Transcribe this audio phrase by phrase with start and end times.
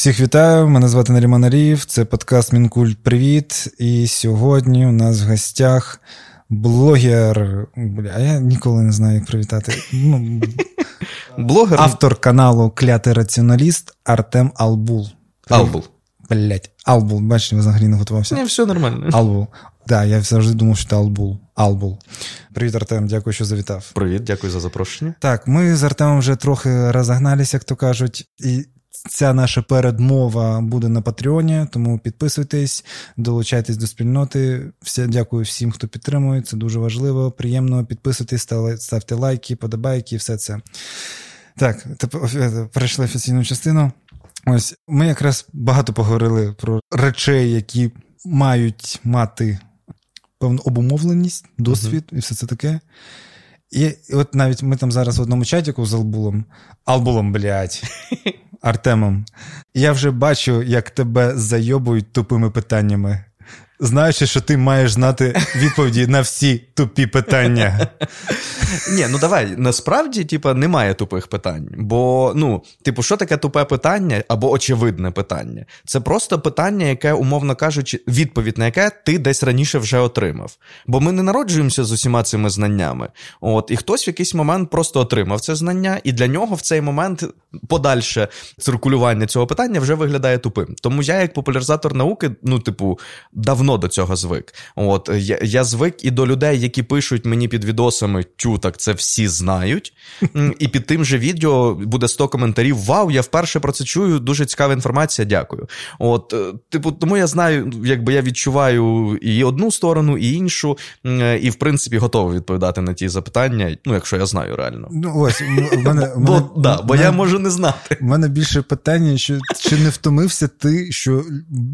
[0.00, 3.74] Всіх вітаю, мене звати Наріман Аріїв, це подкаст Мінкульт Привіт.
[3.78, 6.00] І сьогодні у нас в гостях
[6.48, 7.66] блогер.
[7.76, 9.72] Бля, я ніколи не знаю, як привітати.
[9.92, 10.42] Ну,
[11.38, 11.80] Блогер.
[11.80, 15.08] Автор каналу Клятий раціоналіст Артем Албул.
[15.48, 15.84] Албул.
[16.30, 18.34] Блять, Албул, бачите, взагалі не готувався.
[18.34, 19.08] Ні, все нормально.
[19.12, 19.46] Албул.
[19.46, 21.38] Так, да, я завжди думав, що це Албул.
[21.54, 21.98] Албул.
[22.54, 23.90] Привіт, Артем, дякую, що завітав.
[23.94, 25.14] Привіт, дякую за запрошення.
[25.18, 28.64] Так, ми з Артемом вже трохи розогналися, як то кажуть, і
[29.08, 32.84] Ця наша передмова буде на Патреоні, тому підписуйтесь,
[33.16, 34.72] долучайтесь до спільноти.
[34.82, 36.42] Все, Дякую всім, хто підтримує.
[36.42, 37.84] Це дуже важливо, приємно.
[37.84, 40.58] Підписуйтесь, ставте лайки, подобайки, все це.
[41.56, 41.86] Так,
[42.72, 43.92] перейшли офіційну частину.
[44.46, 47.90] Ось ми якраз багато поговорили про речей, які
[48.24, 49.58] мають мати
[50.38, 52.16] певну обумовленість, досвід uh-huh.
[52.16, 52.80] і все це таке.
[53.70, 56.44] І от навіть ми там зараз в одному чатіку з Албулом,
[56.84, 57.82] Албулом, блядь,
[58.60, 59.24] Артемом,
[59.74, 63.24] я вже бачу, як тебе зайобують тупими питаннями
[63.80, 67.88] знаючи, що ти маєш знати відповіді на всі тупі питання.
[68.92, 71.68] Ні, ну давай, насправді, типа, немає тупих питань.
[71.78, 75.64] Бо, ну, типу, що таке тупе питання або очевидне питання?
[75.84, 80.56] Це просто питання, яке, умовно кажучи, відповідь на яке ти десь раніше вже отримав.
[80.86, 83.08] Бо ми не народжуємося з усіма цими знаннями.
[83.40, 86.80] От, І хтось в якийсь момент просто отримав це знання, і для нього в цей
[86.80, 87.24] момент
[87.68, 90.74] подальше циркулювання цього питання вже виглядає тупим.
[90.82, 92.98] Тому я, як популяризатор науки, ну, типу,
[93.32, 94.54] давно давно до цього звик.
[94.76, 98.92] От я я звик і до людей, які пишуть мені під відосами, тю, так це
[98.92, 99.92] всі знають.
[100.58, 104.46] І під тим же відео буде 100 коментарів: Вау, я вперше про це чую, дуже
[104.46, 105.68] цікава інформація, дякую.
[105.98, 110.78] От, е, типу, тому я знаю, якби я відчуваю і одну сторону, і іншу,
[111.40, 114.88] і в принципі готовий відповідати на ті запитання, ну, якщо я знаю реально.
[114.92, 117.98] Ну, ось, в мене, Бо, мене, да, бо мене, я можу не знати.
[118.00, 121.22] У мене більше питання, що чи не втомився ти, що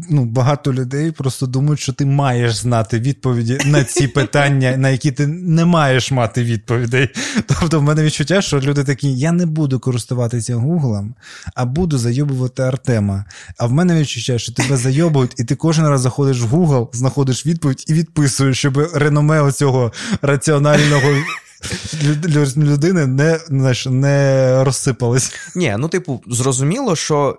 [0.09, 5.11] ну, багато людей просто думають, що ти маєш знати відповіді на ці питання, на які
[5.11, 7.09] ти не маєш мати відповідей.
[7.45, 11.15] Тобто, в мене відчуття, що люди такі: я не буду користуватися Гуглом,
[11.55, 13.25] а буду зайобувати Артема.
[13.57, 17.45] А в мене відчуття, що тебе зайобують, і ти кожен раз заходиш в Google, знаходиш
[17.45, 19.91] відповідь і відписуєш, щоб реноме оцього
[20.21, 21.13] раціонального.
[22.57, 25.31] Людини не знаєш, не розсипались.
[25.55, 27.37] Ні, ну типу, зрозуміло, що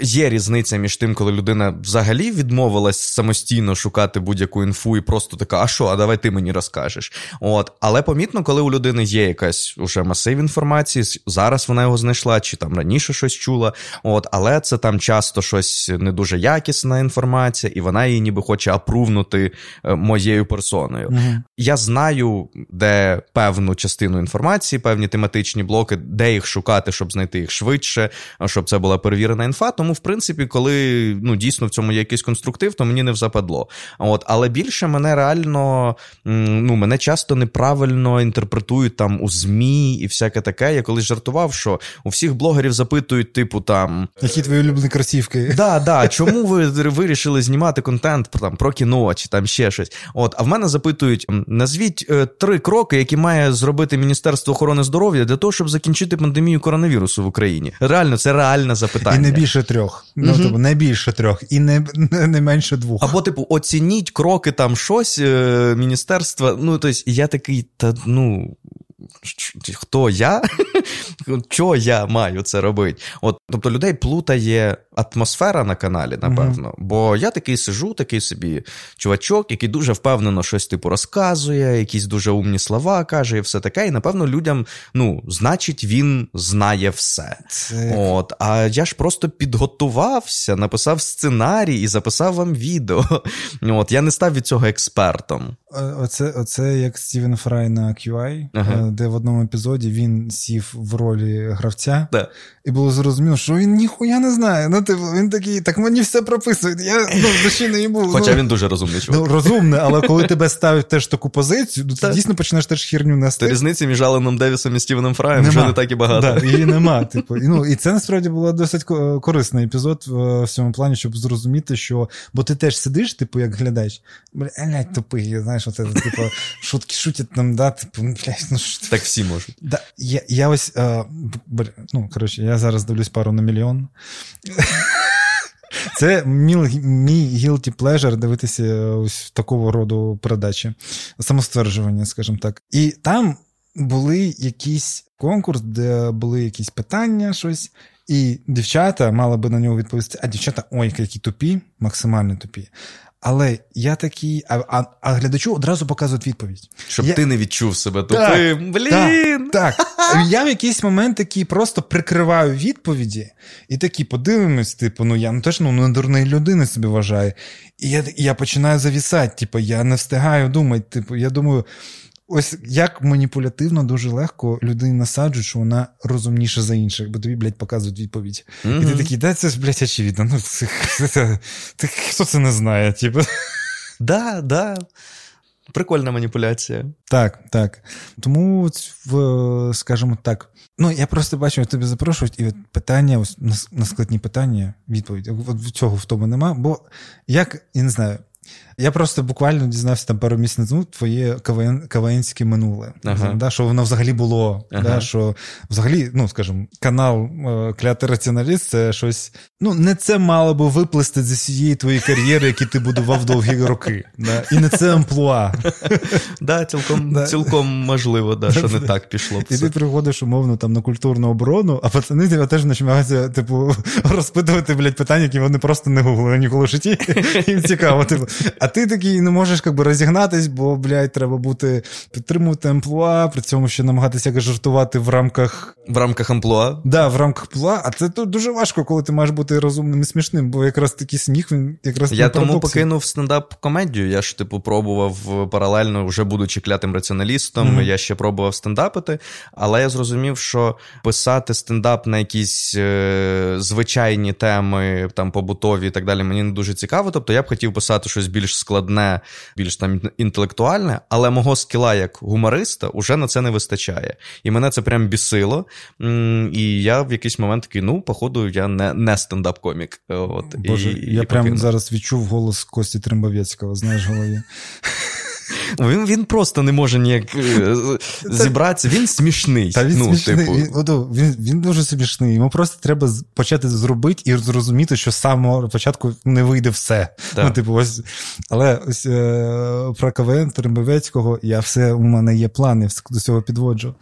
[0.00, 5.62] Є різниця між тим, коли людина взагалі відмовилась самостійно шукати будь-яку інфу і просто така,
[5.62, 7.12] а що, а давай ти мені розкажеш.
[7.40, 12.40] От, Але помітно, коли у людини є якась уже масив інформації, зараз вона його знайшла,
[12.40, 13.72] чи там раніше щось чула.
[14.02, 18.72] От, Але це там часто щось не дуже якісна інформація, і вона її ніби хоче
[18.72, 19.52] апрувнути
[19.84, 21.08] е, моєю персоною.
[21.10, 21.42] Угу.
[21.56, 27.50] Я знаю, де певну частину інформації, певні тематичні блоки, де їх шукати, щоб знайти їх
[27.50, 28.10] швидше,
[28.46, 32.22] щоб це була перевірена інфа тому, в принципі, коли ну дійсно в цьому є якийсь
[32.22, 33.68] конструктив, то мені не западло.
[33.98, 40.40] От, але більше мене реально ну мене часто неправильно інтерпретують там у ЗМІ і всяке
[40.40, 40.74] таке.
[40.74, 45.54] Я колись жартував, що у всіх блогерів запитують, типу, там які твої улюблені кросівки.
[45.56, 49.92] Да, да, чому ви вирішили знімати контент там про кіно чи там ще щось?
[50.14, 55.24] От, а в мене запитують: назвіть е, три кроки, які має зробити Міністерство охорони здоров'я
[55.24, 57.72] для того, щоб закінчити пандемію коронавірусу в Україні.
[57.80, 59.16] Реально, це реальне запитання.
[59.16, 60.06] І не більше трьох.
[60.16, 60.40] Ну, угу.
[60.42, 63.02] тобто не більше трьох, і не не менше двох.
[63.02, 66.56] Або, типу, оцініть кроки там щось е, міністерства.
[66.60, 68.56] Ну, тобто, я такий, та ну.
[69.74, 70.42] Хто я?
[71.48, 73.02] Чого я маю це робити?
[73.22, 76.68] От, Тобто людей плутає атмосфера на каналі, напевно.
[76.68, 76.74] Mm-hmm.
[76.78, 78.62] Бо я такий сижу, такий собі
[78.96, 83.86] чувачок, який дуже впевнено щось типу розказує, якісь дуже умні слова каже, і все таке.
[83.86, 87.36] І напевно людям, ну, значить, він знає все.
[87.48, 87.94] Це...
[87.96, 93.04] От, А я ж просто підготувався, написав сценарій і записав вам відео.
[93.62, 95.56] От, Я не став від цього експертом.
[95.98, 98.88] Оце оце як Стівен Фрай на QI, ага.
[98.88, 102.28] Е, де в одному епізоді він сів в ролі гравця, да.
[102.64, 104.68] і було зрозуміло, що він ніхуя не знає.
[104.68, 106.80] Ну, типу, він такий, так мені все прописують.
[106.80, 108.00] Я ну, душі не їбу.
[108.00, 109.20] Хоча ну, він дуже розумний чувак.
[109.20, 113.16] Ну, розумний, але коли тебе ставить теж таку позицію, то ти дійсно почнеш теж херню
[113.16, 113.46] нести.
[113.46, 115.50] То різниці між Аленом Девісом і Стівеном Фраєм нема.
[115.50, 116.40] вже не так і багато.
[116.40, 117.04] Да, Її нема.
[117.12, 117.36] Типу.
[117.36, 118.84] І, ну, і це насправді було досить
[119.22, 124.02] корисний епізод в цьому плані, щоб зрозуміти, що бо ти теж сидиш, типу, як глядач,
[124.34, 126.22] блядь, тупий, знаєш, оце, типу,
[126.62, 128.88] шутки шутять нам, да, типу, блядь, ну що.
[128.90, 129.56] Так всі можуть.
[129.60, 131.04] Да, Я я ось, а,
[131.92, 133.88] ну, коротше, я зараз дивлюсь пару на мільйон.
[135.96, 140.74] Це мій, guilty pleasure дивитися ось такого роду передачі,
[141.20, 142.62] самостверджування, скажімо так.
[142.70, 143.36] І там
[143.76, 147.72] були якісь конкурс, де були якісь питання, щось.
[148.08, 152.68] І дівчата мали би на нього відповісти, а дівчата, ой, які тупі, максимально тупі.
[153.20, 156.70] Але я такий, а а, а глядачу одразу показують відповідь.
[156.88, 157.14] Щоб я...
[157.14, 158.72] ти не відчув себе тупим.
[158.72, 159.50] Блін!
[159.52, 160.26] Так, так.
[160.28, 163.30] Я в якийсь момент такий просто прикриваю відповіді,
[163.68, 167.32] і такі подивимось, типу, ну я ну теж ну, не дурної людини собі вважаю.
[167.78, 170.84] І я я починаю завісати, типу, я не встигаю думати.
[170.90, 171.66] Типу, я думаю,
[172.28, 177.58] ось як маніпулятивно дуже легко людині насаджують, що вона розумніша за інших, бо тобі, блядь,
[177.58, 178.46] показують відповідь.
[178.64, 178.82] Mm-hmm.
[178.82, 180.24] І ти такий, да, це ж, блядь, очевидно.
[180.24, 181.38] Ну, це, це, це,
[181.76, 183.20] це, хто це не знає, типу.
[184.00, 184.76] Да, да.
[185.72, 186.84] Прикольна маніпуляція.
[187.04, 187.84] Так, так.
[188.20, 188.70] Тому,
[189.72, 193.38] скажімо так, ну я просто бачу, тобі запрошують, і от питання, ось
[193.72, 195.30] на складні питання, відповідь.
[195.46, 196.54] От цього в тому нема.
[196.54, 196.80] Бо
[197.26, 198.18] як, я не знаю,
[198.78, 202.92] я просто буквально дізнався там пару місяців тому твоє КВН, КВНське минуле.
[203.04, 203.34] Ага.
[203.34, 204.64] Да, Що воно взагалі було.
[204.72, 204.82] Ага.
[204.82, 205.34] Да, що
[205.70, 209.32] взагалі, ну скажімо, канал е, Клятий раціоналіст це щось.
[209.60, 214.04] Ну, не це мало би виплисти з усієї твоєї кар'єри, які ти будував довгі роки.
[214.18, 214.42] Да?
[214.52, 215.52] І не це амплуа.
[216.40, 217.26] Да, цілком да.
[217.26, 219.42] цілком можливо, да, що не так пішло.
[219.50, 224.74] І ти приходиш, умовно, там на культурну оборону, а пацани тебе теж починаються, типу, розпитувати,
[224.74, 226.98] блядь, питання, які вони просто не гуглили ніколи в житті.
[227.46, 228.26] Їм цікаво, типу.
[228.60, 233.68] А ти такий не можеш якби розігнатись, бо, блядь, треба бути підтримувати амплуа, при цьому
[233.68, 235.76] ще намагатися якось жартувати в рамках.
[235.88, 236.76] В рамках амплуа?
[236.84, 237.82] Да, в рамках амплуа.
[237.84, 241.18] А це тут дуже важко, коли ти маєш бути розумним і смішним, бо якраз такий
[241.18, 242.12] сміх, він якраз.
[242.12, 244.08] Я тому покинув стендап-комедію.
[244.08, 245.16] Я ж, типу, пробував
[245.50, 247.82] паралельно, вже будучи клятим раціоналістом, mm-hmm.
[247.82, 249.18] я ще пробував стендапити,
[249.52, 256.04] але я зрозумів, що писати стендап на якісь е, звичайні теми, там побутові і так
[256.04, 257.10] далі, мені не дуже цікаво.
[257.10, 259.20] Тобто я б хотів писати щось більш складне,
[259.56, 264.16] більш там інтелектуальне, але мого скіла як гумориста уже на це не вистачає.
[264.42, 265.66] І мене це прям бісило.
[266.52, 270.00] І я в якийсь момент такий, ну, походу, я не не стендап-комік.
[270.08, 274.42] От, Боже, і, Я і прям зараз відчув голос Кості Трембовецького, знаєш, в голові.
[275.80, 277.76] Він він просто не може ніяк е,
[278.30, 278.88] зібратися.
[278.88, 279.72] Він смішний.
[279.72, 280.36] Та він ну, смішний.
[280.36, 280.52] Типу.
[280.52, 282.34] Він, він він, дуже смішний.
[282.34, 287.08] Йому просто треба почати зробити і зрозуміти, що з самого початку не вийде все.
[287.36, 288.02] Ну, типу, ось,
[288.50, 293.94] Але ось е, про КВН Терембовецького я все у мене є плани, до цього підводжу.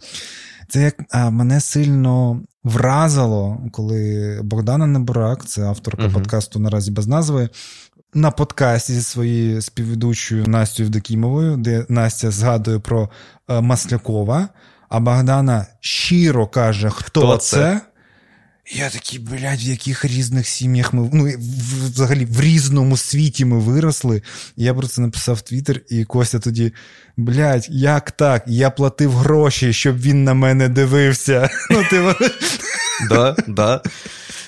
[0.69, 6.13] Це як а, мене сильно вразило, коли Богдана Неборак, це авторка uh-huh.
[6.13, 7.49] подкасту наразі без назви
[8.13, 13.09] на подкасті зі своєю співведучою Настю Євдокімовою, де Настя згадує про
[13.49, 14.49] е, Маслякова,
[14.89, 17.57] а Богдана щиро каже, хто, хто це.
[17.57, 17.81] це.
[18.71, 21.33] Я такий, блядь, в яких різних сім'ях ми ну,
[21.83, 24.21] взагалі в різному світі ми виросли.
[24.55, 26.73] Я про це написав в Твіттер, і Костя тоді,
[27.17, 28.43] блядь, як так?
[28.47, 31.49] Я платив гроші, щоб він на мене дивився.
[31.69, 32.15] Ну, ти...
[33.09, 33.81] Да, да.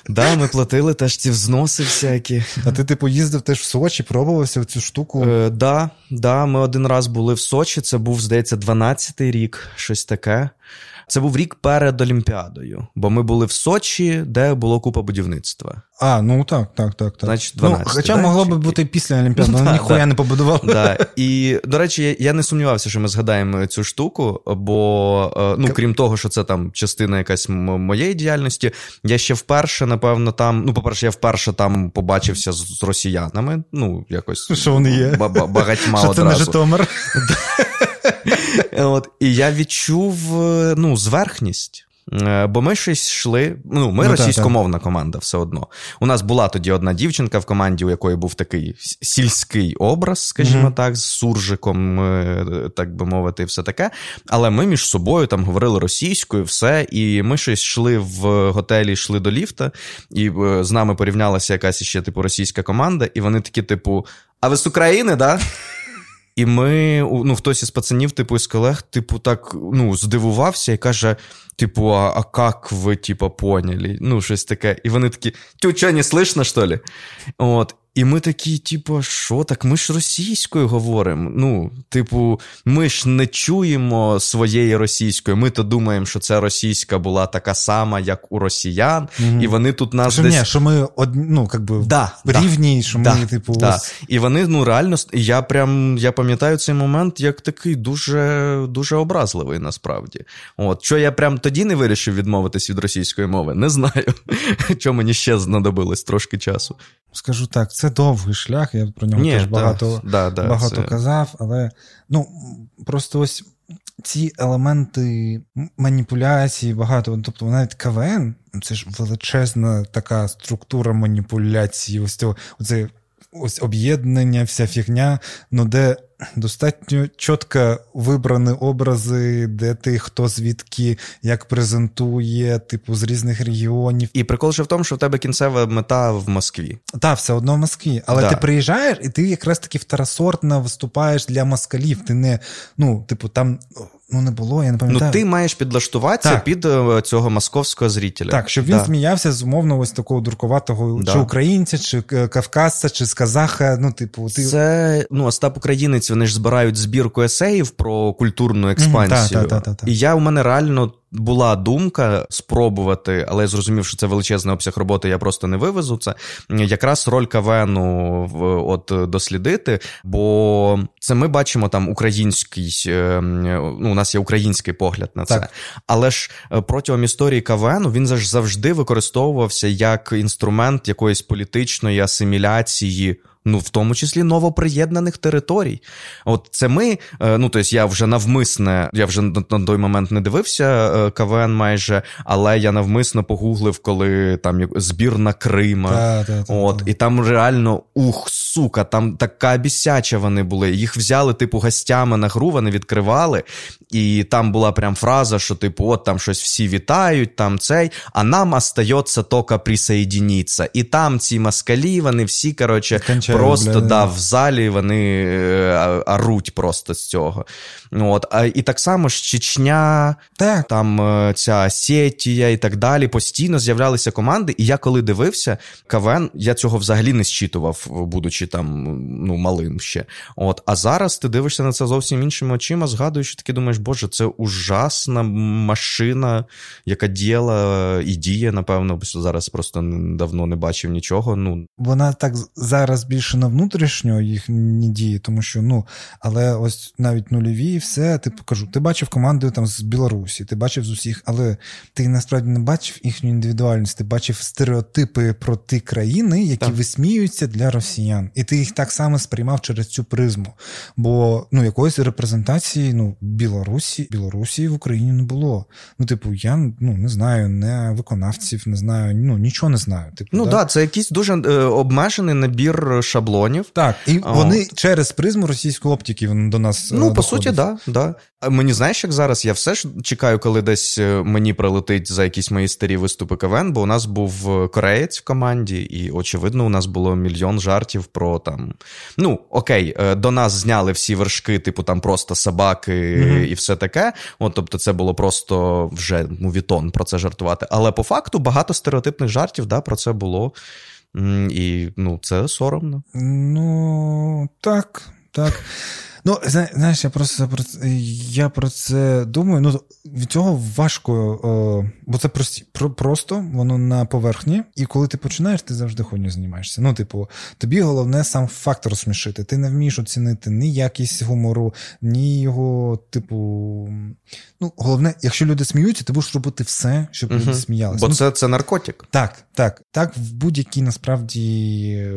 [0.09, 2.43] Да, ми платили теж ці взноси всякі.
[2.65, 5.23] А ти, типу, їздив теж в Сочі, пробувався в цю штуку?
[5.23, 10.05] Е, Да, да, ми один раз були в Сочі, це був, здається, 12-й рік, щось
[10.05, 10.49] таке.
[11.09, 15.81] Це був рік перед Олімпіадою, бо ми були в Сочі, де було купа будівництва.
[16.01, 17.17] А, ну так, так, так.
[17.17, 17.27] так.
[17.27, 20.59] Значить, 12, ну, Хоча да, могло би бути після Олімпіади, але ніхуя не побудували.
[20.63, 20.97] Да.
[21.15, 25.93] І, до речі, я не сумнівався, що ми згадаємо цю штуку, бо, е, ну, крім
[25.93, 28.71] того, що це там частина якась моєї діяльності,
[29.03, 30.63] я ще вперше, напевно, там.
[30.65, 33.63] Ну, по-перше, я вперше там побачився з росіянами.
[33.71, 34.51] Ну, якось.
[34.53, 35.15] Що вони є?
[35.49, 36.05] Багатьма одразу.
[36.05, 36.87] Що це не Житомир?
[38.77, 41.85] От, І я відчув е, ну, зверхність.
[42.13, 43.55] Е, бо ми щось йшли.
[43.71, 44.83] Ну, ми ну, російськомовна так, так.
[44.83, 45.67] команда, все одно.
[45.99, 50.67] У нас була тоді одна дівчинка в команді, у якої був такий сільський образ, скажімо
[50.67, 50.73] mm-hmm.
[50.73, 52.45] так, з суржиком, е,
[52.75, 53.91] так би мовити, і все таке.
[54.27, 59.19] Але ми між собою там говорили російською, все, і ми щось йшли в готелі, йшли
[59.19, 59.71] до ліфта,
[60.11, 64.05] і з нами порівнялася якась ще типу російська команда, і вони такі, типу,
[64.41, 65.39] а ви з України, да?
[66.39, 71.15] І ми, ну, хтось із пацанів, типу, із колег, типу, так ну, здивувався і каже:
[71.55, 73.97] типу, а, а как ви, типу, поняли?
[74.01, 74.75] Ну, щось таке.
[74.83, 76.79] І вони такі: тю, що, не слышно, що ли?
[77.37, 77.75] От.
[77.99, 79.65] І ми такі, типу, що так?
[79.65, 81.31] Ми ж російською говоримо.
[81.35, 85.37] Ну, типу, ми ж не чуємо своєї російської.
[85.37, 89.41] Ми то думаємо, що це російська була така сама, як у росіян, mm-hmm.
[89.41, 90.39] і вони тут нас що, десь...
[90.39, 91.15] Ні, що ми од...
[91.15, 93.75] ну, как би, да, рівні, що да, ми, типу, да.
[93.75, 93.93] Ось...
[94.07, 99.59] і вони ну реально я прям я пам'ятаю цей момент як такий дуже дуже образливий
[99.59, 100.21] насправді.
[100.57, 104.13] От що я прям тоді не вирішив відмовитись від російської мови, не знаю.
[104.79, 106.75] Що мені ще знадобилось трошки часу.
[107.11, 110.83] Скажу так, це довгий шлях, я про нього Ні, теж багато да, да, багато це...
[110.83, 111.71] казав, але
[112.09, 112.27] ну
[112.85, 113.43] просто ось
[114.03, 115.41] ці елементи
[115.77, 117.21] маніпуляції багато.
[117.25, 121.99] Тобто, навіть КВН це ж величезна така структура маніпуляції.
[121.99, 122.89] Ось цього, оце
[123.31, 125.19] ось об'єднання, вся фігня,
[125.51, 125.97] ну де
[126.35, 134.09] достатньо чітко вибрані образи, де ти хто звідки як презентує, типу з різних регіонів.
[134.13, 136.77] І прикол ще в тому, що в тебе кінцева мета в Москві.
[136.99, 138.01] Так, все одно в Москві.
[138.05, 138.29] Але да.
[138.29, 142.05] ти приїжджаєш, і ти якраз таки второсортно виступаєш для москалів.
[142.05, 142.39] Ти не,
[142.77, 143.59] ну, типу, там
[144.11, 145.11] Ну, не було, я не пам'ятаю.
[145.15, 146.43] Ну, ти маєш підлаштуватися так.
[146.43, 148.29] під е, цього московського зрителя.
[148.29, 148.85] Так, щоб він да.
[148.85, 151.13] сміявся з умовно ось такого дуркуватого да.
[151.13, 153.77] чи українця, чи е, кавказця, чи з казаха.
[153.81, 154.45] Ну, типу, ти...
[154.45, 159.39] Це ну, Остап Українець, вони ж збирають збірку есеїв про культурну експансію.
[159.39, 163.85] Mm, та, та, та, І я у мене реально була думка спробувати, але я зрозумів,
[163.85, 166.15] що це величезний обсяг роботи, я просто не вивезу це.
[166.49, 168.29] Якраз роль КВНу
[168.67, 175.11] от дослідити, бо це ми бачимо там український, е, ну, у нас є український погляд
[175.15, 175.39] на це.
[175.39, 175.51] Так.
[175.87, 183.59] Але ж е, протягом історії КВНу він завжди використовувався як інструмент якоїсь політичної асиміляції ну
[183.59, 185.81] в тому числі новоприєднаних територій.
[186.25, 190.21] От це ми, е, ну тобто я вже навмисне, я вже на той момент не
[190.21, 195.89] дивився е, КВН майже, але я навмисно погуглив, коли там збірна Крима.
[195.89, 200.71] Та, та, та, От, І там реально ух, сука, там така бісяча вони були.
[200.71, 203.43] Їх взяли, типу, гостями на гру, вони відкривали,
[203.91, 208.23] і там була прям фраза, що, типу, от там щось всі вітають, там цей, а
[208.23, 210.69] нам остається тільки присоединитися.
[210.73, 213.01] І там ці москалі, вони всі, коротше,
[213.39, 215.25] просто бля, да, в залі вони
[216.05, 217.45] аруть е, просто з цього.
[217.91, 218.25] От.
[218.31, 220.67] А, І так само ж Чечня, так.
[220.67, 223.07] там е, ця Сетія і так далі.
[223.07, 224.55] Постійно з'являлися команди.
[224.57, 228.83] І я коли дивився КВН, я цього взагалі не зчитував, будучи там
[229.25, 230.05] ну, малим ще.
[230.35, 230.61] От.
[230.65, 234.25] А зараз ти дивишся на це зовсім іншими очима, згадуєш, і таки думаєш, боже, це
[234.25, 236.45] ужасна машина,
[236.85, 239.81] яка діяла і діє, напевно, бо зараз просто
[240.15, 241.35] давно не бачив нічого.
[241.35, 241.67] Ну.
[241.77, 245.85] Вона так зараз більше на внутрішньо їх не діє, тому що, ну,
[246.19, 250.85] але ось навіть нульові все, типу кажу, ти бачив команду там з Білорусі, ти бачив
[250.85, 251.57] з усіх, але
[251.93, 256.75] ти насправді не бачив їхню індивідуальність, ти бачив стереотипи про ті країни, які так.
[256.75, 258.29] висміюються для росіян.
[258.35, 260.53] І ти їх так само сприймав через цю призму.
[260.97, 265.65] Бо ну, якоїсь репрезентації ну, Білорусі Білорусі в Україні не було.
[265.99, 270.11] Ну, типу, я ну, не знаю, не виконавців, не знаю, ну нічого не знаю.
[270.15, 273.65] Типу, Ну так, да, це якийсь дуже е, обмежений набір шаблонів.
[273.73, 276.91] Так, і вони через призму російської оптики до нас.
[276.91, 277.15] Ну, доходять.
[277.15, 278.15] по суті, да, да.
[278.49, 282.51] Мені знаєш, як зараз я все ж чекаю, коли десь е, мені прилетить за якісь
[282.51, 286.69] мої старі виступи КВН, бо у нас був е, кореєць в команді, і, очевидно, у
[286.69, 288.73] нас було мільйон жартів про там.
[289.17, 293.45] Ну, окей, е, до нас зняли всі вершки, типу там просто собаки mm-hmm.
[293.45, 294.13] і все таке.
[294.39, 297.67] От, Тобто, це було просто вже мувітон про це жартувати.
[297.69, 300.53] Але по факту багато стереотипних жартів да, про це було.
[301.49, 303.03] І ну, це соромно.
[303.13, 305.63] Ну, так, так.
[306.25, 306.37] Ну,
[306.73, 307.89] знаєш, я просто про це,
[308.29, 309.61] я про це думаю.
[309.61, 315.07] Ну, від цього важко, о, бо це прості, про, просто, воно на поверхні, і коли
[315.07, 316.81] ти починаєш, ти завжди хуйню знімаєшся.
[316.81, 319.43] Ну, типу, тобі головне сам факт розсмішити.
[319.43, 323.35] Ти не вмієш оцінити ні якість гумору, ні його, типу.
[324.61, 327.39] Ну, головне, якщо люди сміються, ти будеш робити все, щоб угу.
[327.39, 328.01] люди сміялися.
[328.01, 329.05] Бо ну, це це наркотик.
[329.11, 329.81] Так, так.
[329.91, 332.11] Так, в будь-якій насправді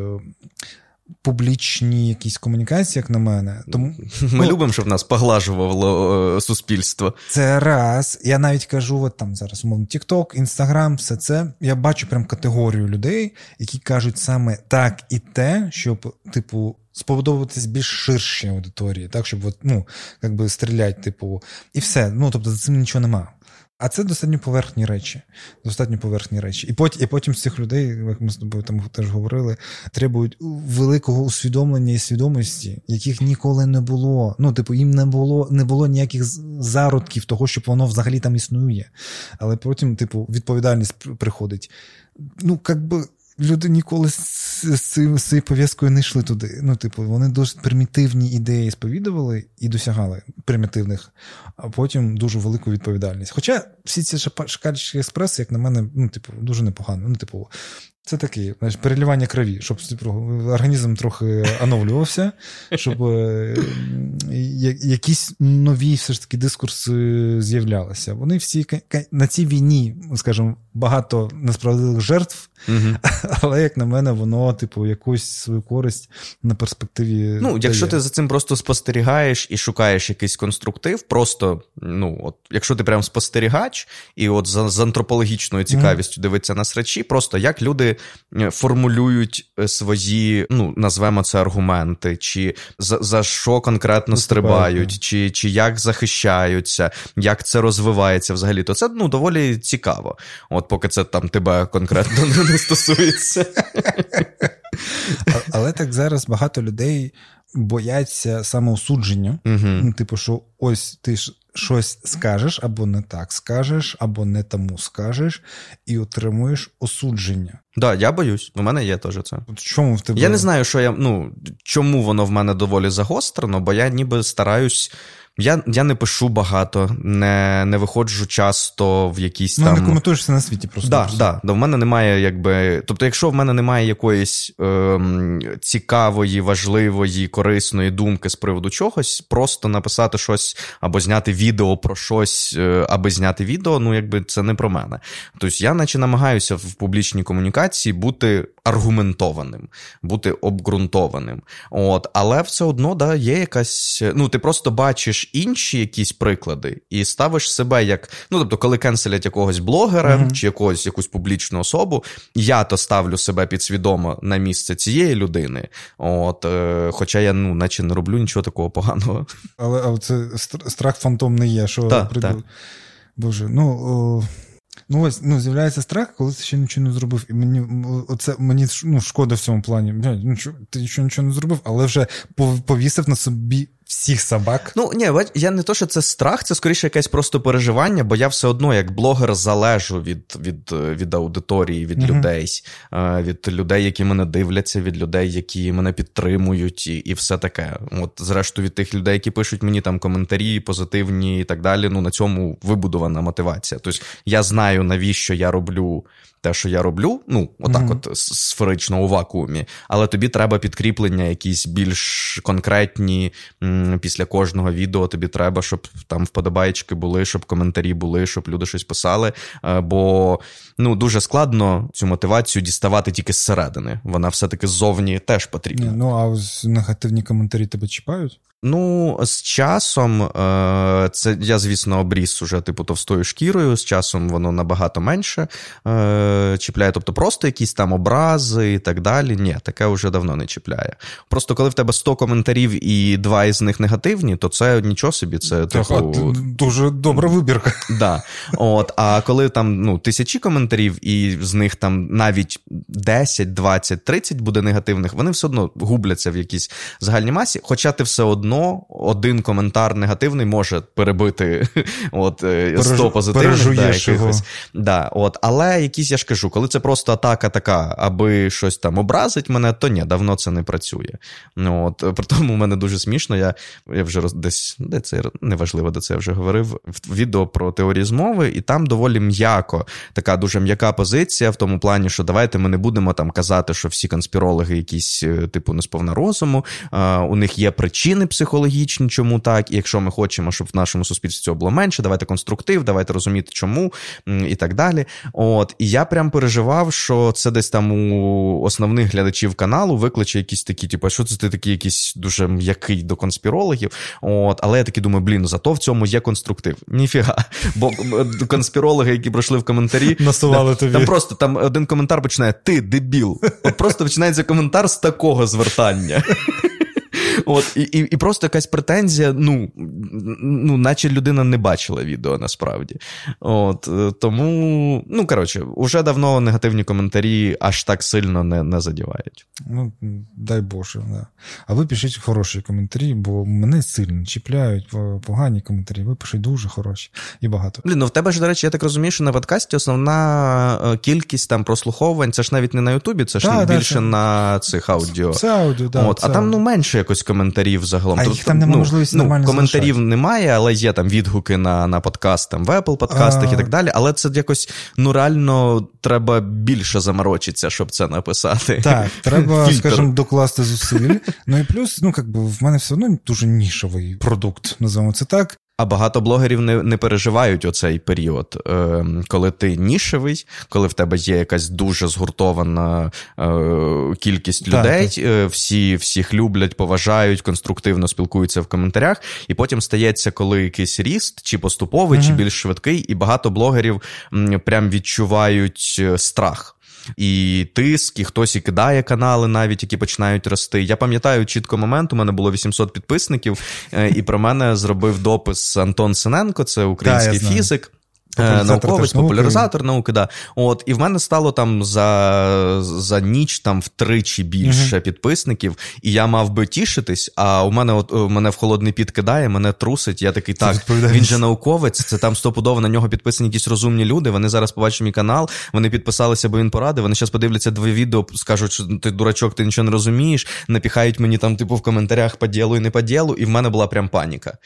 [1.21, 3.63] публічні якісь комунікації, як на мене.
[3.71, 7.13] Тому Ми ну, любимо, щоб нас поглажувало е, суспільство.
[7.29, 8.19] Це раз.
[8.23, 11.53] Я навіть кажу, от там зараз умовно TikTok, Instagram, все це.
[11.59, 16.75] Я бачу прям категорію людей, які кажуть саме так і те, щоб, типу.
[16.95, 19.87] Сподобатись більш ширшій аудиторії, так, щоб от, ну,
[20.21, 21.43] якби стріляти, типу,
[21.73, 22.09] і все.
[22.09, 23.27] Ну, тобто за цим нічого нема.
[23.77, 25.21] А це достатньо поверхні речі.
[25.65, 26.67] Достатньо поверхні речі.
[26.67, 29.57] І потім і потім з цих людей, як ми з тобою там теж говорили,
[29.91, 34.35] требують великого усвідомлення і свідомості, яких ніколи не було.
[34.39, 36.23] Ну, типу, їм не було не було ніяких
[36.63, 38.89] зародків того, щоб воно взагалі там існує.
[39.39, 41.71] Але потім, типу, відповідальність приходить.
[42.41, 43.05] Ну, як би
[43.39, 46.59] люди ніколи з, цим, з цією пов'язкою не йшли туди.
[46.63, 51.11] Ну, типу, вони досить примітивні ідеї сповідували і досягали примітивних,
[51.55, 53.31] а потім дуже велику відповідальність.
[53.31, 57.09] Хоча всі ці шакальські експреси, як на мене, ну, типу, дуже непогано.
[57.09, 57.47] Ну, типу,
[58.05, 59.77] Це таке, знаєш, переливання крові, щоб
[60.47, 62.31] організм трохи оновлювався,
[62.75, 63.55] щоб е,
[64.81, 68.13] якісь нові все ж таки дискурси з'являлися.
[68.13, 68.65] Вони всі
[69.11, 72.97] на цій війні, скажімо, багато несправедливих жертв, угу.
[73.41, 76.09] але, як на мене, воно, типу, якусь свою користь
[76.43, 77.39] на перспективі.
[77.41, 82.75] Ну, якщо ти за цим просто спостерігаєш і шукаєш якийсь конструктив, просто ну, от, якщо
[82.75, 86.21] ти прям спостерігач, і от з, з антропологічною цікавістю угу.
[86.21, 87.92] дивиться на срачі, просто як люди
[88.41, 95.31] е, формулюють е, свої, ну, назвемо це аргументи, чи за, за що конкретно стрибають, чи,
[95.31, 100.17] чи як захищаються, як це розвивається взагалі, то це ну, доволі цікаво.
[100.49, 103.45] От от поки це там тебе конкретно не стосується.
[105.51, 107.13] Але так зараз багато людей
[107.55, 109.39] бояться самоосудження.
[109.45, 109.93] Угу.
[109.93, 115.41] Типу, що ось ти ж щось скажеш, або не так скажеш, або не тому скажеш,
[115.85, 117.51] і отримуєш осудження.
[117.51, 119.37] Так, да, я боюсь, у мене є теж це.
[119.55, 120.19] Чому в тебе?
[120.19, 121.31] Я не знаю, що я ну
[121.63, 124.91] чому воно в мене доволі загострено, бо я ніби стараюсь.
[125.37, 129.73] Я я не пишу багато, не не виходжу часто в якісь ну, там.
[129.73, 130.89] Ну, не коментуєшся на світі просто.
[130.89, 132.83] Да, да, да, в мене немає, якби.
[132.87, 134.99] Тобто, якщо в мене немає якоїсь е,
[135.61, 142.55] цікавої, важливої, корисної думки з приводу чогось, просто написати щось або зняти відео про щось,
[142.57, 144.99] е, аби зняти відео, ну якби це не про мене.
[145.37, 149.67] Тобто я наче намагаюся в публічній комунікації бути аргументованим,
[150.03, 151.41] бути обґрунтованим.
[151.71, 154.03] От, Але все одно да, є якась.
[154.15, 158.09] Ну, ти просто бачиш інші якісь приклади і ставиш себе як.
[158.31, 160.31] Ну, тобто, коли кенселять якогось блогера mm-hmm.
[160.31, 162.03] чи якогось якусь публічну особу,
[162.35, 165.67] я то ставлю себе підсвідомо на місце цієї людини.
[165.97, 169.25] От, е, Хоча я ну, наче не роблю нічого такого поганого.
[169.57, 170.27] Але але це
[170.67, 171.83] страх фантом не є, що.
[171.83, 172.37] Так.
[173.17, 173.69] Боже, ну.
[173.69, 174.23] О...
[174.89, 177.25] Ну, ось ну, з'являється страх, коли ти ще нічого не зробив.
[177.29, 177.61] І мені
[178.07, 179.93] оце мені ну, шкода в цьому плані.
[180.69, 182.07] Ти ще нічого не зробив, але вже
[182.65, 184.73] повісив на собі всіх собак.
[184.75, 188.27] Ну ні, я не то, що це страх, це скоріше якесь просто переживання, бо я
[188.27, 192.63] все одно, як блогер, залежу від від, від аудиторії, від mm людей,
[192.93, 197.77] е, від людей, які мене дивляться, від людей, які мене підтримують, і і все таке.
[197.91, 201.89] От, зрештою, від тих людей, які пишуть мені там коментарі, позитивні і так далі.
[201.89, 203.79] Ну на цьому вибудована мотивація.
[203.83, 206.05] Тобто я знаю, навіщо я роблю
[206.43, 208.09] те, що я роблю, ну, отак, mm-hmm.
[208.11, 213.33] от сферично у вакуумі, але тобі треба підкріплення, якісь більш конкретні.
[214.01, 218.83] Після кожного відео тобі треба, щоб там вподобайки були, щоб коментарі були, щоб люди щось
[218.83, 219.33] писали.
[219.65, 220.39] Е, бо
[220.77, 223.99] ну, дуже складно цю мотивацію діставати тільки зсередини.
[224.03, 225.91] Вона все-таки ззовні теж потрібна.
[225.91, 228.39] Ну, а негативні коментарі тебе чіпають?
[228.65, 233.77] Ну, з часом, е, це я, звісно, обріз уже типу товстою шкірою.
[233.77, 235.47] З часом воно набагато менше
[235.87, 236.91] е, чіпляє.
[236.91, 239.35] Тобто, просто якісь там образи і так далі.
[239.35, 240.95] Ні, таке вже давно не чіпляє.
[241.29, 245.37] Просто коли в тебе 100 коментарів і два із них негативні, то це нічого собі.
[245.37, 246.33] Це типу...
[246.35, 247.73] дуже добра вибірка.
[247.99, 248.23] Да.
[248.57, 254.41] От, А коли там ну, тисячі коментарів, і з них там навіть 10, 20, 30
[254.41, 258.85] буде негативних, вони все одно губляться в якійсь загальній масі, хоча ти все одно одно
[258.89, 261.67] один коментар негативний може перебити
[262.11, 263.75] от, 100 е, позитивних.
[263.75, 264.43] Да, якихось.
[264.73, 268.97] Да, от, Але якісь, я ж кажу, коли це просто атака така, аби щось там
[268.97, 271.09] образить мене, то ні, давно це не працює.
[271.55, 273.37] Ну, от, При тому у мене дуже смішно.
[273.37, 273.53] Я
[273.93, 278.05] я вже десь де це неважливо, де це я вже говорив, в відео про теорії
[278.05, 282.69] змови, і там доволі м'яко, така дуже м'яка позиція в тому плані, що давайте ми
[282.69, 286.65] не будемо там казати, що всі конспірологи якісь, е, типу, несповна розуму,
[287.29, 291.05] у них є причини психології психологічні, чому так, і якщо ми хочемо, щоб в нашому
[291.05, 293.93] суспільстві цього було менше, давайте конструктив, давайте розуміти, чому
[294.47, 295.05] і так далі.
[295.33, 300.63] От і я прям переживав, що це десь там у основних глядачів каналу викличе якісь
[300.63, 303.91] такі, типу, що це ти такий якийсь дуже м'який до конспірологів.
[304.21, 306.77] От, але я таки думаю, блін, зато в цьому є конструктив.
[306.87, 307.45] Ніфіга.
[307.75, 307.91] Бо
[308.47, 310.93] конспірологи, які пройшли в коментарі, насували тобі.
[310.93, 313.41] Там просто там один коментар починає: Ти дебіл.
[313.63, 316.23] От просто починається коментар з такого звертання.
[317.45, 319.71] От, І і, і просто якась претензія, ну,
[320.41, 322.97] ну, наче людина не бачила відео насправді.
[323.39, 329.45] От, е, Тому, ну, коротше, уже давно негативні коментарі аж так сильно не не задівають.
[329.67, 329.91] Ну,
[330.35, 331.27] дай Боже, да.
[331.67, 334.87] А ви пишіть хороші коментарі, бо мене сильно чіпляють
[335.25, 336.03] погані коментарі.
[336.03, 337.81] Ви пишіть дуже хороші і багато.
[337.85, 340.97] Блін, ну в тебе ж, до речі, я так розумію, що на подкасті основна е,
[340.97, 344.59] кількість там прослуховувань, це ж навіть не на Ютубі, це ж да, більше да, на
[344.59, 345.33] цих аудіо.
[345.33, 348.19] Це аудіо, да, От, це А там ну менше якось коментарів загалом.
[348.19, 350.09] А їх там немає ну, можливості ну, нормально коментарів залишати.
[350.09, 353.53] немає, але є там відгуки на на подкаст там в Apple подкастах а...
[353.53, 353.91] і так далі.
[353.93, 358.81] Але це якось ну реально треба більше заморочитися, щоб це написати.
[358.83, 361.15] Так, треба, скажімо, докласти зусиль.
[361.47, 365.57] Ну і плюс, ну якби в мене все одно дуже нішовий продукт, називаємо це так.
[365.77, 371.17] А багато блогерів не не переживають оцей період, е, коли ти нішевий, коли в тебе
[371.17, 378.61] є якась дуже згуртована е, кількість людей, так, Е, всі всіх люблять, поважають, конструктивно спілкуються
[378.61, 382.27] в коментарях, і потім стається, коли якийсь ріст, чи поступовий, угу.
[382.27, 384.01] чи більш швидкий, і багато блогерів
[384.33, 386.72] м, прям відчувають е, страх
[387.17, 390.83] і тиск, і хтось і кидає канали, навіть які починають рости.
[390.83, 392.13] Я пам'ятаю чітко момент.
[392.13, 393.61] У мене було 800 підписників,
[393.93, 397.91] е, і про мене зробив допис Антон Синенко, це український да, фізик.
[398.39, 400.29] Е, науковець, популяризатор науки, да.
[400.55, 405.01] От, і в мене стало там за за ніч там втричі більше uh-huh.
[405.01, 409.11] підписників, і я мав би тішитись, а у мене от у мене в холодний піт
[409.11, 410.21] кидає, мене трусить.
[410.21, 414.29] Я такий, так, він же науковець, це там стопудово на нього підписані якісь розумні люди.
[414.29, 417.01] Вони зараз побачать мій канал, вони підписалися, бо він порадив.
[417.01, 420.47] Вони зараз подивляться дві відео, скажуть, що ти дурачок, ти нічого не розумієш.
[420.67, 423.69] Напіхають мені там, типу, в коментарях по ділу і не по ділу, і в мене
[423.69, 424.57] була прям паніка.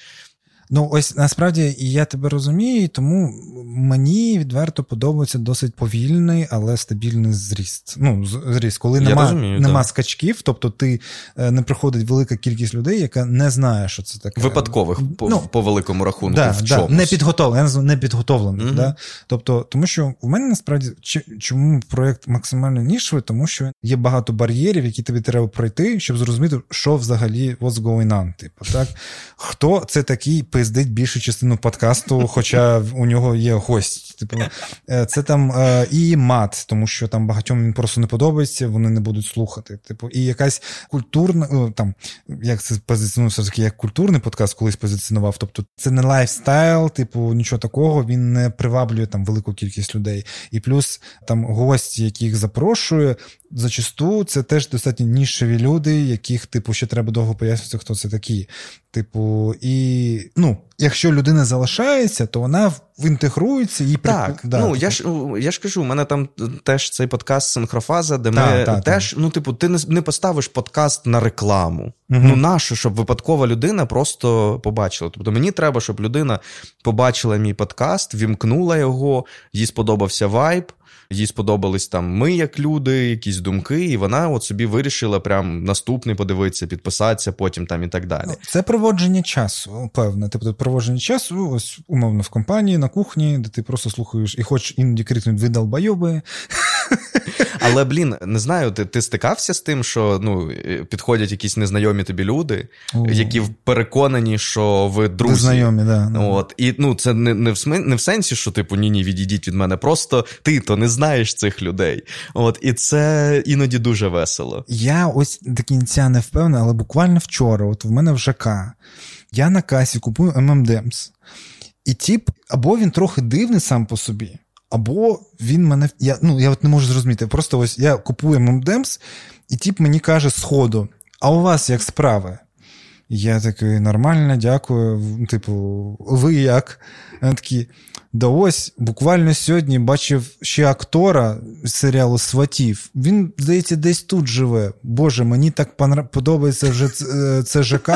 [0.70, 3.34] Ну, ось насправді я тебе розумію, тому
[3.66, 7.96] мені відверто подобається досить повільний, але стабільний зріст.
[7.98, 11.02] Ну, зріст, коли нема розумію, нема скачків, тобто ти
[11.38, 14.42] е, не приходить велика кількість людей, яка не знає, що це таке.
[14.42, 16.36] Випадкових по ну, по великому рахунку.
[16.36, 16.90] Да, в чомусь.
[16.90, 18.66] Да, не підготовлений, не підготовлений.
[18.66, 18.76] Угу.
[18.76, 18.96] Да?
[19.28, 20.92] Тобто, тому що в мене насправді
[21.40, 26.60] чому проєкт максимально нішовий, тому що є багато бар'єрів, які тобі треба пройти, щоб зрозуміти,
[26.72, 28.34] що взагалі what's going on.
[28.38, 28.88] Типу, так?
[29.36, 34.07] Хто це такий пиздить більшу частину подкасту, хоча у нього є гость.
[34.20, 34.38] Типу,
[34.90, 38.90] е, це там е, і мат, тому що там багатьом він просто не подобається, вони
[38.90, 39.78] не будуть слухати.
[39.78, 41.94] Типу, і якась культурна, там
[42.44, 45.38] він як позиціонувався таки, як культурний подкаст колись позиціонував.
[45.38, 50.26] Тобто це не лайфстайл, типу, нічого такого, він не приваблює там велику кількість людей.
[50.52, 53.16] І плюс там гості, яких запрошує,
[53.52, 58.50] зачасту це теж достатньо нішеві люди, яких, типу, ще треба довго пояснювати, хто це такі.
[58.92, 65.04] Типу, і ну, якщо людина залишається, то вона інтегрується і Так, да, ну я ж
[65.40, 66.30] я ж кажу, у мене там
[66.64, 68.36] теж цей подкаст Синхрофаза, де ми
[68.66, 69.20] та, теж, та.
[69.20, 71.94] ну, типу, ти не не поставиш подкаст на рекламу.
[72.10, 72.22] Угу.
[72.24, 75.12] Ну, нащо, щоб випадкова людина просто побачила.
[75.14, 76.40] Тобто мені треба, щоб людина
[76.84, 80.72] побачила мій подкаст, вімкнула його, їй сподобався вайб
[81.10, 86.16] їй сподобались там ми, як люди, якісь думки, і вона от собі вирішила прям наступний
[86.16, 88.30] подивитися, підписатися, потім там і так далі.
[88.48, 90.30] Це проводження часу, певне.
[90.30, 94.74] Тобто проводження часу, ось умовно в компанії, на кухні, де ти просто слухаєш і хоч
[94.78, 96.22] іноді крикнуть ви долбойоби.
[97.60, 100.52] Але, блін, не знаю, ти ти стикався з тим, що ну,
[100.90, 103.06] підходять якісь незнайомі тобі люди, О.
[103.10, 105.34] які переконані, що ви друзі.
[105.34, 106.12] Незнайомі, да.
[106.20, 106.54] От.
[106.58, 109.78] І ну, це не не, в не в сенсі, що, типу, ні-ні, відійдіть від мене.
[109.78, 112.04] Просто ти то не знаєш цих людей.
[112.34, 112.60] От.
[112.62, 114.66] І це іноді дуже весело.
[114.68, 118.48] Я ось до кінця не впевнений, але буквально вчора, от в мене в ЖК,
[119.32, 121.12] я на касі купую M&M's.
[121.86, 124.40] І тіп, або він трохи дивний сам по собі.
[124.70, 125.90] Або він мене.
[126.00, 127.28] Я ну, я от не можу зрозуміти.
[127.28, 129.00] Просто ось я купую M&M's,
[129.50, 130.88] і тіп мені каже з ходу:
[131.20, 132.40] а у вас як справи?
[133.10, 135.26] Я такий нормально, дякую.
[135.30, 135.54] Типу,
[136.00, 136.80] ви як?
[137.22, 137.70] Такий,
[138.14, 142.90] да ось буквально сьогодні бачив ще актора з серіалу Сватів.
[142.96, 144.72] Він, здається, десь тут живе.
[144.84, 145.78] Боже, мені так
[146.12, 146.90] подобається вже
[147.44, 147.90] це ЖК.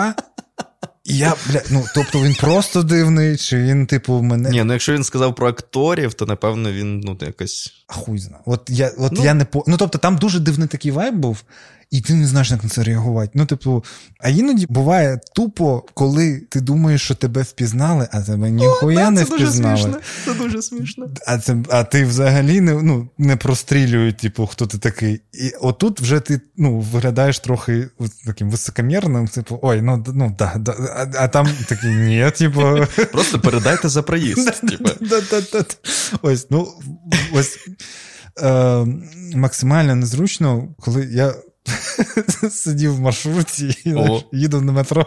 [1.06, 4.50] Я, бля, ну, тобто він просто дивний, чи він, типу, мене.
[4.50, 7.74] Ні, ну якщо він сказав про акторів, то напевно він ну, якось.
[7.88, 8.40] А хуй зна.
[8.46, 9.64] От я от ну, я не по.
[9.68, 11.44] Ну, тобто, там дуже дивний такий вайб був
[11.92, 13.32] і ти не знаєш, як на це реагувати.
[13.34, 13.84] Ну, типу,
[14.20, 19.26] а іноді буває тупо, коли ти думаєш, що тебе впізнали, а тебе ніхуя О, не
[19.26, 19.76] це впізнали.
[19.76, 20.00] Дуже смішно.
[20.26, 21.10] Це дуже смішно.
[21.28, 25.22] А це, а ти взагалі не ну, не прострілюють, типу, хто ти такий.
[25.34, 27.88] І отут вже ти ну, виглядаєш трохи
[28.26, 30.72] таким високомірним, типу, ой, ну ну да, да.
[30.72, 32.62] А, а там такий, ні, типу.
[33.12, 34.62] Просто передайте за проїзд.
[34.62, 34.90] типу.
[36.22, 36.68] Ось, ну,
[37.34, 37.58] ось.
[38.42, 38.86] Е,
[39.36, 41.34] максимально незручно, коли я
[42.52, 45.06] Сидів в маршруті і знаєш, їду на метро,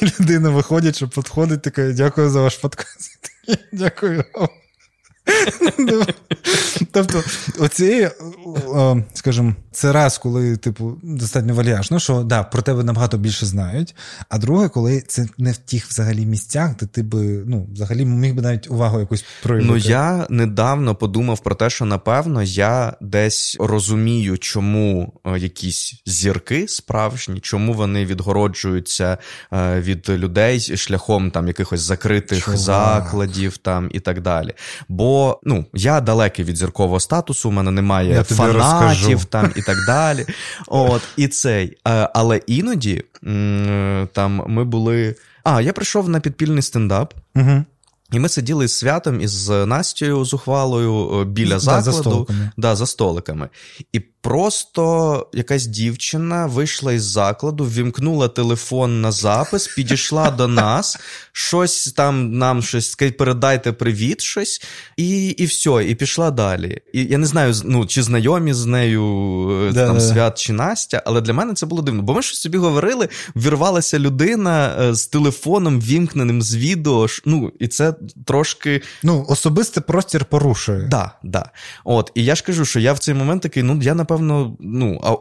[0.00, 3.30] і людина виходить, що підходить, така, дякую за ваш подкаст.
[3.72, 4.48] Дякую вам.
[6.92, 7.22] Тобто,
[7.58, 8.10] оцієї,
[9.14, 13.94] скажімо, це раз, коли, типу, достатньо вальяжно, що да, про тебе набагато більше знають.
[14.28, 18.34] А друге, коли це не в тих взагалі місцях, де ти би ну, взагалі міг
[18.34, 19.72] би навіть увагу якусь проявити.
[19.72, 26.68] Ну я недавно подумав про те, що напевно я десь розумію, чому е, якісь зірки
[26.68, 29.18] справжні, чому вони відгороджуються
[29.52, 32.60] е, від людей шляхом там якихось закритих Чувак.
[32.60, 34.54] закладів там і так далі.
[34.88, 39.86] Бо ну я далекий від зіркового статусу, у мене немає я фанатів там і так
[39.86, 40.26] далі.
[40.66, 41.66] От і цей.
[41.88, 43.04] Е, але іноді
[44.12, 45.14] там ми були.
[45.44, 47.14] А, я прийшов на підпільний стендап.
[47.36, 47.64] Угу.
[48.12, 53.48] І ми сиділи з святом із Настю Зухвалою біля закладу да, за да, за столиками.
[53.92, 60.98] І просто якась дівчина вийшла із закладу, вімкнула телефон на запис, підійшла до нас,
[61.32, 64.62] щось там нам щось передайте привіт, щось,
[64.96, 66.80] і і все, і пішла далі.
[66.92, 69.04] І я не знаю, ну, чи знайомі з нею
[69.68, 70.00] е, да, там да.
[70.00, 72.02] свят чи Настя, але для мене це було дивно.
[72.02, 77.06] Бо ми щось собі говорили, вірвалася людина е, з телефоном, вімкненим з відео.
[77.24, 78.82] Ну, і це трошки.
[79.02, 80.82] Ну, особистий простір порушує.
[80.90, 81.50] Да, да.
[81.84, 85.00] От, І я ж кажу, що я в цей момент такий, ну, я напевно, ну,
[85.02, 85.12] а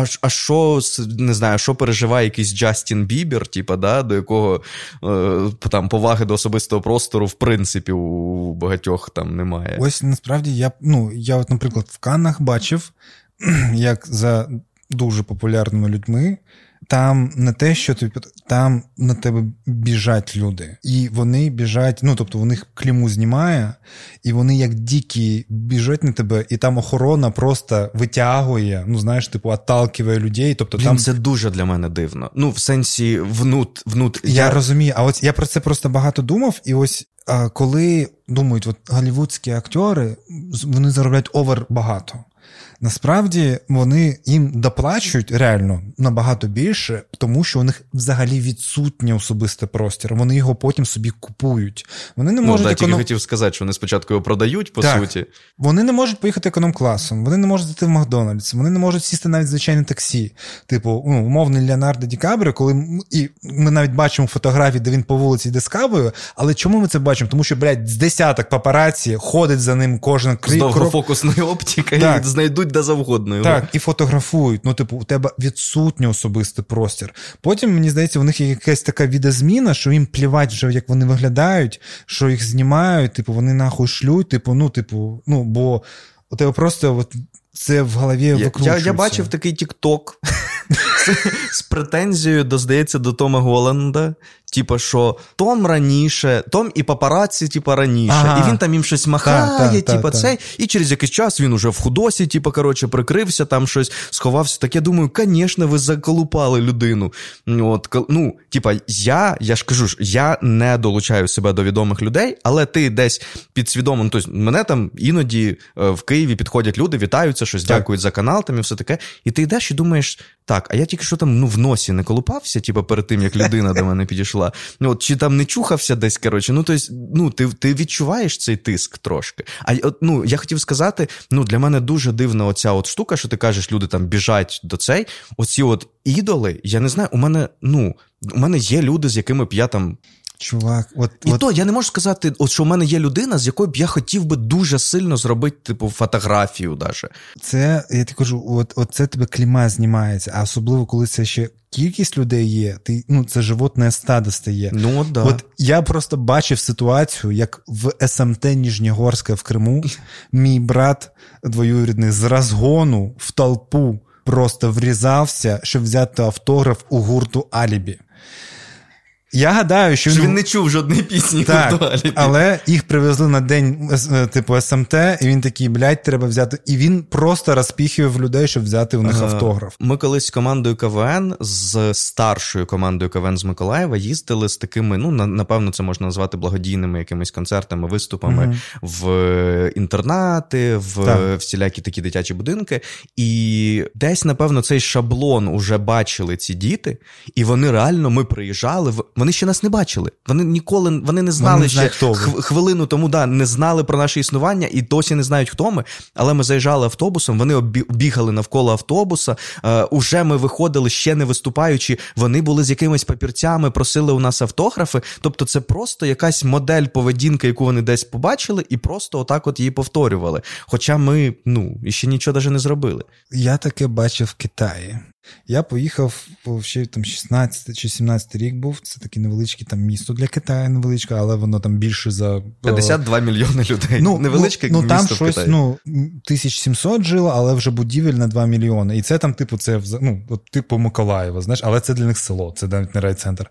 [0.00, 0.80] а, а що
[1.18, 4.62] не знаю, що переживає якийсь Джастін Бібер, типа, да, до якого
[5.04, 9.78] е, там поваги до особистого простору, в принципі, у багатьох там немає.
[9.80, 12.92] Ось насправді я, ну, я, от, наприклад, в Каннах бачив,
[13.74, 14.48] як за
[14.90, 16.38] дуже популярними людьми
[16.92, 18.12] там не те, що тобі
[18.48, 22.00] там на тебе біжать люди, і вони біжать.
[22.02, 23.74] Ну тобто, у них кліму знімає,
[24.22, 28.84] і вони як дикі біжать на тебе, і там охорона просто витягує.
[28.86, 30.54] Ну знаєш, типу, отталкиває людей.
[30.54, 32.30] Тобто Блін, там це дуже для мене дивно.
[32.34, 34.20] Ну, в сенсі, внут, внут.
[34.24, 37.06] Я, я розумію, а от я про це просто багато думав, і ось.
[37.52, 40.16] Коли думають, от голівудські актори
[40.64, 42.14] вони заробляють овер багато.
[42.84, 50.14] Насправді вони їм доплачують реально набагато більше, тому що у них взагалі відсутній особистий простір.
[50.14, 51.86] Вони його потім собі купують.
[52.16, 52.90] Вони не ну, можуть да, економ...
[52.90, 55.00] тільки хотів сказати, що вони спочатку його продають, по так.
[55.00, 55.26] суті.
[55.58, 59.28] Вони не можуть поїхати економ-класом, вони не можуть зайти в Макдональдс, вони не можуть сісти
[59.28, 60.34] навіть звичайне таксі.
[60.66, 65.16] Типу, ну, умовний Леонардо Ді Кабріо, коли і ми навіть бачимо фотографії, де він по
[65.16, 66.12] вулиці йде з кавою.
[66.36, 67.30] Але чому ми це бачимо?
[67.30, 70.56] Тому що, блядь, з десяток папараці ходить за ним кожен крик.
[70.56, 73.36] З довгофокусною оптикою знайдуть де завгодно.
[73.36, 73.44] Його.
[73.44, 74.64] Так, і фотографують.
[74.64, 77.14] Ну, типу, у тебе відсутній особистий простір.
[77.40, 81.06] Потім, мені здається, у них є якась така відозміна, що їм плівать вже, як вони
[81.06, 85.82] виглядають, що їх знімають, типу, вони нахуй шлють, типу, ну, типу, ну, бо
[86.30, 87.14] у тебе просто от
[87.52, 88.78] це в голові я, викручується.
[88.78, 90.20] Я, я бачив такий тікток
[91.52, 94.14] з претензією, до, здається, до Тома Голланда.
[94.52, 98.44] Типа, що Том раніше, Том і папараці, типа, раніше, ага.
[98.46, 101.78] і він там їм щось махає, типа, цей, і через якийсь час він уже в
[101.78, 104.58] худосі, типа, коротше, прикрився, там щось сховався.
[104.60, 107.12] Так я думаю, звісно, ви заколупали людину.
[107.46, 112.66] От, ну, типа, я я ж кажу, я не долучаю себе до відомих людей, але
[112.66, 117.64] ти десь підсвідомо, ну, тобто мене там іноді е, в Києві підходять люди, вітаються, щось
[117.64, 118.98] дякують за канал там і все таке.
[119.24, 122.04] І ти йдеш і думаєш, так, а я тільки що там ну, в носі не
[122.04, 124.52] колупався, типа, перед тим, як людина до мене підійшла вийшла.
[124.80, 126.52] Ну, от, Чи там не чухався десь, коротше.
[126.52, 129.44] Ну, тобто, ну, ти ти відчуваєш цей тиск трошки.
[129.64, 133.36] А ну, я хотів сказати: ну, для мене дуже дивна оця от штука, що ти
[133.36, 135.06] кажеш, люди там біжать до цей.
[135.36, 137.94] Оці от ідоли, я не знаю, у мене, ну,
[138.34, 139.98] у мене є люди, з якими б я там.
[140.38, 141.40] Чувак, от і от...
[141.40, 143.86] то я не можу сказати, от що в мене є людина, з якою б я
[143.86, 146.74] хотів би дуже сильно зробити, типу, фотографію.
[146.74, 147.08] Даже.
[147.40, 151.48] Це я ти кажу, от, от це тебе кліма знімається, а особливо коли це ще
[151.70, 154.70] кількість людей є, ти ну це животне стадо стає.
[154.72, 155.22] Ну да.
[155.22, 159.84] От я просто бачив ситуацію, як в СМТ Ніжнігорська в Криму
[160.32, 161.10] мій брат
[161.44, 167.98] двоюрідний з розгону в толпу просто врізався, щоб взяти автограф у гурту Алібі.
[169.34, 173.40] Я гадаю, що він, він не чув жодної пісні так, в Але їх привезли на
[173.40, 176.58] день е, типу СМТ, і він такий, блядь, треба взяти.
[176.66, 179.74] І він просто розпіхував людей, щоб взяти у них автограф.
[179.80, 185.10] Ми колись з командою КВН, з старшою командою КВН з Миколаєва, їздили з такими, ну,
[185.10, 191.38] напевно, це можна назвати благодійними якимись концертами, виступами mm в інтернати, в так.
[191.38, 192.80] всілякі такі дитячі будинки.
[193.16, 196.98] І десь, напевно, цей шаблон уже бачили ці діти,
[197.34, 198.90] і вони реально ми приїжджали.
[198.90, 200.10] в Вони ще нас не бачили.
[200.26, 202.42] Вони ніколи вони не знали вони не ще хто ви.
[202.42, 205.84] хвилину тому, да, не знали про наше існування і досі не знають, хто ми.
[206.14, 209.36] Але ми заїжджали автобусом, вони бігали навколо автобуса.
[209.64, 211.98] Е, уже ми виходили, ще не виступаючи.
[212.16, 215.02] Вони були з якимись папірцями, просили у нас автографи.
[215.20, 219.70] Тобто, це просто якась модель поведінки, яку вони десь побачили, і просто отак от її
[219.70, 220.42] повторювали.
[220.66, 223.04] Хоча ми ну і ще нічого навіть не зробили.
[223.30, 224.98] Я таке бачив в Китаї.
[225.46, 228.80] Я поїхав по ще там 16 чи 17 рік був.
[228.82, 233.20] Це таке невеличке там місто для Китаю, невеличке, але воно там більше за е, 52
[233.20, 234.00] мільйони людей.
[234.00, 235.48] Ну, Невеличке ну, місто там в щось Китаї.
[235.48, 238.96] ну 1700 жило, але вже будівель на 2 мільйони.
[238.96, 242.54] І це там, типу, це ну, от, типу Миколаєва, знаєш, але це для них село,
[242.56, 243.50] це навіть не райцентр.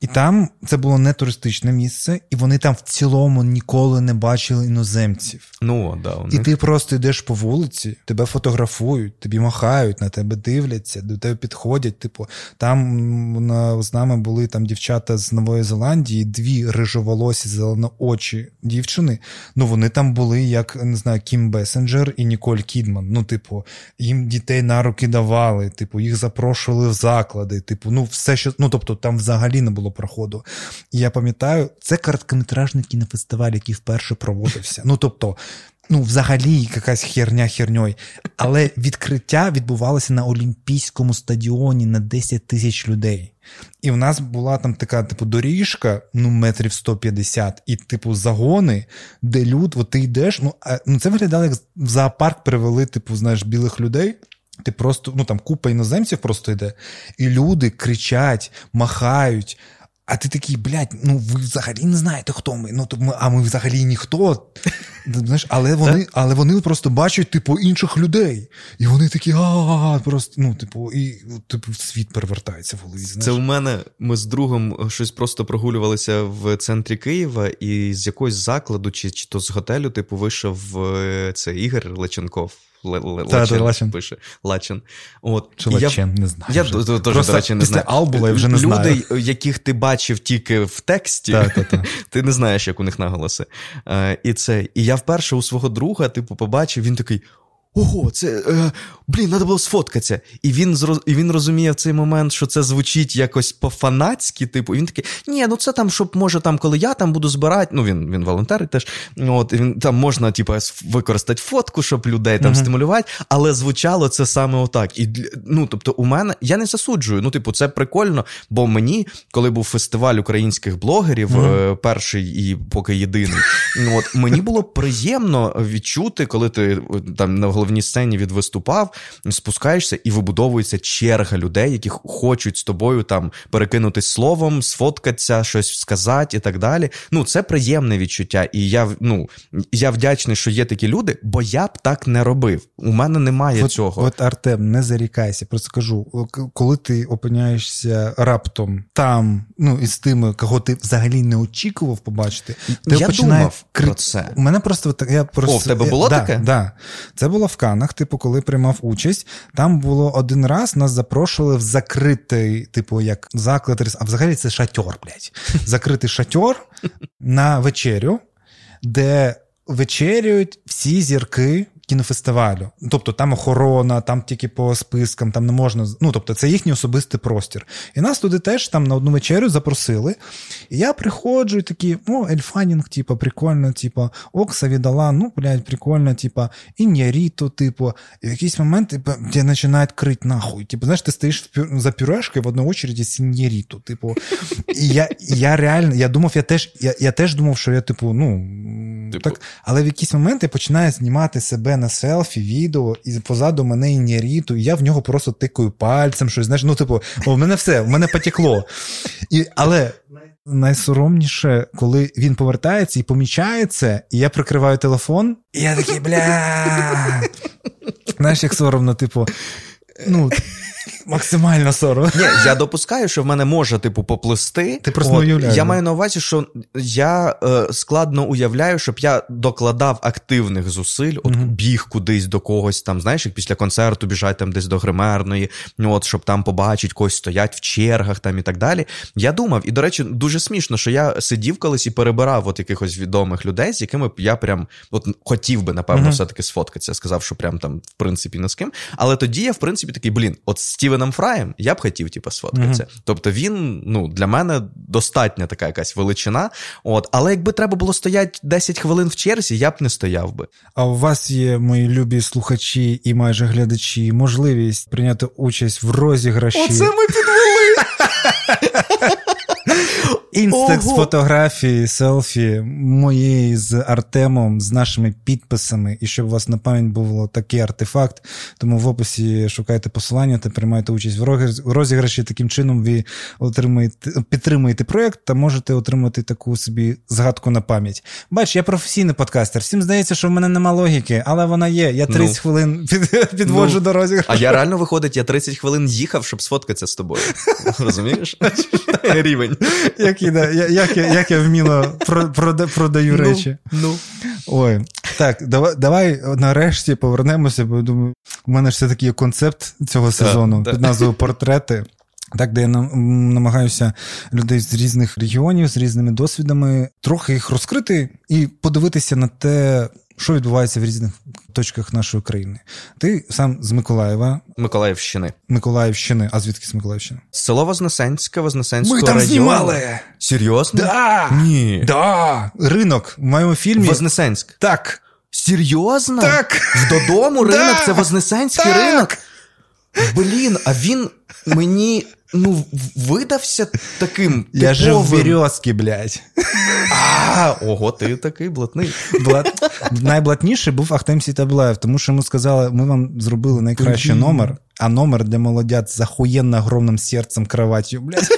[0.00, 4.66] І там це було не туристичне місце, і вони там в цілому ніколи не бачили
[4.66, 5.50] іноземців.
[5.62, 10.36] Ну, да, у І ти просто йдеш по вулиці, тебе фотографують, тобі махають, на тебе
[10.36, 11.98] дивляться, до тебе підходять.
[11.98, 19.18] Типу, там на, з нами були там дівчата з Нової Зеландії, дві рижоволосі, зеленоочі дівчини.
[19.54, 23.08] Ну вони там були як не знаю, Кім Бесенджер і Ніколь Кідман.
[23.10, 23.64] Ну, типу,
[23.98, 27.60] їм дітей на руки давали, типу, їх запрошували в заклади.
[27.60, 30.44] Типу, ну все, що ну тобто там взагалі не було проходу.
[30.92, 34.82] І я пам'ятаю, це короткометражний кінофестиваль, який вперше проводився.
[34.84, 35.36] Ну тобто.
[35.90, 37.94] Ну, взагалі, якась херня херньою.
[38.36, 43.32] Але відкриття відбувалося на Олімпійському стадіоні на 10 тисяч людей.
[43.82, 48.84] І в нас була там така, типу, доріжка, ну, метрів 150, і, типу, загони,
[49.22, 50.42] де люд, от ти йдеш.
[50.42, 54.14] Ну, а, ну це виглядало, як в зоопарк привели, типу, знаєш, білих людей.
[54.62, 56.72] Ти просто, ну там купа іноземців просто йде,
[57.18, 59.58] і люди кричать, махають.
[60.06, 62.72] А ти такий, блядь, ну ви взагалі не знаєте, хто ми.
[62.72, 64.46] Ну то ми, а ми взагалі ніхто.
[65.06, 68.48] Знаєш, але вони, але вони просто бачать, типу, інших людей.
[68.78, 73.00] І вони такі, а просто, ну, типу, і типу, світ перевертається в голові.
[73.00, 73.24] Знаєш?
[73.24, 78.34] Це у мене ми з другом щось просто прогулювалися в центрі Києва, і з якогось
[78.34, 82.52] закладу, чи, чи то з готелю, типу, вийшов е, це Ігор Леченков.
[82.86, 84.16] Л- Л- Лачин пише.
[84.44, 84.82] Лачин.
[85.22, 85.48] От.
[85.56, 86.52] Чи Лачен, не знаю.
[86.54, 87.84] Я теж, Просто до речі, не знаю.
[87.86, 89.02] Албула я вже не Люди, знаю.
[89.18, 91.36] яких ти бачив тільки в тексті,
[92.08, 93.46] ти не знаєш, як у них наголоси.
[93.88, 94.68] Е, і це.
[94.74, 97.22] І я вперше у свого друга, типу, побачив, він такий.
[97.78, 98.72] Ого, це е,
[99.08, 100.20] блін, треба було сфоткатися.
[100.42, 104.46] І він і він розуміє в цей момент, що це звучить якось по-фанатськи.
[104.46, 107.28] Типу, і він такий, ні, ну це там, щоб може, там, коли я там буду
[107.28, 107.70] збирати.
[107.74, 108.86] Ну він він волонтер теж.
[109.28, 112.60] От він там можна, типу, використати фотку, щоб людей там Мгм.
[112.60, 114.98] стимулювати, але звучало це саме отак.
[114.98, 115.08] І
[115.46, 117.22] ну, тобто, у мене я не засуджую.
[117.22, 122.96] Ну, типу, це прикольно, бо мені, коли був фестиваль українських блогерів, е, перший і поки
[122.96, 123.38] єдиний,
[123.80, 126.78] ну, от мені було приємно відчути, коли ти е,
[127.16, 128.92] там на головній сцені відвиступав,
[129.30, 136.36] спускаєшся і вибудовується черга людей, які хочуть з тобою там перекинутись словом, сфоткатися, щось сказати
[136.36, 136.90] і так далі.
[137.10, 138.48] Ну, це приємне відчуття.
[138.52, 139.28] І я ну
[139.72, 142.62] я вдячний, що є такі люди, бо я б так не робив.
[142.76, 144.04] У мене немає От, цього.
[144.04, 150.32] от Артем, не зарікайся, просто кажу, коли ти опиняєшся раптом там, ну і з тими,
[150.32, 154.32] кого ти взагалі не очікував побачити, ти Я починає думав про це.
[154.36, 156.38] У мене просто так, я просто О, в тебе було да, таке?
[156.38, 156.72] Да.
[157.14, 159.26] Це було в Канах, типу, коли приймав участь.
[159.54, 164.98] Там було один раз, нас запрошували в закритий, типу, як заклад, а взагалі це шатьор,
[165.02, 165.32] блядь.
[165.64, 166.56] Закритий шатьор
[167.20, 168.20] на вечерю,
[168.82, 172.70] де вечерюють всі зірки кінофестивалю.
[172.90, 175.86] Тобто там охорона, там тільки по спискам, там не можна.
[176.00, 177.66] Ну, тобто, це їхній особистий простір.
[177.94, 180.14] І нас туди теж там на одну вечерю запросили.
[180.70, 186.14] І я приходжу і такий, о, Ельфанінг, типа, прикольно, типа, Окса віддала, ну, блядь, прикольно,
[186.14, 187.92] типа, Ін'яріто, типу.
[188.22, 190.64] І в якийсь момент типу, тебе починають крити нахуй.
[190.64, 194.16] Типу, знаєш, ти стоїш за пюрешкою в одній очереді з Ін'яріто, типу.
[194.74, 198.12] І я, я реально, я думав, я теж, я, я теж думав, що я, типу,
[198.12, 198.48] ну,
[199.12, 199.30] Типу.
[199.30, 203.92] так, але в якийсь момент я починаю знімати себе на селфі, відео, і позаду мене
[203.92, 207.80] Ін'яріто, і я в нього просто тикаю пальцем, щось, знаєш, ну, типу, в мене все,
[207.80, 208.64] в мене потекло.
[209.30, 209.92] І, але
[210.46, 217.22] найсоромніше, коли він повертається і помічає це, і я прикриваю телефон, і я такий, бля.
[218.18, 219.26] Знаєш, як соромно, типу,
[220.06, 220.30] ну,
[221.06, 222.10] максимально соромно.
[222.16, 224.80] Ні, я допускаю, що в мене може, типу, поплисти.
[224.82, 228.98] Ти просто не От, уявляєш, Я маю на увазі, що я е, складно уявляю, щоб
[228.98, 231.48] я докладав активних зусиль, от Мгм.
[231.48, 235.92] біг кудись до когось, там, знаєш, як після концерту біжать там десь до гримерної, ну,
[235.92, 238.86] от, щоб там побачить когось стоять в чергах там і так далі.
[239.16, 242.98] Я думав, і до речі, дуже смішно, що я сидів колись і перебирав от якихось
[242.98, 246.10] відомих людей, з якими я прям от хотів би, напевно, Мгм.
[246.12, 246.94] все-таки сфоткатися.
[246.94, 248.72] Сказав, що прям там, в принципі, не з ким.
[248.96, 252.30] Але тоді я, в принципі, такий, блін, от з Стівеном Фраєм я б хотів, типу,
[252.30, 252.82] сфоткатися.
[252.82, 253.00] Mm-hmm.
[253.04, 256.50] Тобто він ну, для мене достатня така якась величина.
[256.84, 260.46] От, Але якби треба було стояти 10 хвилин в черзі, я б не стояв би.
[260.74, 266.58] А у вас є, мої любі слухачі і майже глядачі, можливість прийняти участь в розіграші.
[266.58, 267.85] Оце ми підвели!
[270.32, 276.84] Інстекс фотографії, селфі моєї з Артемом, з нашими підписами, і щоб у вас на пам'ять
[276.84, 278.24] було такий артефакт.
[278.58, 282.22] Тому в описі шукайте посилання та приймайте участь в розіграші.
[282.22, 283.04] Таким чином ви
[283.38, 288.04] отримуєте, підтримуєте проєкт та можете отримати таку собі згадку на пам'ять.
[288.30, 289.62] Бач, я професійний подкастер.
[289.62, 291.92] Всім здається, що в мене нема логіки, але вона є.
[291.92, 294.28] Я 30 ну, хвилин під, підводжу ну, до розіграшу.
[294.32, 297.22] А я реально виходить, я 30 хвилин їхав, щоб сфоткатися з тобою.
[297.78, 298.35] Розумієш?
[299.02, 299.56] Рівень.
[300.70, 301.92] Як, я, як я вміло
[302.74, 303.56] продаю ну, речі.
[303.72, 303.96] Ну.
[304.46, 304.80] Ой,
[305.18, 308.14] так, давай давай нарешті повернемося, бо думаю,
[308.46, 311.84] у мене ж все таки є концепт цього сезону під назвою Портрети.
[312.38, 313.92] Так, де я намагаюся
[314.32, 320.34] людей з різних регіонів, з різними досвідами, трохи їх розкрити і подивитися на те, що
[320.34, 321.12] відбувається в різних
[321.52, 322.60] точках нашої країни.
[322.98, 324.40] Ти сам з Миколаєва.
[324.56, 325.32] Миколаївщини.
[325.48, 326.30] Миколаївщини.
[326.32, 327.20] А звідки з Миколаївщини?
[327.30, 329.32] Село Вознесенське, Вознесенського Ми там району.
[329.34, 329.98] знімали!
[330.18, 330.80] Серйозно?
[330.80, 331.28] Да!
[331.30, 331.84] Ні.
[331.86, 332.50] Да!
[332.60, 333.88] Ринок в моєму фільмі.
[333.88, 334.52] Вознесенськ.
[334.58, 335.02] Так.
[335.30, 336.22] Серйозно?
[336.22, 336.60] Так.
[336.90, 339.18] Додому ринок, це Вознесенський ринок.
[340.14, 341.10] Блін, а він
[341.46, 342.64] мені ну,
[342.96, 343.66] видався
[343.98, 344.46] таким.
[344.52, 345.24] Я жив в типовим.
[345.24, 346.22] Березці, блядь.
[347.36, 348.92] А, ого, ти такий блатний.
[349.20, 349.72] Блат...
[350.02, 354.20] Найблатніший був Ахтем Сітаблаєв, тому що ми сказали, ми вам зробили найкращий Блін.
[354.20, 358.28] номер, а номер для молодят з охуєнно огромним серцем кроватью, блядь.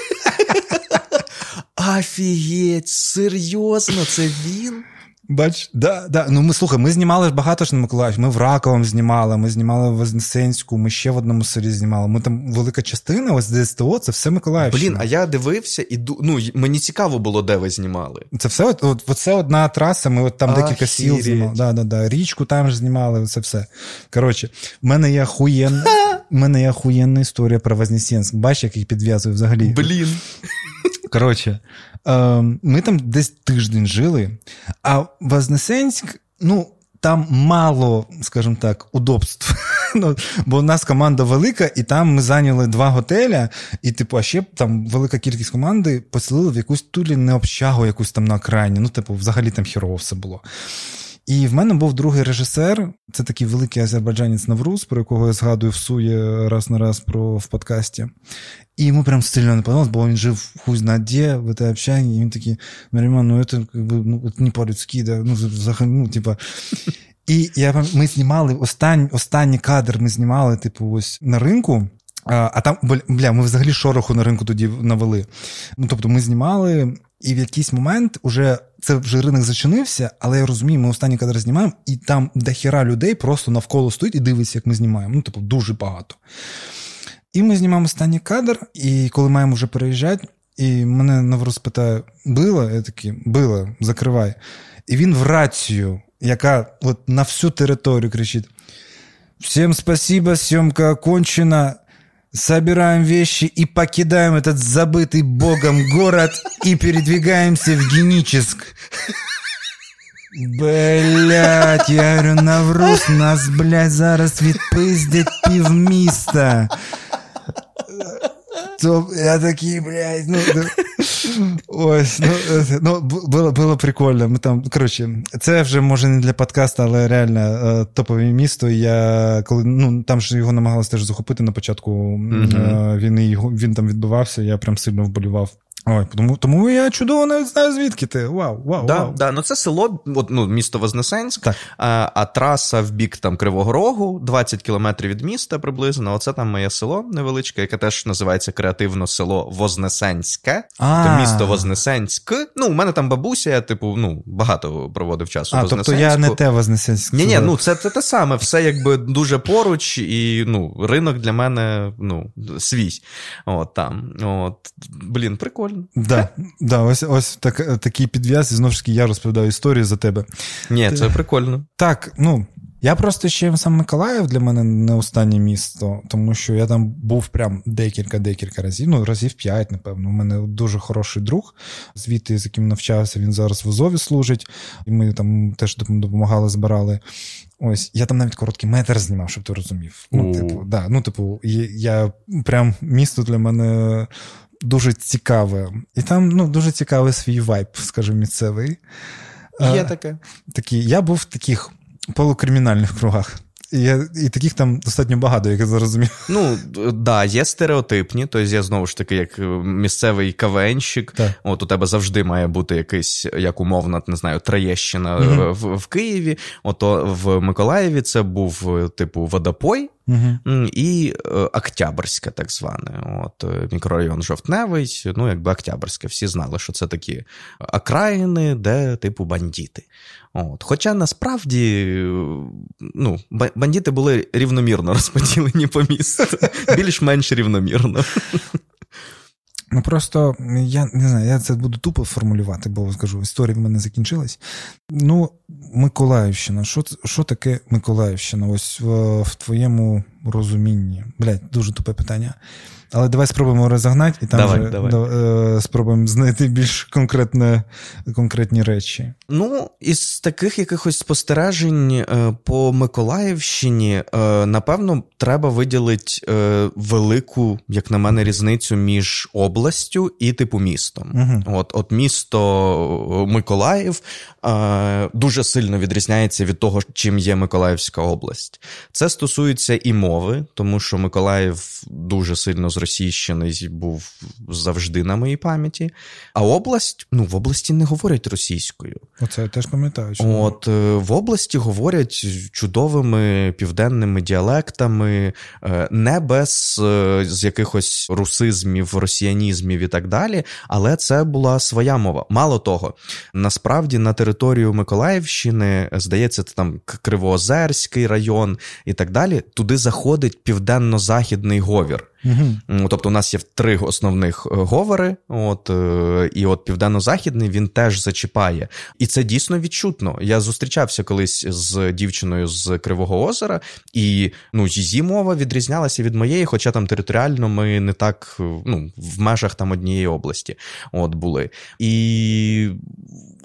[1.98, 4.82] Офігеть, серйозно, це він?
[5.30, 6.26] Бач, да, да.
[6.30, 8.20] Ну ми слухай, ми знімали ж багато ж на Миколаїв.
[8.20, 12.08] Ми в Раковому знімали, ми знімали в Вознесенську, ми ще в одному селі знімали.
[12.08, 14.90] Ми там велика частина, ось ДСТО, це все Миколаївщина.
[14.90, 18.22] Блін, а я дивився і ну, мені цікаво було, де ви знімали.
[18.38, 21.24] Це все от, от, от це одна траса, ми от там декілька сіл Охереть.
[21.24, 21.52] знімали.
[21.56, 22.08] Да, да, да.
[22.08, 23.66] Річку там ж знімали, це все.
[24.10, 24.50] Коротше,
[24.82, 25.84] в мене є охуєнна,
[26.30, 28.34] в мене є охуєнна історія про Вознесенськ.
[28.34, 29.68] Бач, як їх підв'язую взагалі.
[29.68, 30.08] Блін.
[31.10, 31.58] Коротше,
[32.06, 34.30] е, ми там десь тиждень жили,
[34.82, 36.66] а Вознесенськ, ну.
[37.00, 39.54] Там мало, скажімо так, удобств.
[39.94, 43.48] ну, бо у нас команда велика, і там ми зайняли два готеля,
[43.82, 48.12] і, типу, а ще там велика кількість команди поселили в якусь тулі не общагу, якусь
[48.12, 48.80] там на окраїні.
[48.80, 50.40] Ну, типу, взагалі там хірово все було.
[51.27, 55.71] І в мене був другий режисер, це такий великий азербайджанець Навруз, про якого я згадую
[55.71, 58.07] в сує раз на раз про в подкасті.
[58.77, 62.15] І йому прям сильно не подобалось, бо він жив хуй зна де, в этой общаге,
[62.15, 62.57] і він такий,
[62.91, 66.37] Наріман, ну це как бы, ну, это не по-людськи, да, ну, взагалі, ну, типа.
[67.27, 71.87] І я, пам- ми знімали останній, останній кадр ми знімали, типу, ось на ринку.
[72.25, 75.25] А, а там, бля, бля, ми взагалі шороху на ринку тоді навели.
[75.77, 80.46] Ну, тобто, ми знімали, і в якийсь момент уже це вже ринок зачинився, але я
[80.46, 84.66] розумію, ми останній кадр знімаємо, і там дохіра людей просто навколо стоїть і дивиться, як
[84.66, 85.14] ми знімаємо.
[85.14, 86.14] Ну, типу, дуже багато.
[87.32, 92.70] І ми знімаємо останній кадр, і коли маємо вже переїжджати, і мене Навроз питає: било?
[92.70, 94.34] Я такий, било, закривай.
[94.86, 98.48] І він в рацію, яка от на всю територію кричить:
[99.40, 101.74] Всем спасибо, съемка окончена.
[102.33, 106.31] Собираем вещи и покидаем этот забытый богом город
[106.63, 108.75] и передвигаемся в Геническ.
[110.57, 116.69] Блять, я говорю, Навруз, нас, блядь, зараз відпиздять півміста.
[118.81, 120.63] То я такий, блядь, ну, ну,
[121.68, 122.26] Ось, ну,
[122.56, 124.28] е, ну, було, було прикольно.
[124.28, 125.10] Ми там, коротше,
[125.40, 128.70] це вже може не для подкасту, але реально е, топове місто.
[128.70, 132.56] Я коли ну там ж його намагалися теж захопити на початку Мгм.
[132.56, 133.36] е, війни.
[133.36, 135.50] Він там відбувався, Я прям сильно вболівав.
[135.90, 138.26] Ой, тому, тому я чудово навіть знаю, звідки ти.
[138.26, 139.14] Вау, вау, Да, вау.
[139.16, 141.56] да, ну це село, от, ну, місто Вознесенськ, Так.
[141.78, 146.14] а, а траса в бік там Кривого Рогу, 20 кілометрів від міста приблизно.
[146.14, 150.64] Оце там моє село невеличке, яке теж називається креативно село Вознесенське.
[150.78, 151.04] А.
[151.04, 152.32] То місто Вознесенськ.
[152.56, 156.30] Ну, у мене там бабуся, я, типу, ну, багато проводив часу А, тобто я не
[156.30, 157.12] те Вознесенськ.
[157.12, 161.32] Ні, ні, ну це, це те саме, все якби дуже поруч, і ну, ринок для
[161.32, 162.90] мене ну, свій.
[163.46, 164.12] От там.
[164.22, 164.56] От,
[165.02, 165.77] блін, прикольно.
[165.96, 166.28] Да,
[166.60, 170.24] да, ось ось так, такий підв'яз, і знову ж таки я розповідаю історію за тебе.
[170.70, 171.64] Ні, це прикольно.
[171.76, 172.46] Так, ну,
[172.80, 177.28] Я просто ще сам Миколаїв для мене не останнє місто, тому що я там був
[177.28, 178.88] прям декілька-декілька разів.
[178.88, 180.08] Ну, разів п'ять, напевно.
[180.08, 181.54] У мене дуже хороший друг,
[181.94, 184.46] звідти, з яким навчався, він зараз в Азові служить,
[184.86, 187.00] і ми там теж допомагали, збирали.
[187.60, 190.06] Ось, я там навіть короткий метр знімав, щоб ти розумів.
[190.12, 192.12] Ну, типу, да, ну, типу, я
[192.44, 194.06] прям місто для мене
[194.60, 195.72] дуже цікаве.
[195.94, 198.78] І там ну, дуже цікавий свій вайб, скажімо, місцевий.
[199.74, 200.18] Є таке.
[200.54, 201.70] Такі, Я був в таких
[202.14, 203.40] полукримінальних кругах.
[203.72, 203.92] І
[204.24, 206.26] і таких там достатньо багато, як я зрозумів.
[206.28, 206.58] Ну,
[206.92, 211.12] да, є стереотипні, тобто я знову ж таки, як місцевий кавенщик.
[211.12, 211.32] Так.
[211.42, 215.86] От у тебе завжди має бути якийсь, як умовно, не знаю, Троєщина mm в, в
[215.86, 216.38] Києві.
[216.62, 219.90] Ото в Миколаєві це був, типу, водопой.
[220.08, 220.68] Uh-huh.
[220.72, 223.22] І е, Октябрьська, так зване.
[223.24, 226.08] От е, мікрорайон Жовтневий, ну якби Октябрьська.
[226.08, 227.24] Всі знали, що це такі
[227.72, 229.82] окраїни, де, типу, бандіти.
[230.42, 230.62] От.
[230.64, 231.94] Хоча насправді
[232.80, 233.20] ну,
[233.54, 236.38] бандити були рівномірно розподілені по місту,
[236.76, 238.04] більш-менш рівномірно.
[239.70, 243.78] Ну просто я не знаю, я це буду тупо формулювати, бо скажу, історія в мене
[243.78, 244.38] закінчилась.
[244.90, 245.30] Ну,
[245.74, 246.64] Миколаївщина.
[246.64, 248.46] Що що таке Миколаївщина?
[248.46, 251.04] Ось в, в твоєму розумінні?
[251.18, 252.34] Блять, дуже тупе питання.
[252.92, 254.92] Але давай спробуємо розогнати і там давай, вже давай.
[255.56, 257.62] Е, спробуємо знайти більш конкретне,
[258.14, 259.12] конкретні речі.
[259.28, 266.12] Ну, із таких якихось спостережень е, по Миколаївщині, е, напевно, треба виділити
[266.76, 271.10] велику, як на мене, різницю між областю і типу містом.
[271.14, 271.58] Угу.
[271.58, 274.00] От, От місто Миколаїв
[275.14, 278.60] дуже сильно відрізняється від того, чим є Миколаївська область.
[278.92, 284.12] Це стосується і мови, тому що Миколаїв дуже сильно зросійщений був
[284.48, 285.90] завжди на моїй пам'яті.
[286.34, 288.96] А область, ну, в області не говорять російською.
[289.20, 290.14] Оце я теж пам'ятаю.
[290.14, 298.06] Що От е, в області говорять чудовими південними діалектами, е, не без е, з якихось
[298.10, 300.42] русизмів, росіянізмів і так далі.
[300.68, 302.26] Але це була своя мова.
[302.30, 302.94] Мало того,
[303.34, 309.42] насправді на територію Миколаївщини, здається, це там Кривоозерський район і так далі.
[309.54, 312.04] Туди заходить південно-західний говір.
[312.24, 312.88] Угу.
[312.90, 318.02] Тобто, у нас є три основних е, говори, от е, і от південно-західний він теж
[318.02, 318.68] зачіпає.
[318.98, 320.18] І це дійсно відчутно.
[320.22, 323.60] Я зустрічався колись з дівчиною з Кривого Озера,
[323.92, 329.20] і ну, її мова відрізнялася від моєї, хоча там територіально ми не так ну, в
[329.20, 330.56] межах там однієї області
[330.92, 331.50] от були.
[331.78, 332.70] І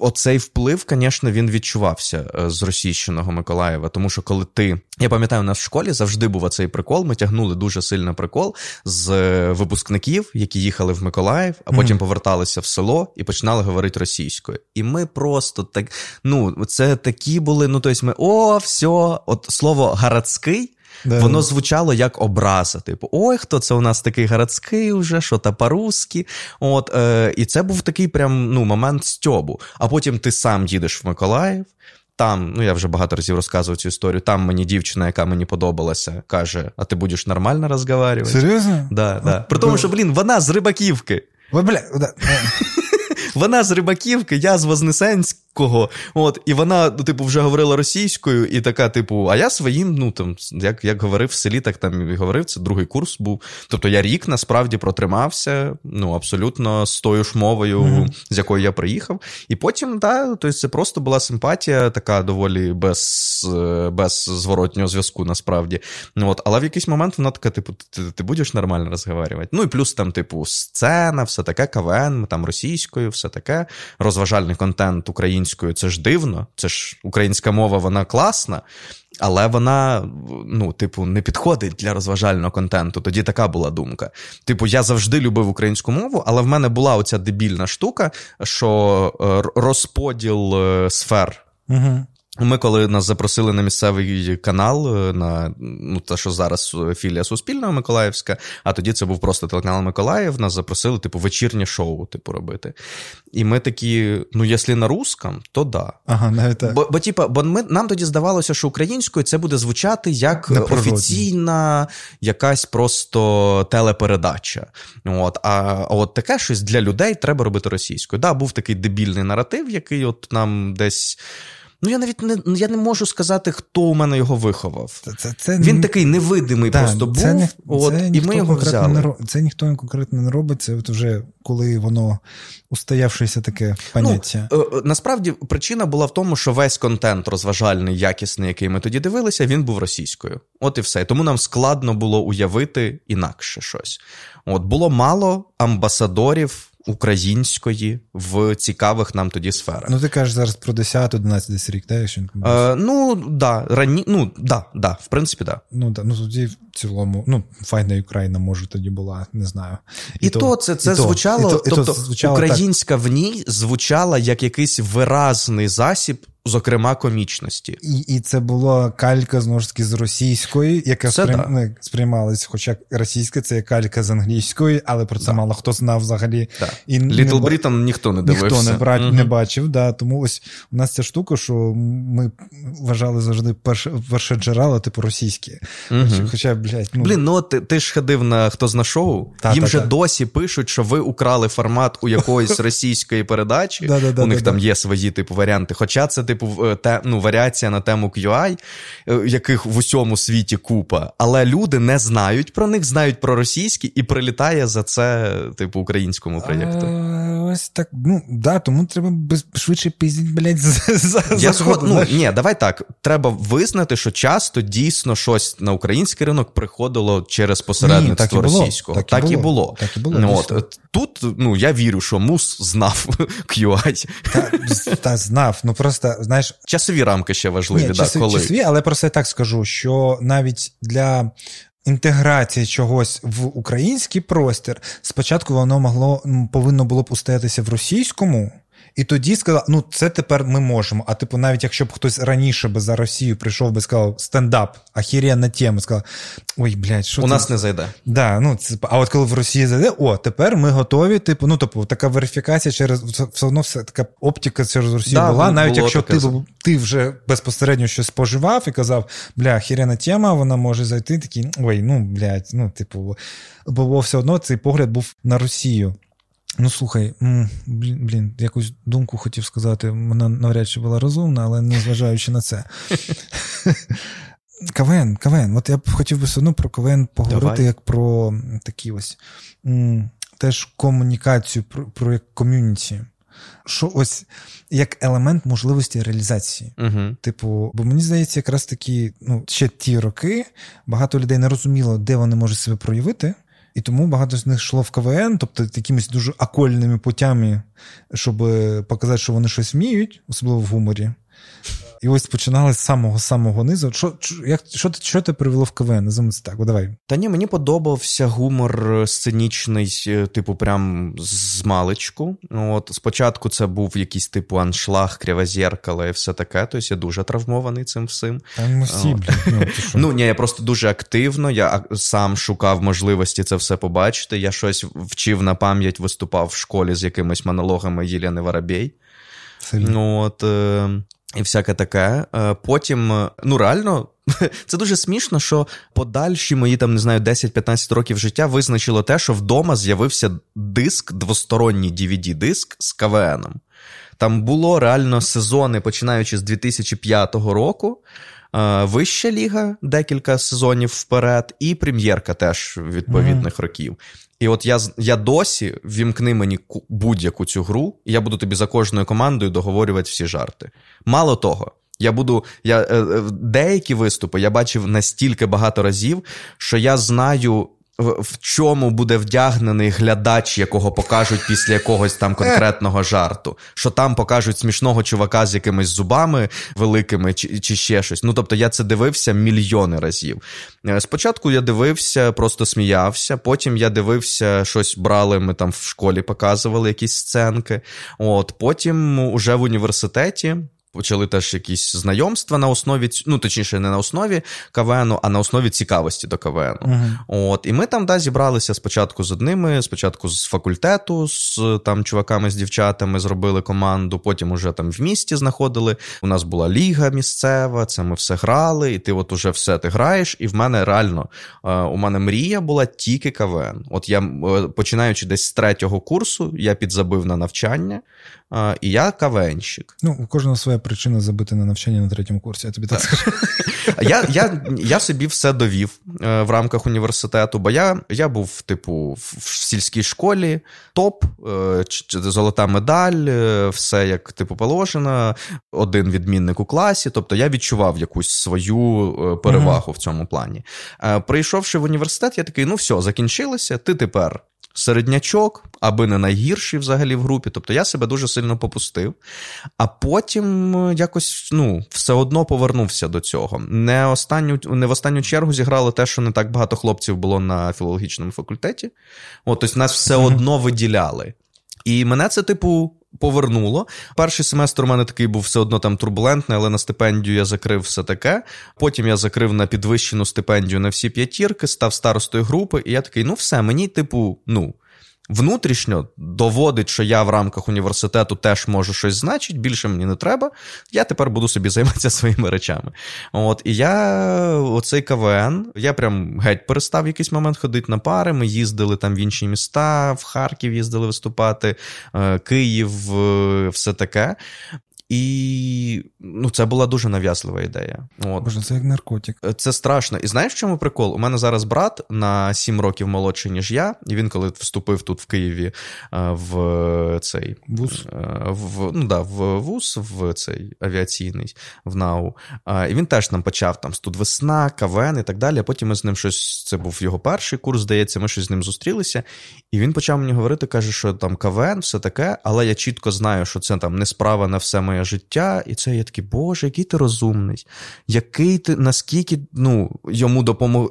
[0.03, 3.89] оцей вплив, звісно, він відчувався е, з російщеного Миколаєва.
[3.89, 4.81] Тому що коли ти.
[4.99, 7.05] Я пам'ятаю, у нас в школі завжди був оцей прикол.
[7.05, 9.09] Ми тягнули дуже сильно прикол з
[9.51, 11.99] випускників, які їхали в Миколаїв, а потім mm-hmm.
[11.99, 14.59] поверталися в село і починали говорити російською.
[14.75, 15.91] І ми просто так.
[16.23, 17.67] Ну, це такі були.
[17.67, 18.87] Ну, тобто ми о, все,
[19.25, 20.73] от слово «гарадський»
[21.05, 21.19] Да.
[21.19, 22.79] Воно звучало як образа.
[22.79, 26.27] Типу, ой, хто це у нас такий городський уже, що та по-русски.
[26.59, 29.59] От, е, І це був такий прям ну, момент стьобу.
[29.79, 31.65] А потім ти сам їдеш в Миколаїв.
[32.15, 34.21] Там, ну я вже багато разів розказував цю історію.
[34.21, 38.41] Там мені дівчина, яка мені подобалася, каже: А ти будеш нормально розговаривати?
[38.41, 38.87] Серйозно?
[38.91, 39.39] Да, да.
[39.39, 41.23] При тому, що, блін, вона з Рибаківки.
[41.51, 41.81] Бля.
[43.35, 45.89] Вона з Рибаківки, я з Вознесенська кого.
[46.13, 50.11] От, І вона, ну, типу, вже говорила російською, і така, типу, а я своїм, ну
[50.11, 53.41] там, як як говорив в селі, так там і говорив, це другий курс був.
[53.69, 58.07] Тобто я рік насправді протримався, ну, абсолютно з тою ж мовою, mm-hmm.
[58.29, 59.19] з якою я приїхав.
[59.47, 63.23] І потім, да, тобто це просто була симпатія, така доволі без
[63.91, 65.79] без зворотнього зв'язку, насправді.
[66.15, 69.49] Ну, от, Але в якийсь момент вона така, типу, ти, ти будеш нормально розговорювати.
[69.51, 73.65] Ну і плюс там, типу, сцена, все таке, КВН, там російською, все таке,
[73.99, 75.73] розважальний контент український українською.
[75.73, 78.61] Це ж дивно, це ж українська мова, вона класна,
[79.19, 80.09] але вона,
[80.47, 83.01] ну, типу, не підходить для розважального контенту.
[83.01, 84.11] Тоді така була думка.
[84.45, 88.11] Типу, я завжди любив українську мову, але в мене була оця дебільна штука,
[88.43, 91.45] що е, розподіл е, сфер.
[91.69, 92.05] Угу.
[92.39, 97.73] Ми, коли нас запросили на місцевий канал, е, на ну те, що зараз філія Суспільного
[97.73, 102.73] Миколаївська, а тоді це був просто телеканал Миколаїв, нас запросили, типу, вечірнє шоу, типу, робити.
[103.31, 105.93] І ми такі: ну, якщо на русском, то да.
[106.05, 106.73] Ага, навіть так.
[106.73, 111.87] Бо, бо, типу, бо ми, нам тоді здавалося, що українською це буде звучати як офіційна
[112.21, 114.67] якась просто телепередача.
[115.05, 118.19] От, А от таке щось для людей треба робити російською.
[118.19, 121.17] Да, був такий дебільний наратив, який от нам десь
[121.83, 125.01] Ну, я навіть не я не можу сказати, хто у мене його виховав.
[125.03, 127.17] Це, це, це Він такий невидимий да, просто був.
[127.17, 128.87] Це, от, це і ми його взяли.
[128.87, 130.61] Не, це ніхто конкретно не робить.
[130.61, 132.19] Це от вже коли воно
[132.69, 134.47] устоявшееся таке поняття.
[134.51, 139.45] Ну, Насправді причина була в тому, що весь контент розважальний, якісний, який ми тоді дивилися,
[139.45, 140.39] він був російською.
[140.59, 141.05] От і все.
[141.05, 143.99] Тому нам складно було уявити інакше щось.
[144.45, 149.89] От було мало амбасадорів української в цікавих нам тоді сферах.
[149.89, 151.99] Ну, ти кажеш зараз про 10-11 рік, так?
[151.99, 154.03] Якщо е, Ну, да, рані...
[154.07, 155.59] ну, да, да, в принципі, да.
[155.71, 159.77] Ну, да, ну тоді в цілому, ну, файна Україна, може, тоді була, не знаю.
[160.19, 163.03] І, і то, то це це і звучало, то, тобто то звучало українська так.
[163.03, 167.77] в ній звучала як якийсь виразний засіб зокрема комічності.
[167.81, 171.43] І і це була калька знову ж таки з російської, яка сприйм...
[171.49, 175.33] Ну, сприймалась, хоча російська це калька з англійської, але про це да.
[175.33, 176.49] мало хто знав взагалі.
[176.59, 176.69] Да.
[176.87, 177.49] І Little не...
[177.49, 178.55] Britain ніхто не дивився.
[178.55, 178.99] Ніхто не бра...
[178.99, 179.15] угу.
[179.15, 179.69] не бачив.
[179.69, 179.91] Да.
[179.91, 182.31] Тому ось у нас ця штука, що ми
[182.79, 185.59] вважали завжди перше, перше джерела, типу російські.
[185.91, 186.27] Угу.
[186.31, 187.03] Хоча, блядь, ну...
[187.03, 189.85] Блін, ну ти, ти ж ходив на хто зна шоу, та, їм та, же та.
[189.85, 193.89] досі пишуть, що ви украли формат у якоїсь російської передачі.
[194.17, 195.73] У них там є свої типу варіанти.
[195.73, 198.57] Хоча це типу, е, те, ну, варіація на тему QI,
[199.07, 203.87] е, яких в усьому світі купа, але люди не знають про них, знають про російські,
[203.87, 206.87] і прилітає за це, типу, українському проєкту.
[207.53, 209.11] Ось так, ну да, тому треба
[209.53, 210.57] швидше піздіть, блядь,
[210.87, 211.79] за Я згод...
[211.83, 212.83] ну, Ні, давай так.
[213.01, 219.01] Треба визнати, що часто дійсно щось на український ринок приходило через посередництво ні, так російського.
[219.01, 219.75] Так, так і було.
[219.79, 220.19] Так і було.
[220.19, 223.05] Ну, от, Тут ну, я вірю, що мус знав
[223.47, 224.07] QI.
[224.33, 225.61] Та, та знав.
[225.63, 226.59] Ну просто, знаєш.
[226.65, 227.81] Часові рамки ще важливі.
[227.81, 228.39] Ні, да, часові, коли?
[228.39, 231.31] часові, але просто я так скажу, що навіть для.
[231.85, 238.51] Інтеграції чогось в український простір спочатку воно могло повинно було б устоятися в російському,
[238.95, 241.03] і тоді сказала: ну це тепер ми можемо.
[241.07, 245.49] А типу, навіть якщо б хтось раніше би за Росію прийшов би сказав стендап, ахіренна
[245.49, 246.03] тема, сказав,
[246.57, 247.29] ой, блядь, що у це?
[247.29, 247.87] нас не зайде.
[248.05, 251.19] Да, ну це а от коли в Росії зайде, о, тепер ми готові.
[251.19, 255.51] Типу, ну тобто така верифікація через все одно все така оптика через Росію да, була.
[255.51, 256.19] Навіть якщо ти
[256.63, 261.19] ти вже безпосередньо щось споживав і казав, бля, ахірена тема, вона може зайти.
[261.19, 263.17] Такий, ой, ну блядь, ну типу,
[263.67, 265.95] бо все одно цей погляд був на Росію.
[266.57, 267.13] Ну, слухай,
[267.65, 272.41] блін, блін, якусь думку хотів сказати, вона навряд чи була розумна, але не зважаючи на
[272.41, 272.63] це.
[274.73, 275.57] КВН, КВН.
[275.57, 277.65] От я б хотів би все одно про КВН поговорити Давай.
[277.65, 278.33] як про
[278.63, 279.17] такі ось
[280.37, 283.01] теж комунікацію, про, про як ком'юніті.
[283.65, 284.25] Що ось
[284.69, 286.73] як елемент можливості реалізації.
[286.77, 290.45] uh Типу, бо мені здається, якраз такі, ну, ще ті роки
[290.87, 293.33] багато людей не розуміло, де вони можуть себе проявити.
[293.73, 297.61] І тому багато з них йшло в КВН, тобто якимись дуже окольними путями,
[298.13, 298.37] щоб
[298.87, 301.11] показати, що вони щось вміють, особливо в гуморі.
[302.03, 303.91] І ось починали з самого самого низу.
[303.91, 304.13] Що
[304.47, 306.05] як, що, що ти привело в КВН?
[306.05, 306.95] Називаємо це так, давай.
[307.07, 312.37] Та ні, мені подобався гумор сценічний, е, типу, прям з маличку.
[312.51, 316.67] От Спочатку це був якийсь типу аншлаг, кривозеркало і все таке.
[316.71, 318.41] Тобто я дуже травмований цим всім.
[318.55, 321.51] Та ми всі, блін, ну, ну ні, я просто дуже активно.
[321.51, 324.37] Я сам шукав можливості це все побачити.
[324.37, 328.93] Я щось вчив на пам'ять, виступав в школі з якимись монологами Єлени Воробей.
[329.73, 330.89] Ну, от, е,
[331.35, 332.25] і всяке таке.
[332.35, 334.07] Е, потім, е, ну реально,
[334.65, 339.33] це дуже смішно, що подальші мої там не знаю 10-15 років життя визначило те, що
[339.33, 343.53] вдома з'явився диск, двосторонній dvd диск з КВНом.
[344.17, 348.01] Там було реально сезони, починаючи з 2005 року.
[348.55, 353.61] Е, вища ліга декілька сезонів вперед, і прем'єрка теж відповідних mm-hmm.
[353.61, 353.97] років.
[354.43, 358.67] І от я я досі вімкни мені будь-яку цю гру, і я буду тобі за
[358.67, 360.71] кожною командою договорювати всі жарти.
[361.05, 362.43] Мало того, я буду.
[362.63, 366.23] Я, е, е, Деякі виступи я бачив настільки багато разів,
[366.57, 367.69] що я знаю
[367.99, 373.57] в чому буде вдягнений глядач, якого покажуть після якогось там конкретного жарту.
[373.73, 378.23] Що там покажуть смішного чувака з якимись зубами великими, чи чи ще щось.
[378.23, 380.41] Ну тобто я це дивився мільйони разів.
[380.87, 383.37] Е, спочатку я дивився, просто сміявся.
[383.37, 385.39] Потім я дивився, щось брали.
[385.39, 387.81] Ми там в школі показували якісь сценки.
[388.17, 390.57] От потім уже в університеті
[390.93, 394.41] почали теж якісь знайомства на основі, ну точніше, не на основі
[394.71, 396.79] КВНу, а на основі цікавості до КВНу.
[396.81, 397.17] Uh-huh.
[397.27, 402.49] От, І ми там да, зібралися спочатку з одними, спочатку з факультету, з там чуваками,
[402.49, 405.95] з дівчатами зробили команду, потім уже там в місті знаходили.
[406.21, 409.89] У нас була ліга місцева, це ми все грали, і ти от уже все ти
[409.89, 410.35] граєш.
[410.39, 411.29] І в мене реально
[411.65, 413.85] е, у мене мрія була тільки КВН.
[413.89, 418.01] От я е, починаючи десь з третього курсу, я підзабив на навчання,
[418.81, 419.97] і я КВНщик.
[420.03, 422.67] Ну, у кожного своя причина забити на навчання на третьому курсі.
[422.67, 423.31] Я тобі так скажу.
[424.01, 425.89] Я я, я собі все довів
[426.21, 430.59] е, в рамках університету, бо я я був, типу, в сільській школі,
[430.93, 435.35] топ, е, золота медаль, е, все як типу положено,
[435.71, 437.09] один відмінник у класі.
[437.09, 439.95] Тобто я відчував якусь свою перевагу mm-hmm.
[439.95, 440.65] в цьому плані.
[441.27, 444.39] Прийшовши в університет, я такий: ну все, закінчилося, ти тепер
[444.73, 447.49] середнячок, аби не найгірший взагалі в групі.
[447.49, 449.13] Тобто я себе дуже сильно попустив,
[449.77, 453.59] а потім е, якось ну, все одно повернувся до цього.
[453.59, 457.73] Не останню, не в останню чергу зіграло те, що не так багато хлопців було на
[457.73, 458.91] філологічному факультеті.
[459.45, 461.33] От, Тобто нас все одно виділяли.
[461.85, 462.93] І мене це, типу,
[463.23, 463.87] повернуло.
[464.15, 467.81] Перший семестр у мене такий був все одно там турбулентний, але на стипендію я закрив
[467.81, 468.43] все таке.
[468.79, 473.23] Потім я закрив на підвищену стипендію на всі п'ятірки, став старостою групи, і я такий,
[473.23, 474.73] ну все, мені, типу, ну
[475.29, 480.51] внутрішньо доводить, що я в рамках університету теж можу щось значить, більше мені не треба.
[480.91, 482.91] Я тепер буду собі займатися своїми речами.
[483.33, 484.25] От, І я
[484.57, 488.33] оцей КВН, я прям геть перестав в якийсь момент ходити на пари.
[488.33, 491.75] Ми їздили там в інші міста, в Харків їздили виступати,
[492.15, 494.35] е, Київ, е, все таке.
[495.13, 498.07] І ну, це була дуже нав'язлива ідея.
[498.19, 498.43] От.
[498.43, 499.37] Боже, це як наркотик.
[499.45, 500.17] Е, це страшно.
[500.17, 501.13] І знаєш, в чому прикол?
[501.13, 505.21] У мене зараз брат на 7 років молодший, ніж я, і він, коли вступив тут
[505.21, 505.71] в Києві е,
[506.31, 511.55] в цей вуз, е, в, ну, да, в вуз, в цей авіаційний,
[511.85, 512.35] в НАУ.
[512.89, 515.59] І він теж нам почав там студвесна, КВН і так далі.
[515.59, 516.63] А потім ми з ним щось.
[516.63, 519.23] Це був його перший курс, здається, ми щось з ним зустрілися.
[519.71, 523.45] І він почав мені говорити, каже, що там КВН, все таке, але я чітко знаю,
[523.45, 526.83] що це там не справа на все моє життя, і це я такий, Боже, який
[526.83, 527.65] ти розумний,
[528.07, 530.43] який ти, наскільки ну, йому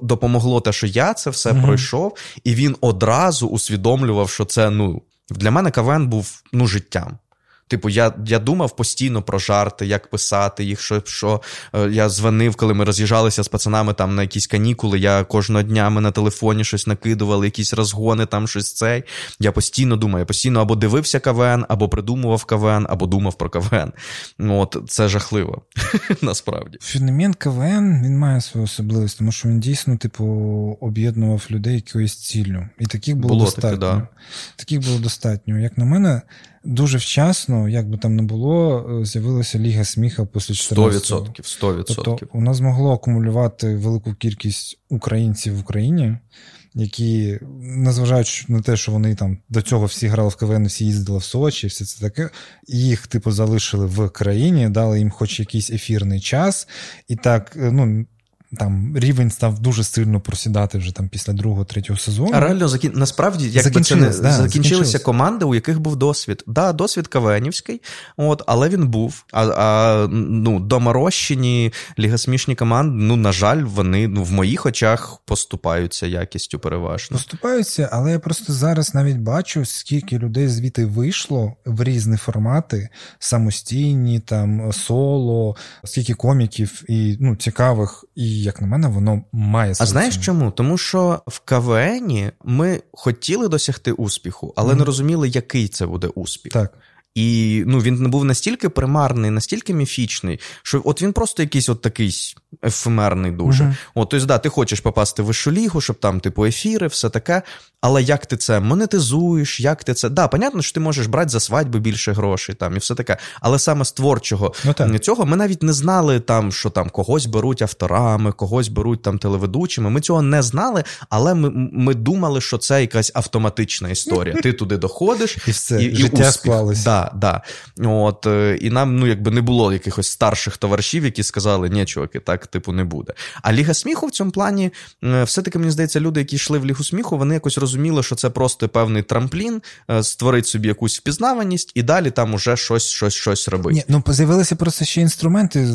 [0.03, 5.03] допомогло те, що я це все mm пройшов, і він одразу усвідомлював, що це ну,
[5.31, 7.19] для мене КВН був ну, життям.
[7.73, 11.41] Типу, я я думав постійно про жарти, як писати їх, що що
[11.75, 14.99] е, я дзвонив, коли ми роз'їжджалися з пацанами там на якісь канікули.
[14.99, 19.05] Я кожного дня ми на телефоні щось накидували, якісь розгони, там щось цей.
[19.41, 23.93] Я постійно думаю, я постійно або дивився КВН, або придумував КВН, або думав про КВН.
[24.39, 25.63] От це жахливо,
[26.23, 26.79] насправді.
[26.81, 30.25] Феномен КВН він має свою особливість, тому що він дійсно, типу,
[30.81, 32.69] об'єднував людей якоюсь ціллю.
[32.79, 33.71] І таких було, було достатньо.
[33.71, 34.09] Таки, да.
[34.57, 35.59] Таких було достатньо.
[35.59, 36.23] Як на мене
[36.65, 41.43] дуже вчасно, як би там не було, е, з'явилася Ліга сміха після 14 100%.
[41.43, 41.85] 100%.
[41.87, 46.17] Тобто вона змогла акумулювати велику кількість українців в Україні,
[46.75, 51.19] які, незважаючи на те, що вони там до цього всі грали в КВН, всі їздили
[51.19, 52.31] в Сочі, все це таке,
[52.69, 56.69] їх, типу, залишили в країні, дали їм хоч якийсь ефірний час.
[57.09, 58.07] І так, е, ну,
[58.59, 62.31] там рівень став дуже сильно просідати вже там після другого, третього сезону.
[62.35, 62.93] А реально закін...
[62.95, 66.45] насправді якби це не да, закінчилися команди, у яких був досвід.
[66.47, 67.83] Да, досвід Кавенівський,
[68.17, 69.25] от, але він був.
[69.33, 76.07] А а ну, доморощені лігасмішні команди, ну, на жаль, вони ну, в моїх очах поступаються
[76.07, 77.17] якістю переважно.
[77.17, 82.89] Поступаються, але я просто зараз навіть бачу, скільки людей звідти вийшло в різні формати,
[83.19, 88.05] самостійні, там соло, скільки коміків і ну, цікавих.
[88.15, 90.51] і як на мене, воно має А знаєш чому?
[90.51, 96.07] Тому що в КВНі ми хотіли досягти успіху, але mm не розуміли, який це буде
[96.07, 96.53] успіх.
[96.53, 96.73] Так.
[97.15, 102.35] І ну, він був настільки примарний, настільки міфічний, що от він просто якийсь от такий
[102.65, 103.65] ефемерний дуже.
[103.65, 103.77] Uh-huh.
[103.95, 107.43] От, тобто, да, ти хочеш попасти в вищу лігу, щоб там, типу, ефіри, все таке.
[107.81, 110.09] Але як ти це монетизуєш, як ти це.
[110.09, 113.17] Да, понятно, що ти можеш брати за свадьби більше грошей там і все таке.
[113.41, 117.63] Але саме з творчого ну, цього ми навіть не знали, там, що там когось беруть
[117.63, 119.91] авторами, когось беруть там телеведучими.
[119.91, 124.35] Ми цього не знали, але ми ми думали, що це якась автоматична історія.
[124.35, 126.85] Ти туди доходиш і все, і, життя і склалось.
[126.85, 127.43] Да, да.
[127.85, 132.21] От, е, І нам ну, якби не було якихось старших товаришів, які сказали, ні, чуваки,
[132.21, 133.13] так типу не буде.
[133.43, 134.71] А Ліга сміху в цьому плані,
[135.05, 138.31] е, все-таки мені здається, люди, які йшли в Лігу сміху, вони якось розуміли, що це
[138.31, 143.49] просто певний трамплін, е, створить собі якусь впізнаваність, і далі там уже щось щось, щось
[143.49, 143.75] робити.
[143.75, 145.67] Ні, Ну, з'явилися просто ще інструменти.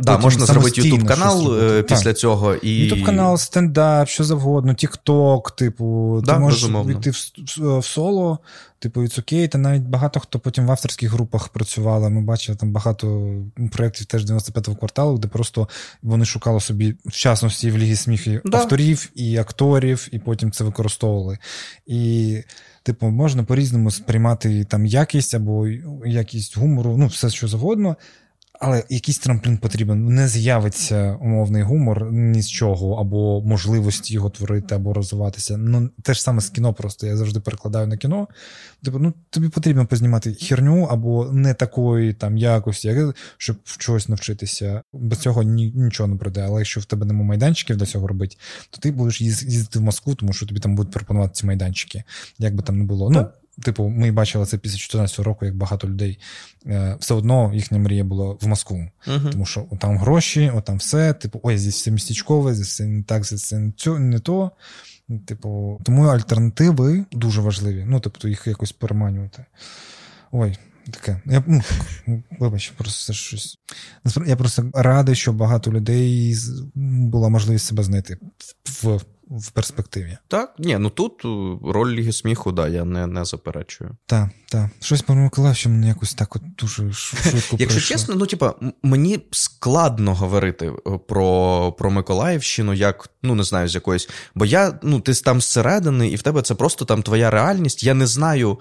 [0.00, 2.18] Да, можна зробити ютуб канал після так.
[2.18, 2.54] цього.
[2.54, 2.70] і...
[2.70, 6.92] Ютуб канал, стендап, що завгодно, Тікток, типу, да, ти можеш безумовно.
[6.92, 7.14] йти в,
[7.58, 8.38] в, в соло.
[8.78, 12.10] Типу, OK, та навіть багато хто потім в авторських групах працювали.
[12.10, 13.34] Ми бачили там багато
[13.72, 15.68] проєктів теж 95-го кварталу, де просто
[16.02, 18.58] вони шукали собі в частності в Лігі сміхи да.
[18.58, 21.38] авторів і акторів, і потім це використовували.
[21.86, 22.42] І,
[22.82, 25.68] типу, можна по-різному сприймати там якість або
[26.06, 27.96] якість гумору, ну, все що завгодно.
[28.60, 30.06] Але якийсь трамплін потрібен.
[30.06, 35.56] Не з'явиться умовний гумор ні з чого, або можливості його творити, або розвиватися.
[35.56, 38.28] Ну, те ж саме з кіно, просто я завжди перекладаю на кіно.
[38.84, 42.96] Типу, ну тобі потрібно познімати херню або не такої там якості,
[43.38, 44.82] щоб в чогось навчитися.
[44.92, 46.40] Без цього ні, нічого не пройде.
[46.40, 48.36] Але якщо в тебе немає майданчиків до цього робити,
[48.70, 52.04] то ти будеш їздити в Москву, тому що тобі там будуть пропонувати ці майданчики,
[52.38, 53.10] як би там не було.
[53.10, 53.26] Ну,
[53.62, 56.18] Типу, ми бачили це після 2014 року, як багато людей
[56.66, 58.88] е, все одно їхня мрія була в Москву.
[59.06, 59.30] Uh-huh.
[59.30, 63.24] Тому що там гроші, там все, типу, ой, здесь все містечкове, здесь все не так,
[63.24, 63.58] здесь це
[63.98, 64.50] не то.
[65.26, 67.84] Типу, тому альтернативи дуже важливі.
[67.88, 69.44] Ну, тобто, їх якось переманювати.
[70.32, 70.58] Ой,
[70.90, 71.20] таке.
[71.26, 71.62] Я, ну,
[72.40, 73.58] Вибач, просто щось.
[74.26, 76.36] Я просто радий, що багато людей
[76.74, 78.18] була можливість себе знайти
[78.64, 79.00] в
[79.30, 80.18] в перспективі.
[80.28, 81.28] Так, ні, ну тут е,
[81.72, 83.96] роль Ліги сміху, да, я не не заперечую.
[84.06, 84.70] Так, так.
[84.80, 90.66] Щось про Миколаївщину якось так от дуже швидко Якщо чесно, ну типа, мені складно говорити
[90.66, 94.08] е, про про Миколаївщину, як, ну не знаю, з якоїсь.
[94.34, 97.84] Бо я, ну, ти там зсередини, і в тебе це просто там твоя реальність.
[97.84, 98.58] Я не знаю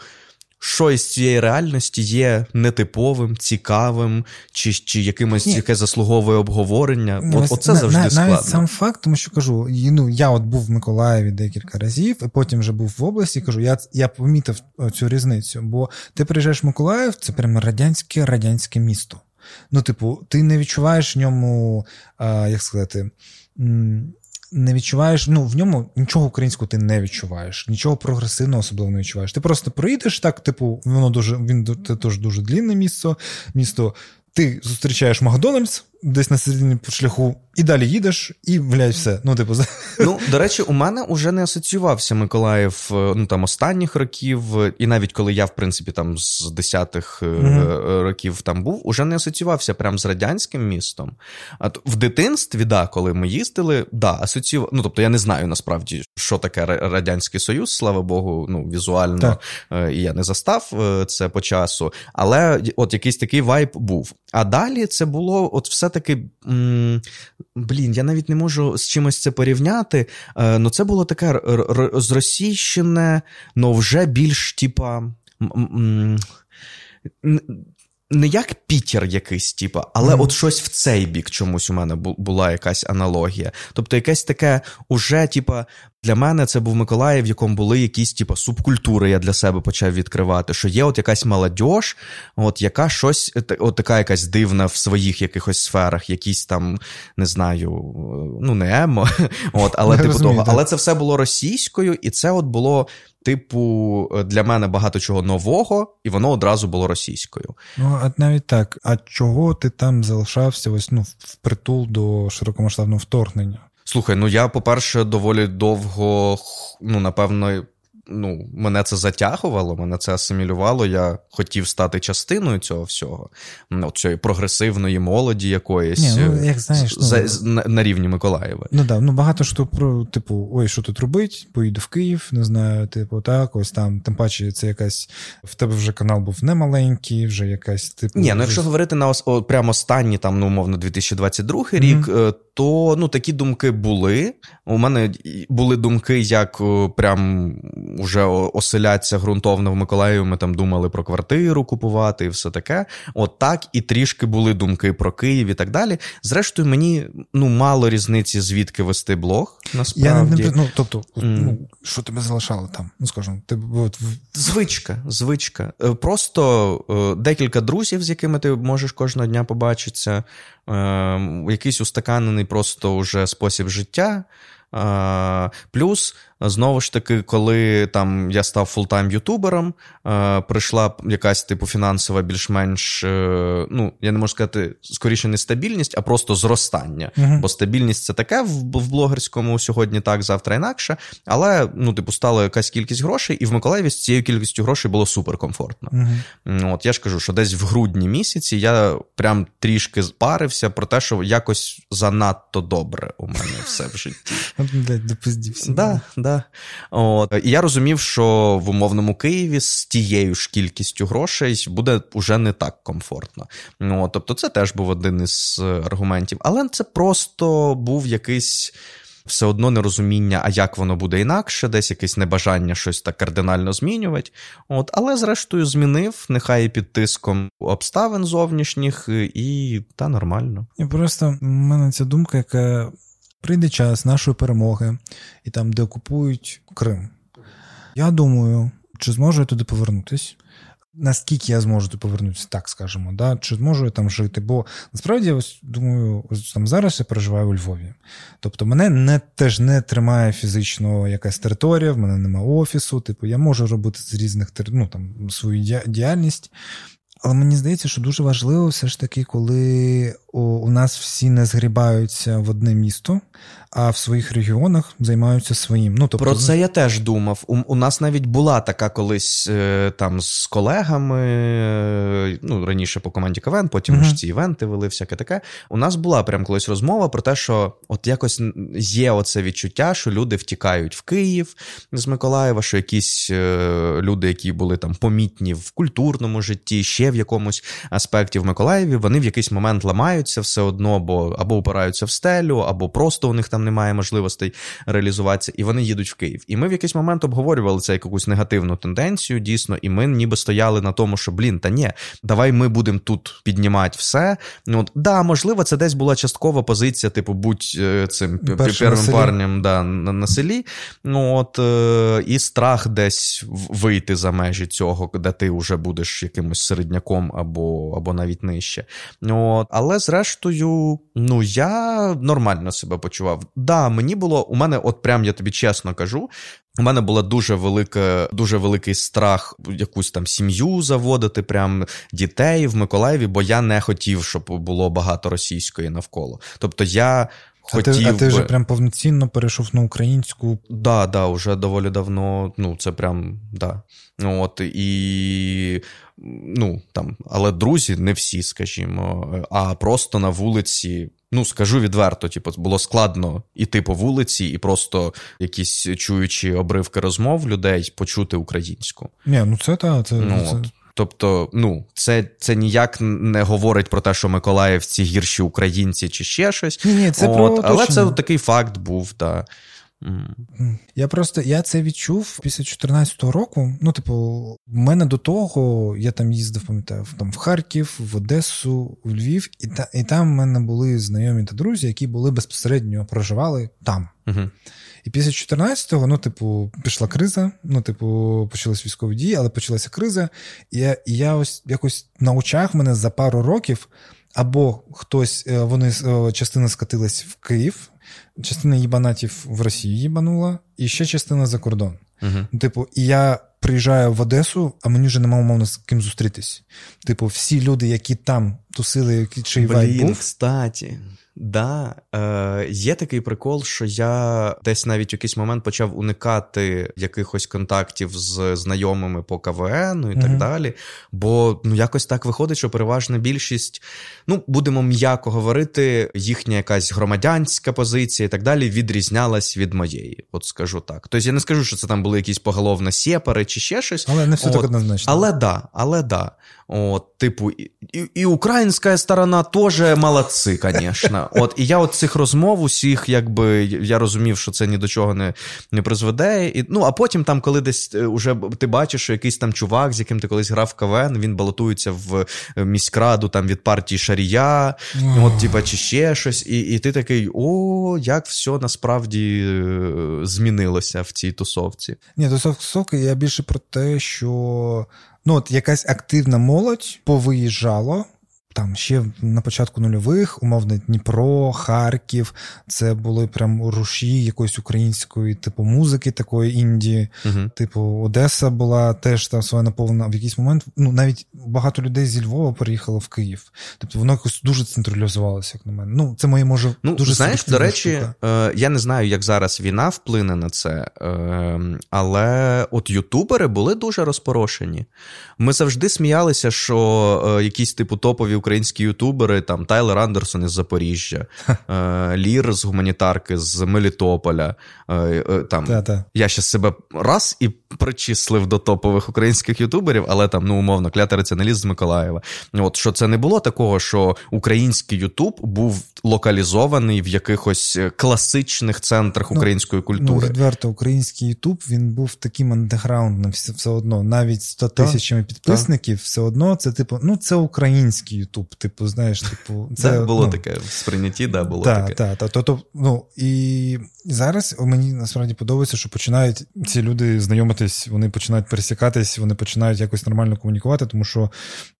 [0.66, 7.22] що із цієї реальності є нетиповим, цікавим, чи чи якимось яке заслуговує обговорення.
[7.24, 8.34] Ну, от, Оце на, завжди на, складно.
[8.34, 12.28] Навіть сам факт, тому що кажу: ну, я от був в Миколаєві декілька разів, і
[12.28, 13.42] потім вже був в області.
[13.42, 14.60] Кажу, я я помітив
[14.94, 15.62] цю різницю.
[15.62, 19.22] Бо ти приїжджаєш в Миколаїв, це прямо радянське радянське місто.
[19.72, 21.86] Ну, типу, ти не відчуваєш в ньому,
[22.18, 23.10] а, як сказати
[24.56, 29.34] не відчуваєш, ну в ньому нічого українського ти не відчуваєш, нічого прогресивного особливо не відчуваєш.
[29.34, 31.66] Ти просто проїдеш так, типу, воно дуже він
[32.02, 33.16] теж дуже длінне місце.
[33.54, 33.94] Місто.
[34.34, 39.20] Ти зустрічаєш Макдональдс, десь на середині шляху, і далі їдеш, і блядь, все.
[39.24, 39.54] Ну, типу,
[40.00, 44.44] ну до речі, у мене вже не асоціювався Миколаїв е, ну там останніх років,
[44.80, 48.02] і навіть коли я, в принципі, там з десятих mm-hmm.
[48.02, 51.12] років там був, уже не асоціювався прям з радянським містом.
[51.60, 54.70] А в дитинстві, да, коли ми їздили, да, асоціював.
[54.74, 59.38] Ну тобто я не знаю насправді, що таке радянський союз, слава Богу, ну візуально
[59.70, 59.92] так.
[59.94, 60.72] я не застав
[61.08, 64.14] це по часу, але от якийсь такий вайб був.
[64.32, 66.24] А далі це було от все все-таки.
[67.56, 70.08] Блін, я навіть не можу з чимось це порівняти.
[70.38, 71.42] Е, ну, це було таке
[71.94, 73.22] зросійщене,
[73.56, 75.04] но вже більш, типа.
[78.12, 80.22] Не як Пітер якийсь, типа, але mm.
[80.22, 83.52] от щось в цей бік чомусь у мене була якась аналогія.
[83.74, 85.66] Тобто, якесь таке уже, типа,
[86.06, 89.94] для мене це був Миколаїв, в якому були якісь типу, субкультури, я для себе почав
[89.94, 90.54] відкривати.
[90.54, 91.62] Що є от якась молодь,
[92.36, 96.80] от яка щось, от така якась дивна в своїх якихось сферах, якісь там,
[97.18, 97.70] не знаю,
[98.42, 99.08] ну не емо,
[99.54, 100.44] от, але типу того.
[100.48, 102.88] Але це все було російською, і це от було.
[103.26, 107.56] Типу, для мене багато чого нового, і воно одразу було російською.
[107.78, 108.78] Ну, а навіть так.
[108.84, 113.60] А чого ти там залишався ось ну впритул до широкомасштабного вторгнення?
[113.88, 116.38] Слухай, ну я, по-перше, доволі довго,
[116.82, 117.66] ну, напевно,
[118.08, 120.86] ну, мене це затягувало, мене це асимілювало.
[120.86, 123.30] Я хотів стати частиною цього всього,
[123.72, 128.68] ну, цієї прогресивної молоді якоїсь Ні, ну, як знаєш, за, ну, на, на рівні Миколаєва.
[128.72, 132.44] Ну да, ну багато що про, типу, ой, що тут робить, поїду в Київ, не
[132.44, 135.10] знаю, типу, так, ось там, тим паче, це якась
[135.44, 138.20] в тебе вже канал був немаленький, вже якась типу.
[138.20, 141.80] Ні, ну якщо говорити на о, прямо останні, там, ну, умовно, 2022 mm-hmm.
[141.80, 144.34] рік, то ну, такі думки були.
[144.66, 145.14] У мене
[145.50, 146.62] були думки, як
[146.98, 147.54] прям
[147.96, 150.24] вже оселяться ґрунтовно в Миколаєві.
[150.24, 152.86] Ми там думали про квартиру купувати і все таке.
[153.14, 155.98] От так і трішки були думки про Київ і так далі.
[156.24, 159.60] Зрештою, мені ну мало різниці, звідки вести блог.
[159.74, 160.44] Насправді.
[160.44, 161.04] Я не, ну, тобто, mm.
[161.24, 162.92] ну, що тебе залишало там?
[163.00, 164.00] Ну скажімо, ти от...
[164.34, 165.74] звичка, звичка.
[165.84, 170.24] Е, просто е, декілька друзів, з якими ти можеш кожного дня побачитися.
[170.70, 170.74] Е,
[171.50, 174.24] якийсь устаканений просто уже спосіб життя.
[175.72, 179.74] Плюс Знову ж таки, коли там я став full-time ютубером,
[180.08, 185.98] е, прийшла якась типу фінансова, більш-менш, е, ну я не можу сказати, скоріше не стабільність,
[185.98, 187.12] а просто зростання.
[187.18, 187.40] Uh-huh.
[187.40, 190.98] Бо стабільність це таке в, в блогерському сьогодні, так, завтра інакше.
[191.26, 195.06] Але ну, типу, стала якась кількість грошей, і в Миколаєві з цією кількістю грошей було
[195.06, 195.90] суперкомфортно.
[196.46, 196.74] Uh-huh.
[196.74, 201.02] От я ж кажу, що десь в грудні місяці я прям трішки парився про те,
[201.02, 204.34] що якось занадто добре у мене все в житті.
[205.76, 206.44] Да, да.
[206.92, 207.34] От.
[207.44, 212.54] І я розумів, що в умовному Києві з тією ж кількістю грошей буде вже не
[212.54, 213.48] так комфортно.
[213.80, 214.12] От.
[214.12, 216.38] Тобто, це теж був один із аргументів.
[216.42, 218.74] Але це просто був якийсь.
[219.26, 224.32] все одно нерозуміння, а як воно буде інакше, десь якесь небажання щось так кардинально змінювати.
[224.70, 230.68] От, Але, зрештою, змінив, нехай і під тиском обставин зовнішніх, і та нормально.
[230.78, 232.92] І просто в мене ця думка, яка
[233.46, 234.98] прийде час нашої перемоги,
[235.44, 237.10] і там, де окупують Крим.
[237.96, 240.38] Я думаю, чи зможу я туди повернутись?
[240.94, 243.38] Наскільки я зможу туди повернутися, так скажемо, да?
[243.38, 244.42] чи зможу я там жити?
[244.42, 247.94] Бо насправді ось думаю, ось там зараз я проживаю у Львові.
[248.40, 253.02] Тобто мене не теж не тримає фізично якась територія, в мене немає офісу.
[253.02, 256.52] Типу, я можу робити з різних ну, там, свою діяльність.
[257.22, 262.38] Але мені здається, що дуже важливо все ж таки, коли у нас всі не згрібаються
[262.38, 263.22] в одне місто,
[263.76, 265.96] а в своїх регіонах займаються своїм.
[265.96, 266.26] Ну, тобто...
[266.26, 267.44] Про це я теж думав.
[267.48, 273.12] У, у нас навіть була така колись е, там з колегами, е, ну раніше по
[273.12, 275.42] команді КВН, потім ж ці івенти вели, всяке таке.
[275.70, 278.42] У нас була прям колись розмова про те, що от якось
[278.80, 281.56] є оце відчуття, що люди втікають в Київ
[281.92, 287.16] з Миколаєва, що якісь е, люди, які були там помітні в культурному житті, ще в
[287.16, 289.84] якомусь аспекті в Миколаєві, вони в якийсь момент
[290.26, 294.54] ламаються все одно, бо або опираються в стелю, або просто у них там немає можливостей
[294.86, 296.44] реалізуватися, і вони їдуть в Київ.
[296.48, 300.38] І ми в якийсь момент обговорювали це як якусь негативну тенденцію, дійсно, і ми ніби
[300.38, 301.92] стояли на тому, що блін, та ні,
[302.24, 304.38] давай ми будемо тут піднімати все.
[304.68, 309.62] Ну, от, Да, можливо, це десь була часткова позиція, типу, будь е, цим первим парнем
[309.62, 310.66] да, на, на селі.
[311.04, 316.62] Ну, от, е, І страх десь вийти за межі цього, де ти вже будеш якимось
[316.62, 318.86] середняком або або навіть нижче.
[319.22, 320.15] От, Але зрештою,
[321.16, 323.44] ну я нормально себе почував.
[323.56, 326.30] Да, мені було, у мене, от прям я тобі чесно кажу.
[326.80, 332.76] У мене була дуже велика, дуже великий страх якусь там сім'ю заводити, прям дітей в
[332.76, 336.40] Миколаєві, бо я не хотів, щоб було багато російської навколо.
[336.60, 337.28] Тобто я.
[337.72, 340.60] Хотів а ти, а ти вже прям повноцінно перейшов на українську?
[340.70, 342.54] Да, да, вже доволі давно.
[342.58, 343.82] Ну, це прям да.
[344.24, 345.82] От і
[346.58, 351.10] ну там, але друзі, не всі, скажімо, а просто на вулиці.
[351.32, 357.50] Ну, скажу відверто, типу, було складно іти по вулиці і просто якісь чуючи обривки розмов
[357.50, 359.10] людей почути українську.
[359.26, 360.08] Ні, ну це так.
[360.08, 360.70] Це, ну, це...
[360.98, 366.52] Тобто, ну, це це ніяк не говорить про те, що Миколаївці гірші українці чи ще
[366.52, 366.86] щось.
[366.86, 369.14] Ні, ні, це От, про Але це такий факт був.
[369.20, 369.46] Да.
[370.96, 373.74] Я просто я це відчув після 14-го року.
[373.82, 374.14] Ну, типу,
[374.68, 379.50] в мене до того я там їздив, пам'ятаю, там в Харків, в Одесу, в Львів,
[379.60, 384.10] і та, і там в мене були знайомі та друзі, які були безпосередньо проживали там.
[384.28, 384.50] uh
[385.06, 390.30] І після 14-го, ну, типу, пішла криза, ну, типу, почалися військові дії, але почалася криза.
[390.72, 393.88] І я, і я ось якось на очах мене за пару років.
[394.34, 397.90] Або хтось, е, вони е, частина скатилась в Київ,
[398.44, 401.98] частина їбанатів в Росії їбанула, і ще частина за кордон.
[402.22, 402.58] Uh-huh.
[402.58, 406.64] Типу, і я приїжджаю в Одесу, а мені вже немає умовно з ким зустрітись.
[407.06, 410.20] Типу, всі люди, які там тусили, які чий вайб був.
[410.20, 411.00] кстати.
[411.38, 417.46] Да, е, є такий прикол, що я десь навіть в якийсь момент почав уникати якихось
[417.46, 420.74] контактів з знайомими по КВН і mm так далі.
[421.12, 423.84] Бо ну якось так виходить, що переважна більшість,
[424.28, 430.26] ну будемо м'яко говорити, їхня якась громадянська позиція і так далі відрізнялась від моєї.
[430.32, 431.08] От скажу так.
[431.08, 434.06] Тобто я не скажу, що це там були якісь поголовно сєпари чи ще щось.
[434.10, 435.14] Але не все От, так однозначно.
[435.14, 436.32] Але да, але да.
[436.68, 437.72] От, Типу, і,
[438.14, 441.30] і українська сторона теж молодці, звісно.
[441.34, 445.14] От, І я от цих розмов усіх, якби я розумів, що це ні до чого
[445.14, 445.34] не
[445.72, 446.48] не призведе.
[446.48, 449.94] І, Ну, А потім, там, коли десь е, уже ти бачиш, що якийсь там чувак,
[449.94, 452.26] з яким ти колись грав в КВН, він балотується в
[452.58, 454.76] е, міськраду там від партії Шарія,
[455.22, 461.02] от, типа, чи ще щось, і і ти такий: о, як все насправді е, змінилося
[461.02, 461.96] в цій тусовці.
[462.18, 464.86] Ні, тусовки я більше про те, що
[465.26, 468.06] ну от якась активна молодь повиїжджала
[468.56, 472.34] там ще на початку нульових, умовно, Дніпро, Харків,
[472.68, 477.08] це були прям руші якоїсь української типу музики, такої Індії.
[477.26, 477.50] Uh-huh.
[477.50, 480.08] Типу, Одеса була теж там своя наповнена.
[480.08, 483.52] В якийсь момент ну навіть багато людей зі Львова переїхало в Київ.
[483.78, 485.92] Тобто воно якось дуже централізувалося, як на мене.
[485.96, 489.62] Ну, це моє може ну, дуже знаєш, до речі, е, я не знаю, як зараз
[489.62, 494.86] війна вплине на це, е, але от ютубери були дуже розпорошені.
[495.38, 501.26] Ми завжди сміялися, що е, якісь типу топові українські ютубери, там Тайлер Андерсон із Запоріжжя,
[501.70, 504.56] е, Лір з гуманітарки з Мелітополя.
[504.90, 504.96] Е,
[505.30, 506.04] е, там, Та-та.
[506.14, 511.18] Я ще себе раз і причислив до топових українських ютуберів, але там, ну, умовно, клятий
[511.18, 512.22] раціоналіст з Миколаєва.
[512.54, 519.32] От що це не було такого, що український Ютуб був локалізований в якихось класичних центрах
[519.32, 520.28] української Ну, культури.
[520.28, 524.04] відверто, український Ютуб він був таким андеграундним все, все одно.
[524.04, 528.35] Навіть з 100 тисячами підписників, все одно це, типу, ну, це український Ютуб.
[528.44, 531.96] Типу, знаєш, типу, це Це було ну, таке в сприйнятті, да, було Так, таке.
[531.96, 532.30] так, так.
[532.32, 539.18] Тобто, ну, і зараз мені насправді подобається, що починають ці люди знайомитись, вони починають пересікатись,
[539.18, 541.32] вони починають якось нормально комунікувати, тому що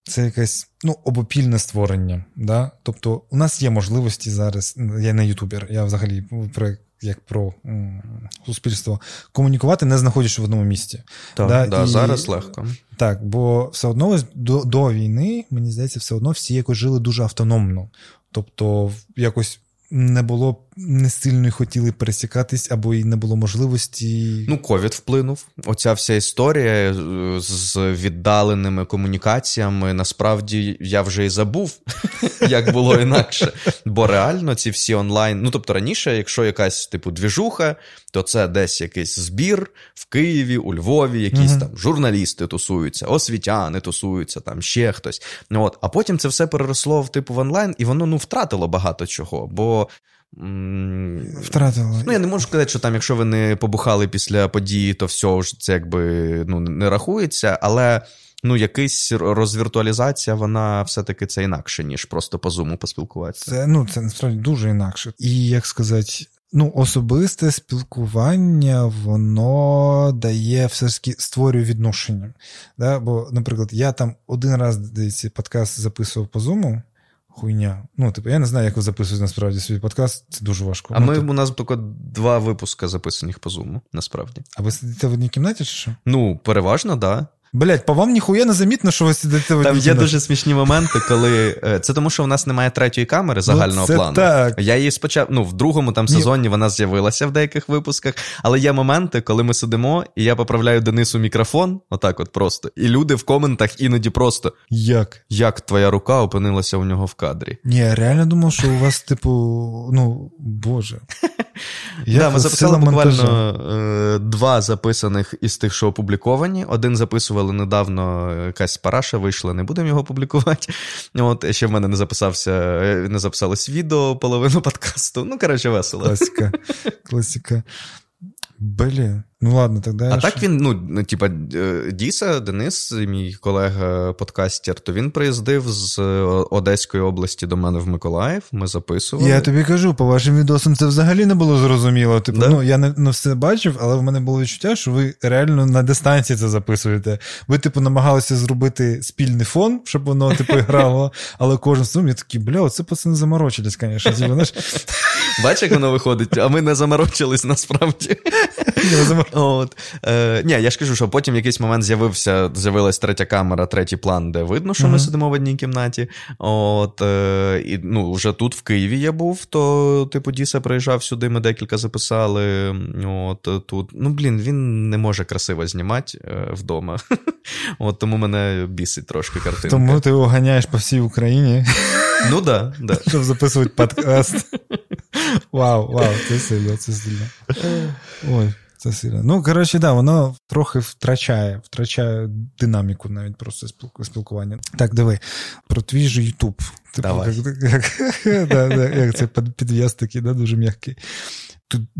[0.04, 2.26] це якесь ну, обопільне створення.
[2.36, 2.72] Да?
[2.84, 6.76] Тобто, у нас є можливості зараз, я не ютубер, я взагалі про.
[7.06, 8.02] Як про м,
[8.46, 9.00] суспільство
[9.32, 11.04] комунікувати, не знаходячись в одному місці.
[11.34, 12.68] Так, Да, да, і- зараз легко.
[12.98, 17.24] Так, бо все одно до, до війни, мені здається, все одно всі якось жили дуже
[17.24, 17.90] автономно.
[18.32, 19.60] Тобто, якось
[19.92, 24.46] не було не сильно хотіли пересікатись, або й не було можливості.
[24.50, 25.46] Ну, ковід вплинув.
[25.66, 26.94] Оця вся історія е,
[27.40, 29.94] з віддаленими комунікаціями.
[29.94, 31.78] Насправді я вже і забув,
[32.50, 33.54] як було інакше.
[33.86, 35.42] Бо реально ці всі онлайн.
[35.42, 37.76] Ну тобто раніше, якщо якась типу двіжуха,
[38.12, 41.60] то це десь якийсь збір в Києві, у Львові, якісь Мгм.
[41.60, 45.22] там журналісти тусуються, освітяни тусуються, там ще хтось.
[45.50, 48.68] Ну, От, а потім це все переросло в типу в онлайн, і воно ну втратило
[48.68, 49.48] багато чого.
[49.48, 49.88] Бо.
[51.42, 52.04] Втратила.
[52.06, 55.42] Ну, я не можу сказати, що там, якщо ви не побухали після події, то все
[55.42, 56.02] ж це якби
[56.48, 58.02] ну, не рахується, але
[58.44, 63.52] ну, якась розвіртуалізація, вона все-таки це інакше, ніж просто по зуму поспілкуватися.
[63.52, 65.14] Це, ну, це насправді дуже інакше.
[65.20, 72.34] І як сказати, ну, особисте спілкування, воно дає все ж таки створює відношення.
[72.78, 73.00] Да?
[73.00, 76.82] Бо, наприклад, я там один раз здається, подкаст записував по зуму.
[77.38, 77.88] Хуйня.
[77.98, 80.94] Ну, типу, я не знаю, як ви записуєте насправді свій подкаст, це дуже важко.
[80.94, 81.30] А ну, ми тип...
[81.30, 81.76] у нас тільки
[82.14, 84.42] два випуска записаних по зуму, насправді.
[84.58, 85.96] а ви сидите в одній кімнаті чи що?
[86.06, 87.28] Ну, переважно, да.
[87.56, 91.00] Блять, по вам ніхуя не замітно, що ви сидите в Там є дуже смішні моменти,
[91.08, 94.16] коли е, це тому, що в нас немає третьої камери загального Ну, це плану.
[94.16, 94.56] так.
[94.60, 96.12] Я її спочатку, ну, в другому там Ні.
[96.14, 100.82] сезоні вона з'явилася в деяких випусках, але є моменти, коли ми сидимо, і я поправляю
[100.82, 105.18] Денису мікрофон, отак от просто, і люди в коментах іноді просто Як?
[105.30, 107.58] як твоя рука опинилася у нього в кадрі.
[107.64, 109.30] Ні, я реально думав, що у вас, типу,
[109.94, 110.98] ну, боже.
[112.06, 113.22] Як да, ми записали сила монтажа.
[113.24, 113.72] буквально
[114.16, 116.66] е, два записаних із тих, що опубліковані.
[116.66, 120.74] Один записували недавно, е, якась параша вийшла, не будемо його публікувати.
[121.16, 125.26] От ще в мене не записався, е, не записалось відео, половину подкасту.
[125.26, 126.04] Ну, коротше, весело.
[126.04, 126.52] Класика.
[127.10, 127.64] Класика.
[128.60, 129.24] Блін.
[129.46, 130.04] Ну ладно, тоді.
[130.04, 135.64] А так він, ну, ну, типа, е, Діса, Денис, мій колега подкастер, то він приїздив
[135.68, 136.02] з е,
[136.52, 138.44] Одеської області до мене в Миколаїв.
[138.52, 139.30] Ми записували.
[139.30, 142.20] Я тобі кажу, по вашим відосам це взагалі не було зрозуміло.
[142.20, 142.48] Типу, Да?
[142.48, 145.84] ну я не, не все бачив, але в мене було відчуття, що ви реально на
[145.84, 147.20] дистанції це записуєте.
[147.48, 152.40] Ви, типу, намагалися зробити спільний фон, щоб воно типу грало, але кожен сум, я такий,
[152.42, 154.38] бля, оце пацани заморочились, звісно.
[155.44, 158.18] Бачиш, як воно виходить, а ми не заморочились насправді.
[159.32, 159.78] От.
[160.08, 163.98] Е, ні, я ж кажу, що потім в якийсь момент з'явився, з'явилась третя камера, третій
[163.98, 166.08] план, де видно, що ми сидимо в одній кімнаті.
[166.40, 171.30] От, е, і, ну, вже тут в Києві я був, то, типу, Діса приїжджав сюди,
[171.30, 172.76] ми декілька записали.
[173.06, 173.90] От тут.
[173.94, 176.98] Ну, блін, він не може красиво знімати е, вдома.
[177.80, 179.70] От тому мене бісить трошки картинка.
[179.70, 181.66] Тому ти його ганяєш по всій Україні,
[182.32, 182.98] Ну да, да.
[183.08, 184.56] щоб записувати подкаст.
[185.52, 187.26] Вау, вау, це сильно, це сильно.
[188.32, 188.54] Ой.
[188.86, 189.24] Це сильно.
[189.24, 192.30] Ну, коротше, да, воно трохи втрачає, втрачає
[192.60, 194.60] динаміку навіть просто спілку- спілкування.
[194.78, 195.20] Так, диви,
[195.68, 196.62] про твій же Ютуб.
[196.94, 197.36] Типу, Давай.
[198.96, 200.98] Як, це під- підв'яз такий, да, дуже м'який.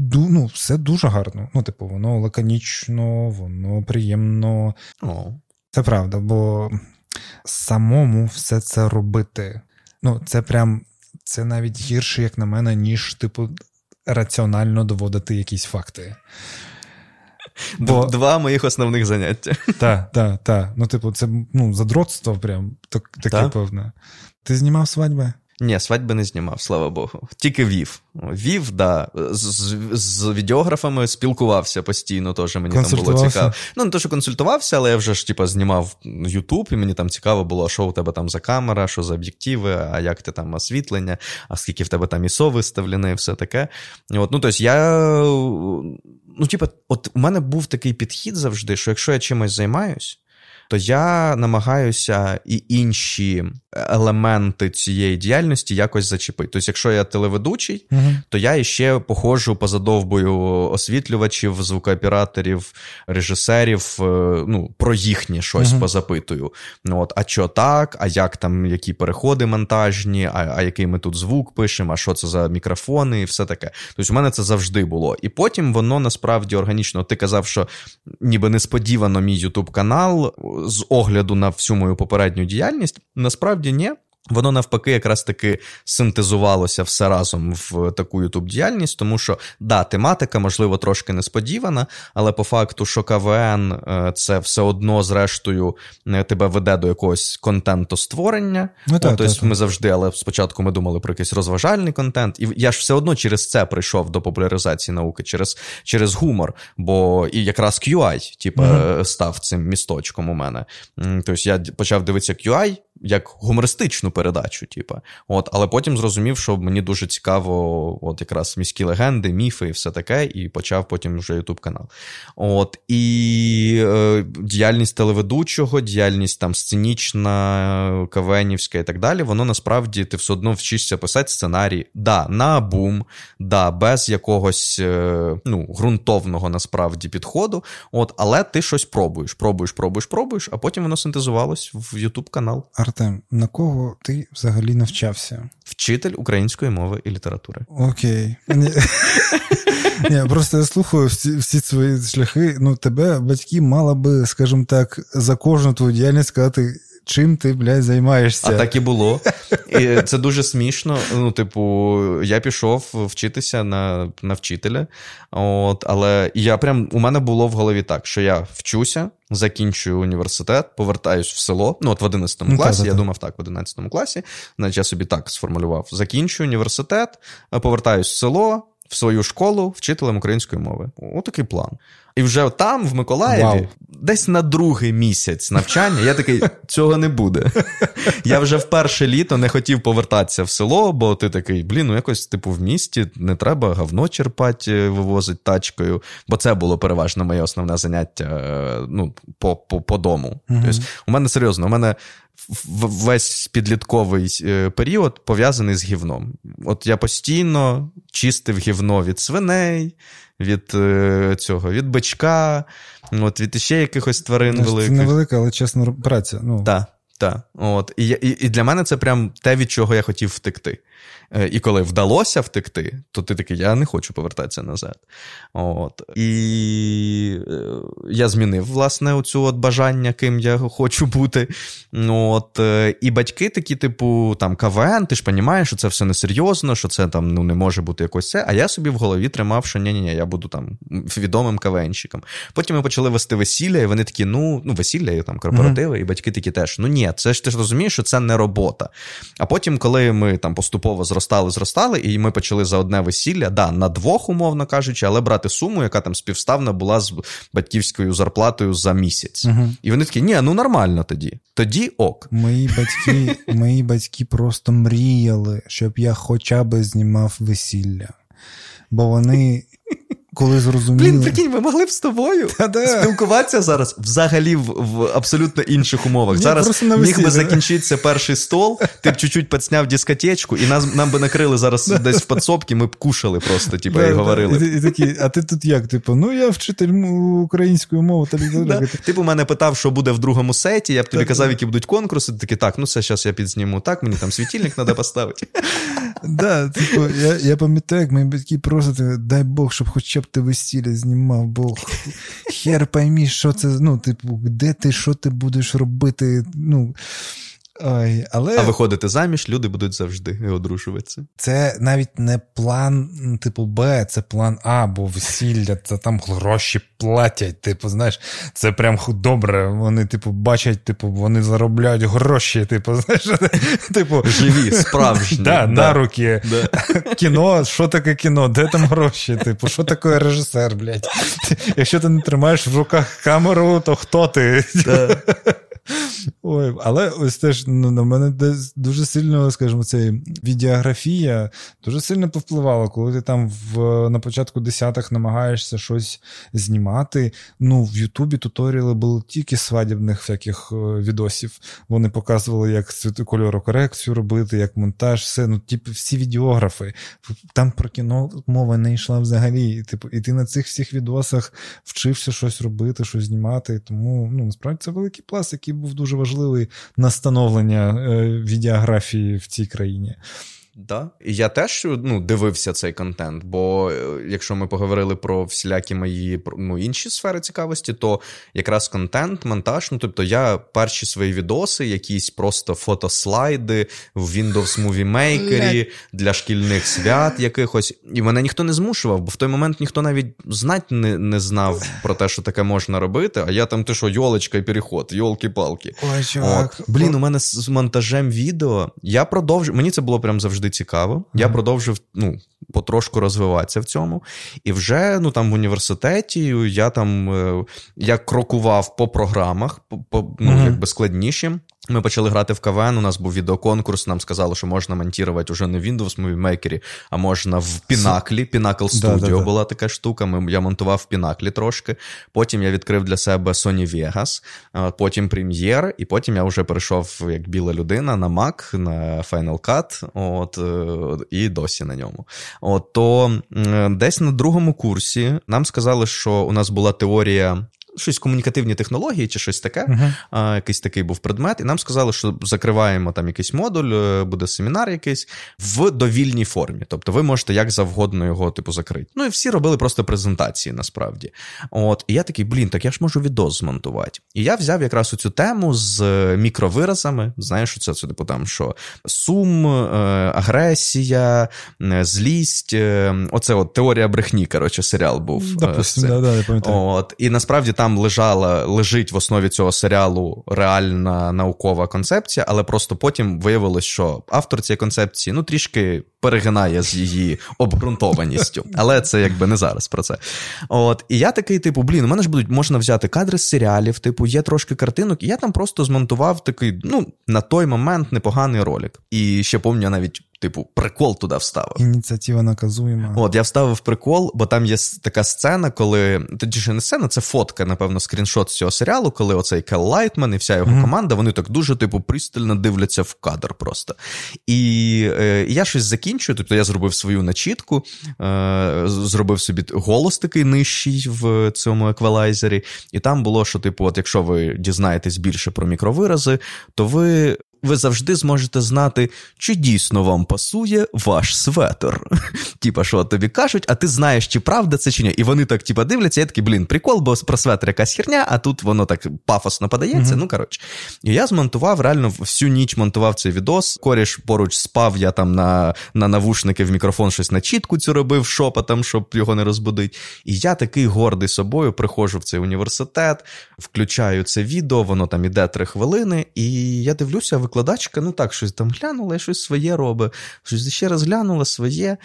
[0.06, 1.50] Ну, все дуже гарно.
[1.54, 4.76] Ну, типу, воно лаконічно, воно приємно.
[5.72, 6.72] Це правда, бо
[7.46, 9.62] самому все це робити.
[10.04, 10.82] Ну, це прям
[11.24, 13.50] це навіть гірше, як на мене, ніж, типу,
[14.06, 16.16] раціонально доводити якісь факти.
[17.80, 19.56] Бо- Два моїх основних заняття.
[19.80, 20.74] Так, так, так.
[20.76, 23.52] Ну, типу, це ну, задротство прям так, таке Так.
[23.52, 23.92] певне.
[24.44, 25.34] Ти знімав свадьби?
[25.60, 27.28] Ні, свадьби не знімав, слава Богу.
[27.38, 28.02] Тільки вів.
[28.16, 29.08] Вів, да.
[29.16, 33.54] З, з, з відеографами спілкувався постійно, теж мені там було цікаво.
[33.76, 35.96] Ну, не то, що консультувався, але я вже ж типа знімав
[36.28, 39.90] Ютуб, і мені там цікаво було, що у тебе там за камера, що за об'єктиви,
[39.92, 41.18] а як ти там освітлення,
[41.50, 43.68] а скільки в тебе там ISO виставлене, і все таке.
[44.12, 45.00] От, ну, тобто я.
[46.38, 50.25] Ну, типа, от у мене був такий підхід завжди, що якщо я чимось займаюсь,
[50.70, 53.44] то я намагаюся і інші
[53.76, 56.50] елементи цієї діяльності якось зачепити.
[56.54, 58.12] Тобто, якщо я телеведучий, угу.
[58.30, 60.40] то я іще походжу позадовбою
[60.70, 62.74] освітлювачів, звукооператорів,
[63.08, 64.04] режисерів, е,
[64.48, 65.82] ну, про їхнє щось угу.
[65.82, 66.52] позапитую.
[66.86, 71.00] Ну, от, А що так, а як там, які переходи монтажні, а а який ми
[71.00, 73.72] тут звук пишемо, а що це за мікрофони, і все таке.
[73.96, 75.18] Тобто, у мене це завжди було.
[75.22, 77.04] І потім воно насправді органічно.
[77.04, 77.68] Ти казав, що
[78.22, 80.34] ніби несподівано мій Ютуб канал
[80.66, 83.00] з огляду на всю мою попередню діяльність.
[83.16, 83.92] Насправді ні.
[84.30, 90.40] Воно навпаки, якраз таки синтезувалося все разом в таку ютуб діяльність, тому що да, тематика,
[90.40, 95.76] можливо, трошки несподівана, але по факту, що КВН е, це все одно, зрештою,
[96.08, 98.70] е, тебе веде до якогось контентостворення.
[98.88, 99.58] Ну, так, Тобто так, ми так.
[99.58, 103.50] завжди, але спочатку ми думали про якийсь розважальний контент, і я ж все одно через
[103.50, 106.54] це прийшов до популяризації науки, через через гумор.
[106.78, 109.06] Бо і якраз QI, типу, угу.
[109.06, 110.66] став цим місточком у мене.
[110.98, 114.96] Тобто я почав дивитися QI, як гумористичну передачу, типу.
[115.28, 119.92] От, але потім зрозумів, що мені дуже цікаво, от якраз міські легенди, міфи і все
[119.92, 121.90] таке, і почав потім вже Ютуб канал.
[122.36, 130.18] От, І е, діяльність телеведучого, діяльність там сценічна, кавенівська і так далі, воно насправді ти
[130.18, 131.86] все одно вчишся писати сценарій.
[131.94, 133.06] Да, на бум,
[133.40, 137.64] да, без якогось е, ну, ґрунтовного насправді підходу.
[137.92, 142.66] От, Але ти щось пробуєш, пробуєш, пробуєш, пробуєш, а потім воно синтезувалось в Ютуб канал.
[142.76, 145.50] Артем, на кого ти взагалі навчався?
[145.64, 147.62] Вчитель української мови і літератури.
[147.68, 148.36] Окей.
[150.10, 152.58] Ні, Просто я слухаю всі всі свої шляхи.
[152.60, 156.76] Ну, тебе батьки мали би, скажімо так, за кожну твою діяльність сказати.
[157.06, 158.48] Чим ти, блядь, займаєшся?
[158.48, 159.22] А так і було.
[159.70, 160.98] І Це дуже смішно.
[161.16, 164.88] Ну, типу, я пішов вчитися на на вчителя.
[165.32, 170.76] От, Але я прям у мене було в голові так, що я вчуся, закінчую університет,
[170.78, 171.78] повертаюсь в село.
[171.82, 174.24] Ну, от в 11 ну, класі, та, я думав так, в 11 класі.
[174.58, 177.10] Значить, я собі так сформулював: закінчую університет,
[177.62, 180.90] повертаюсь в село, в свою школу вчителем української мови.
[180.98, 181.70] Отакий план.
[182.16, 183.68] І вже там, в Миколаєві, Вау.
[183.90, 187.52] десь на другий місяць навчання, я такий, цього не буде.
[188.24, 191.96] Я вже в перше літо не хотів повертатися в село, бо ти такий, блін, ну
[191.96, 196.04] якось, типу, в місті не треба говно черпати, е, вивозити тачкою.
[196.28, 200.40] Бо це було переважно моє основне заняття е, ну, по по, по дому.
[200.50, 200.62] Угу.
[200.66, 201.96] Тобто, у мене серйозно, у мене
[202.84, 206.34] весь підлітковий е, період пов'язаний з гівном.
[206.66, 209.96] От я постійно чистив гівно від свиней
[210.40, 212.64] від е, цього, від бичка,
[213.12, 214.98] от, від ще якихось тварин великих.
[214.98, 216.40] Це невелика, але чесна праця.
[216.44, 216.64] Ну.
[216.64, 216.86] Так,
[217.20, 217.40] так.
[217.54, 217.92] От.
[217.98, 220.80] І, і, І для мене це прям те, від чого я хотів втекти.
[221.32, 224.98] Е, і коли вдалося втекти, то ти такий, я не хочу повертатися назад.
[225.54, 226.02] От.
[226.16, 227.62] І е,
[228.10, 231.48] я змінив, власне, оцю от бажання, ким я хочу бути.
[232.08, 232.60] От.
[232.60, 236.88] Е, і батьки такі, типу, там, КВН, ти ж розумієш, що це все несерйозно, що
[236.88, 238.46] це там ну, не може бути якось це.
[238.48, 242.24] А я собі в голові тримав, що ні-ні, я буду там відомим КВНщиком.
[242.54, 246.02] Потім ми почали вести весілля, і вони такі, ну, ну весілля, і там корпоративи, mm-hmm.
[246.02, 246.76] і батьки такі теж.
[246.80, 248.90] Ну ні, це ж ти ж розумієш, що це не робота.
[249.40, 253.72] А потім, коли ми там поступово зростали, зростали, і ми почали за одне весілля, да,
[253.72, 257.14] на двох, умовно кажучи, але брати суму, яка там співставна була з
[257.54, 259.46] батьківською зарплатою за місяць.
[259.46, 259.70] Угу.
[259.82, 261.40] І вони такі, ні, ну нормально тоді.
[261.54, 262.28] Тоді ок.
[262.32, 268.10] Мої батьки, Мої батьки просто мріяли, щоб я хоча б знімав весілля.
[268.92, 269.64] Бо вони
[270.36, 271.10] коли зрозуміли...
[271.10, 272.88] Блін, прикинь, ми могли б з тобою Та-да.
[272.88, 276.38] спілкуватися зараз взагалі в, в абсолютно інших умовах.
[276.38, 281.12] Ні, зараз міг би закінчитися перший стол, ти б чуть-чуть підсняв дискотечку, і нас, нам
[281.12, 284.68] би накрили зараз десь в підсобці, ми б кушали просто, типу, і говорили.
[284.68, 285.88] І, і такі, А ти тут як?
[285.88, 286.90] Типу, ну я вчитель
[287.44, 288.28] української мови.
[288.66, 288.82] Да.
[289.06, 291.66] Ти б у мене питав, що буде в другому сеті, я б тобі казав, які
[291.66, 294.94] будуть конкурси, ти такий, так, ну це зараз я підзніму так, мені там світильник треба
[294.94, 295.48] поставити.
[296.24, 300.42] Да, типу, Я я пам'ятаю, як мої батьки просять, дай Бог, щоб хоча б ти
[300.42, 301.76] весілля знімав, бо
[302.54, 306.44] хер поймі, що це, ну, типу, де ти, що ти будеш робити.
[306.54, 306.96] ну...
[307.80, 308.58] Ой, але...
[308.60, 311.26] А виходити заміж, люди будуть завжди одружуватися.
[311.38, 313.10] Це навіть не план,
[313.42, 317.62] типу, Б, це план А, бо весілля, це там гроші платять.
[317.62, 318.20] Типу, знаєш,
[318.54, 319.68] це прям добре.
[319.68, 323.40] Вони, типу, бачать, типу, вони заробляють гроші, типу, знаєш,
[323.94, 325.38] типу, живі, справжні.
[325.46, 325.68] Да, да.
[325.68, 326.42] На руки.
[326.44, 326.68] Да.
[327.16, 328.48] Кіно, що таке кіно?
[328.48, 329.36] Де там гроші?
[329.36, 331.08] Типу, що таке режисер, блядь?
[331.76, 334.66] Якщо ти не тримаєш в руках камеру, то хто ти?
[334.76, 335.18] Да.
[336.42, 338.34] Ой, Але ось теж ну, на мене
[338.76, 339.98] дуже сильно, скажімо, ця
[340.44, 341.50] відеографія
[341.84, 346.22] дуже сильно повпливала, коли ти там в, на початку десятих намагаєшся щось
[346.54, 347.32] знімати.
[347.60, 351.60] Ну, в Ютубі туторіали були тільки свадібних всяких е, відосів.
[351.90, 352.88] Вони показували, як
[353.26, 355.48] кольорокорекцію робити, як монтаж, все.
[355.48, 356.94] Ну, типу, всі відеографи.
[357.54, 359.84] Там про кіно мова не йшла взагалі.
[359.84, 361.54] Типу, і ти на цих всіх відосах
[361.84, 363.80] вчився щось робити, щось знімати.
[363.80, 369.48] Тому ну, насправді це великий пласт, який був дуже важливий на становлення е, відеографії в
[369.48, 370.16] цій країні.
[370.78, 371.10] Да.
[371.26, 376.44] І я теж ну, дивився цей контент, бо е, якщо ми поговорили про всілякі мої
[376.58, 378.20] ну, інші сфери цікавості, то
[378.54, 385.12] якраз контент, монтаж, ну тобто я перші свої відоси, якісь просто фотослайди в Windows Movie
[385.12, 390.02] Maker для шкільних свят якихось, і мене ніхто не змушував, бо в той момент ніхто
[390.02, 393.44] навіть знати не не знав про те, що таке можна робити.
[393.48, 395.96] А я там ти що, йолочка і переход, йолки-палки.
[396.04, 396.76] Ой, чувак.
[396.80, 396.90] От.
[396.90, 399.74] Блін, у мене з монтажем відео я продовжу.
[399.74, 401.16] Мені це було прям завжди завжди цікаво.
[401.16, 401.40] Mm-hmm.
[401.40, 402.38] Я продовжив ну,
[402.74, 404.24] потрошку розвиватися в цьому.
[404.64, 407.66] І вже ну, там в університеті я там е,
[407.96, 409.80] я крокував по програмах,
[410.10, 410.66] по, ну, mm-hmm.
[410.66, 411.60] якби складнішим.
[411.90, 415.68] Ми почали грати в КВН, у нас був відеоконкурс, нам сказали, що можна монтувати вже
[415.68, 418.50] не в Windows Movie Maker, а можна в Пінаклі.
[418.54, 420.26] Pinnacle Studio була така штука.
[420.26, 421.96] Ми, Я монтував в Пінаклі трошки.
[422.32, 424.44] Потім я відкрив для себе Sony Vegas,
[424.98, 428.92] потім Premiere, і потім я вже перейшов як біла людина на Mac, на
[429.32, 432.28] Final Cut, от, е, і досі на ньому.
[432.62, 433.32] От, То
[433.90, 437.66] десь на другому курсі нам сказали, що у нас була теорія
[437.98, 439.86] щось комунікативні технології чи щось таке.
[439.86, 440.14] Uh-huh.
[440.32, 444.48] А, Якийсь такий був предмет, і нам сказали, що закриваємо там якийсь модуль, е, буде
[444.48, 445.28] семінар якийсь
[445.60, 446.86] в довільній формі.
[446.88, 449.12] Тобто ви можете як завгодно його типу закрити.
[449.16, 451.32] Ну і всі робили просто презентації насправді.
[451.72, 454.20] От, І я такий, блін, так я ж можу відос змонтувати.
[454.34, 456.02] І я взяв якраз оцю тему з
[456.38, 457.34] мікровиразами.
[457.38, 459.72] Знаєш, що це, це типу там що сум, е,
[460.36, 461.48] агресія,
[461.82, 462.76] е, злість.
[463.32, 465.56] Оце от теорія брехні, коротше, серіал був.
[465.56, 466.78] Допустим, да, да, я пам'ятаю.
[466.78, 472.64] От, І насправді там там лежала, лежить в основі цього серіалу реальна наукова концепція, але
[472.64, 478.66] просто потім виявилось, що автор цієї концепції ну трішки перегинає з її обґрунтованістю.
[478.76, 480.18] Але це якби не зараз про це.
[480.70, 484.00] От, І я такий, типу, блін, у мене ж будуть можна взяти кадри з серіалів,
[484.00, 488.64] типу, є трошки картинок, і я там просто змонтував такий, ну, на той момент непоганий
[488.64, 489.02] ролик.
[489.12, 491.76] І ще пам'ятаю навіть типу, прикол туди вставив.
[491.80, 493.14] Ініціатива наказуєма.
[493.18, 496.28] От, я вставив прикол, бо там є така сцена, коли.
[496.40, 500.34] Тоді ж не сцена, це фотка, напевно, скріншот з цього серіалу, коли оцей Кел Лайтман
[500.34, 500.82] і вся його mm-hmm.
[500.82, 503.96] команда, вони так дуже, типу, пристально дивляться в кадр просто.
[504.48, 507.84] І е, я щось закінчую, тобто я зробив свою начітку,
[508.22, 513.98] е, зробив собі голос такий нижчий в цьому еквалайзері, і там було, що, типу, от
[513.98, 516.40] якщо ви дізнаєтесь більше про мікровирази,
[516.76, 522.02] то ви ви завжди зможете знати, чи дійсно вам пасує ваш светр.
[522.60, 525.10] Типа, що тобі кажуть, а ти знаєш, чи правда це чи ні.
[525.10, 528.38] І вони так, типа, дивляться, я такий, блін, прикол, бо про светр якась херня, а
[528.38, 530.14] тут воно так пафосно подається.
[530.14, 530.18] Mm-hmm.
[530.18, 530.62] Ну, коротше.
[531.04, 533.78] І я змонтував, реально всю ніч монтував цей відос.
[533.82, 538.26] Коріш поруч спав, я там на на навушники в мікрофон щось на чітку цю робив
[538.26, 539.98] шопотом, щоб його не розбудити.
[540.26, 543.26] І я такий гордий собою приходжу в цей університет,
[543.60, 548.52] включаю це відео, воно там іде три хвилини, і я дивлюся, викладачка, ну так, щось
[548.52, 550.12] там глянула, щось своє робить,
[550.44, 551.98] щось ще раз глянула своє.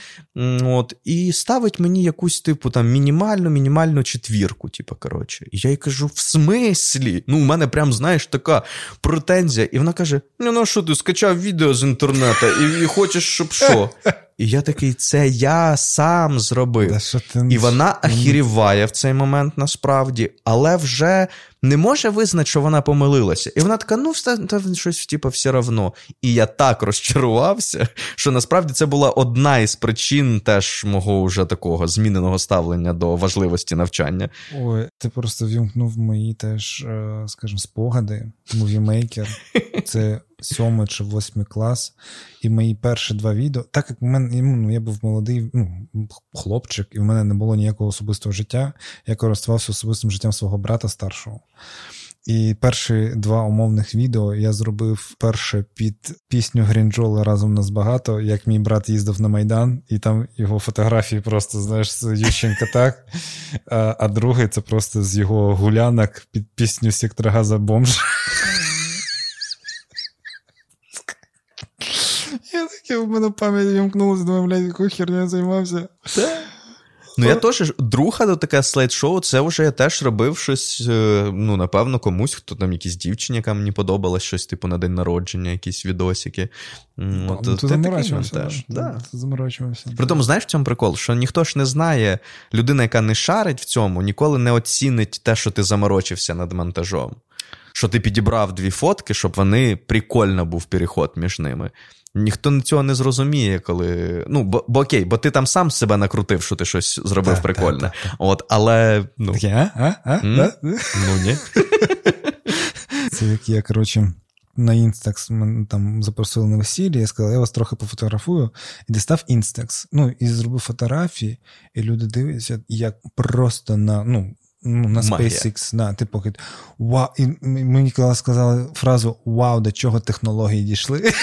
[0.63, 4.69] От, І ставить мені якусь, типу, там мінімальну, мінімальну четвірку.
[4.69, 5.47] Типу, коротше.
[5.53, 7.25] І я їй кажу: в смислі?
[7.27, 8.63] Ну, у мене прям, знаєш, така
[9.01, 9.69] претензія.
[9.73, 13.53] І вона каже: Ну, ну що ти скачав відео з інтернету і, і хочеш, щоб
[13.53, 13.91] що?
[14.41, 16.91] І я такий, це я сам зробив.
[16.91, 17.47] Да, ти...
[17.51, 21.27] І вона ахіріває в цей момент насправді, але вже
[21.63, 23.53] не може визнати, що вона помилилася.
[23.57, 25.93] І вона така: ну, все, та щось, типу, все равно.
[26.23, 31.89] І я так розчарувався, що насправді це була одна із причин теж мого вже такого
[31.89, 34.29] зміненого ставлення до важливості навчання.
[34.61, 39.29] Ой, ти просто увімкнув мої теж, е, скажімо, спогади, Movie Maker.
[39.85, 41.95] Це сьомий чи восьмий клас,
[42.43, 45.89] і мої перші два відео, так як мене ну, я був молодий ну,
[46.35, 48.73] хлопчик, і в мене не було ніякого особистого життя,
[49.07, 51.41] я користувався особистим життям свого брата старшого.
[52.27, 55.95] І перші два умовних відео я зробив перше під
[56.29, 61.21] пісню Грінджола разом нас багато, як мій брат їздив на Майдан, і там його фотографії
[61.21, 63.07] просто, знаєш, з Ющенка так.
[63.71, 67.99] А, а другий це просто з його гулянок під пісню Сектора Газа бомж.
[72.61, 75.89] Я таке в мене пам'ять вімкнулася, думаю, блядь, яку херню я займався.
[77.19, 81.57] Ну, я теж друга до таке слайд-шоу, це вже я теж робив щось, е, ну,
[81.57, 85.87] напевно, комусь, хто там якісь дівчині, яка мені подобалась, щось, типу, на день народження, якісь
[85.87, 86.49] відосики.
[87.29, 88.51] От, ну, ти заморачувався.
[88.69, 89.01] Да.
[89.11, 89.91] Ти заморачувався.
[89.97, 92.19] При тому, знаєш, в цьому прикол, що ніхто ж не знає,
[92.55, 97.17] людина, яка не шарить в цьому, ніколи не оцінить те, що ти заморочився над монтажом.
[97.73, 101.71] Що ти підібрав дві фотки, щоб вони прикольно був переход між ними.
[102.15, 104.25] Ніхто цього не зрозуміє, коли.
[104.29, 107.43] Ну, бо, бо окей, бо ти там сам себе накрутив, що ти щось зробив так,
[107.43, 107.81] прикольне.
[107.81, 109.05] Так, так, От, але.
[109.19, 109.35] ну...
[109.39, 109.71] Я?
[109.77, 109.93] А?
[110.05, 110.17] А?
[110.17, 110.53] Mm?
[111.07, 111.37] Ну, ні.
[113.13, 114.13] Це як я, коротше.
[114.57, 118.51] На Instax мене там запросили на весілля, я сказав, я вас трохи пофотографую,
[118.89, 119.87] і дістав Instax.
[119.93, 121.39] Ну, і зробив фотографії,
[121.75, 125.77] і люди дивляться, як просто на ну, ну, на SpaceX.
[125.77, 126.25] Да, типу,
[126.79, 131.13] вау, і мені коли сказали фразу Вау, до чого технології дійшли.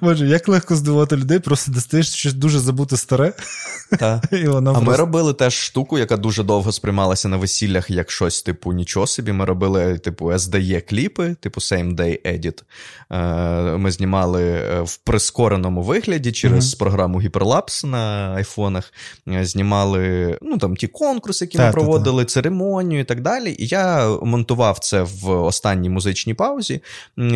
[0.00, 3.32] Боже, як легко здивувати людей, просто достаєш щось дуже забуте старе.
[3.98, 4.22] Та.
[4.32, 4.90] І воно А просто...
[4.90, 9.32] ми робили теж штуку, яка дуже довго сприймалася на весіллях як щось, типу, нічого собі.
[9.32, 12.62] Ми робили, типу, SDE кліпи, типу Same Day Edit.
[13.10, 16.78] Е, ми знімали е, в прискореному вигляді через mm-hmm.
[16.78, 18.92] програму Hyperlapse на айфонах.
[19.28, 22.30] Е, знімали ну, там, ті конкурси, які та, ми проводили, та.
[22.30, 23.56] церемонію і так далі.
[23.58, 26.80] І я монтував це в останній музичній паузі,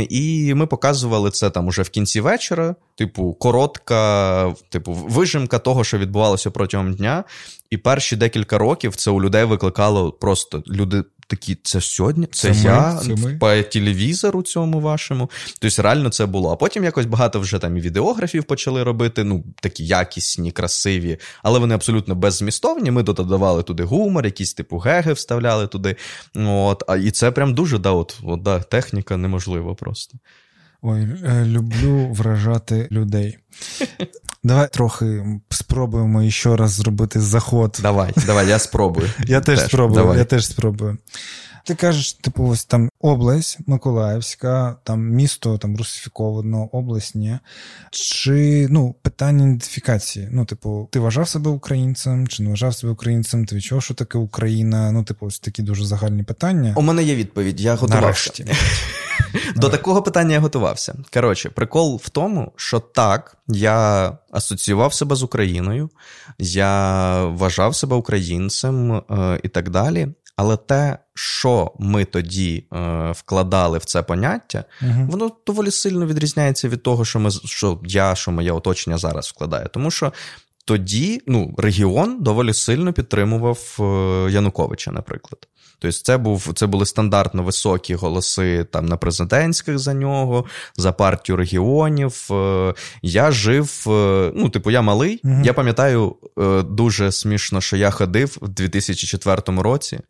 [0.09, 5.99] і ми показували це там уже в кінці вечора, типу, коротка, типу, вижимка того, що
[5.99, 7.25] відбувалося протягом дня.
[7.71, 12.61] І перші декілька років це у людей викликало просто люди такі: це сьогодні, це, це
[12.61, 13.35] я ми, це ми.
[13.35, 15.31] по телевізору цьому вашому.
[15.61, 16.53] Тобто, реально це було.
[16.53, 21.59] А потім якось багато вже там і відеографів почали робити, ну, такі якісні, красиві, але
[21.59, 22.91] вони абсолютно беззмістовні.
[22.91, 25.97] Ми додавали туди гумор, якісь типу геги вставляли туди.
[26.37, 30.19] От, а І це прям дуже да, от, от, да, техніка неможлива просто.
[30.83, 33.39] Ой, е, люблю вражати людей.
[34.43, 37.79] Давай трохи спробуємо ще раз зробити заход.
[37.83, 39.09] Давай, давай, я спробую.
[39.27, 40.19] Я теж, спробую.
[40.19, 40.99] Я теж спробую.
[41.71, 47.39] Ти кажеш, типу, ось там область Миколаївська, там місто там русифіковано, область ні.
[47.91, 50.29] Чи ну, питання ідентифікації?
[50.33, 53.47] Ну, типу, ти вважав себе українцем, чи не вважав себе українцем?
[53.47, 54.93] Ти відчув, що таке Україна?
[54.93, 56.75] Ну, типу, ось такі дуже загальні питання.
[56.77, 57.61] У мене є відповідь.
[57.61, 58.45] Я готувався.
[59.57, 60.95] До такого питання я готувався.
[61.15, 65.91] Коротше, прикол в тому, що так, я асоціював себе з Україною,
[66.39, 70.09] я вважав себе українцем е, і так далі.
[70.41, 75.09] Але те, що ми тоді е, вкладали в це поняття, угу.
[75.11, 79.67] воно доволі сильно відрізняється від того, що ми що я, що моє оточення зараз вкладає.
[79.69, 80.13] Тому що
[80.65, 83.83] тоді ну, регіон доволі сильно підтримував е,
[84.33, 85.49] Януковича, наприклад.
[85.81, 90.45] Тобто, це був це були стандартно високі голоси там на президентських за нього,
[90.77, 92.29] за партію регіонів.
[92.31, 95.21] Е, я жив, е, ну, типу, я малий.
[95.25, 96.17] mm Я пам'ятаю
[96.65, 100.01] дуже смішно, що я ходив в 2004 році,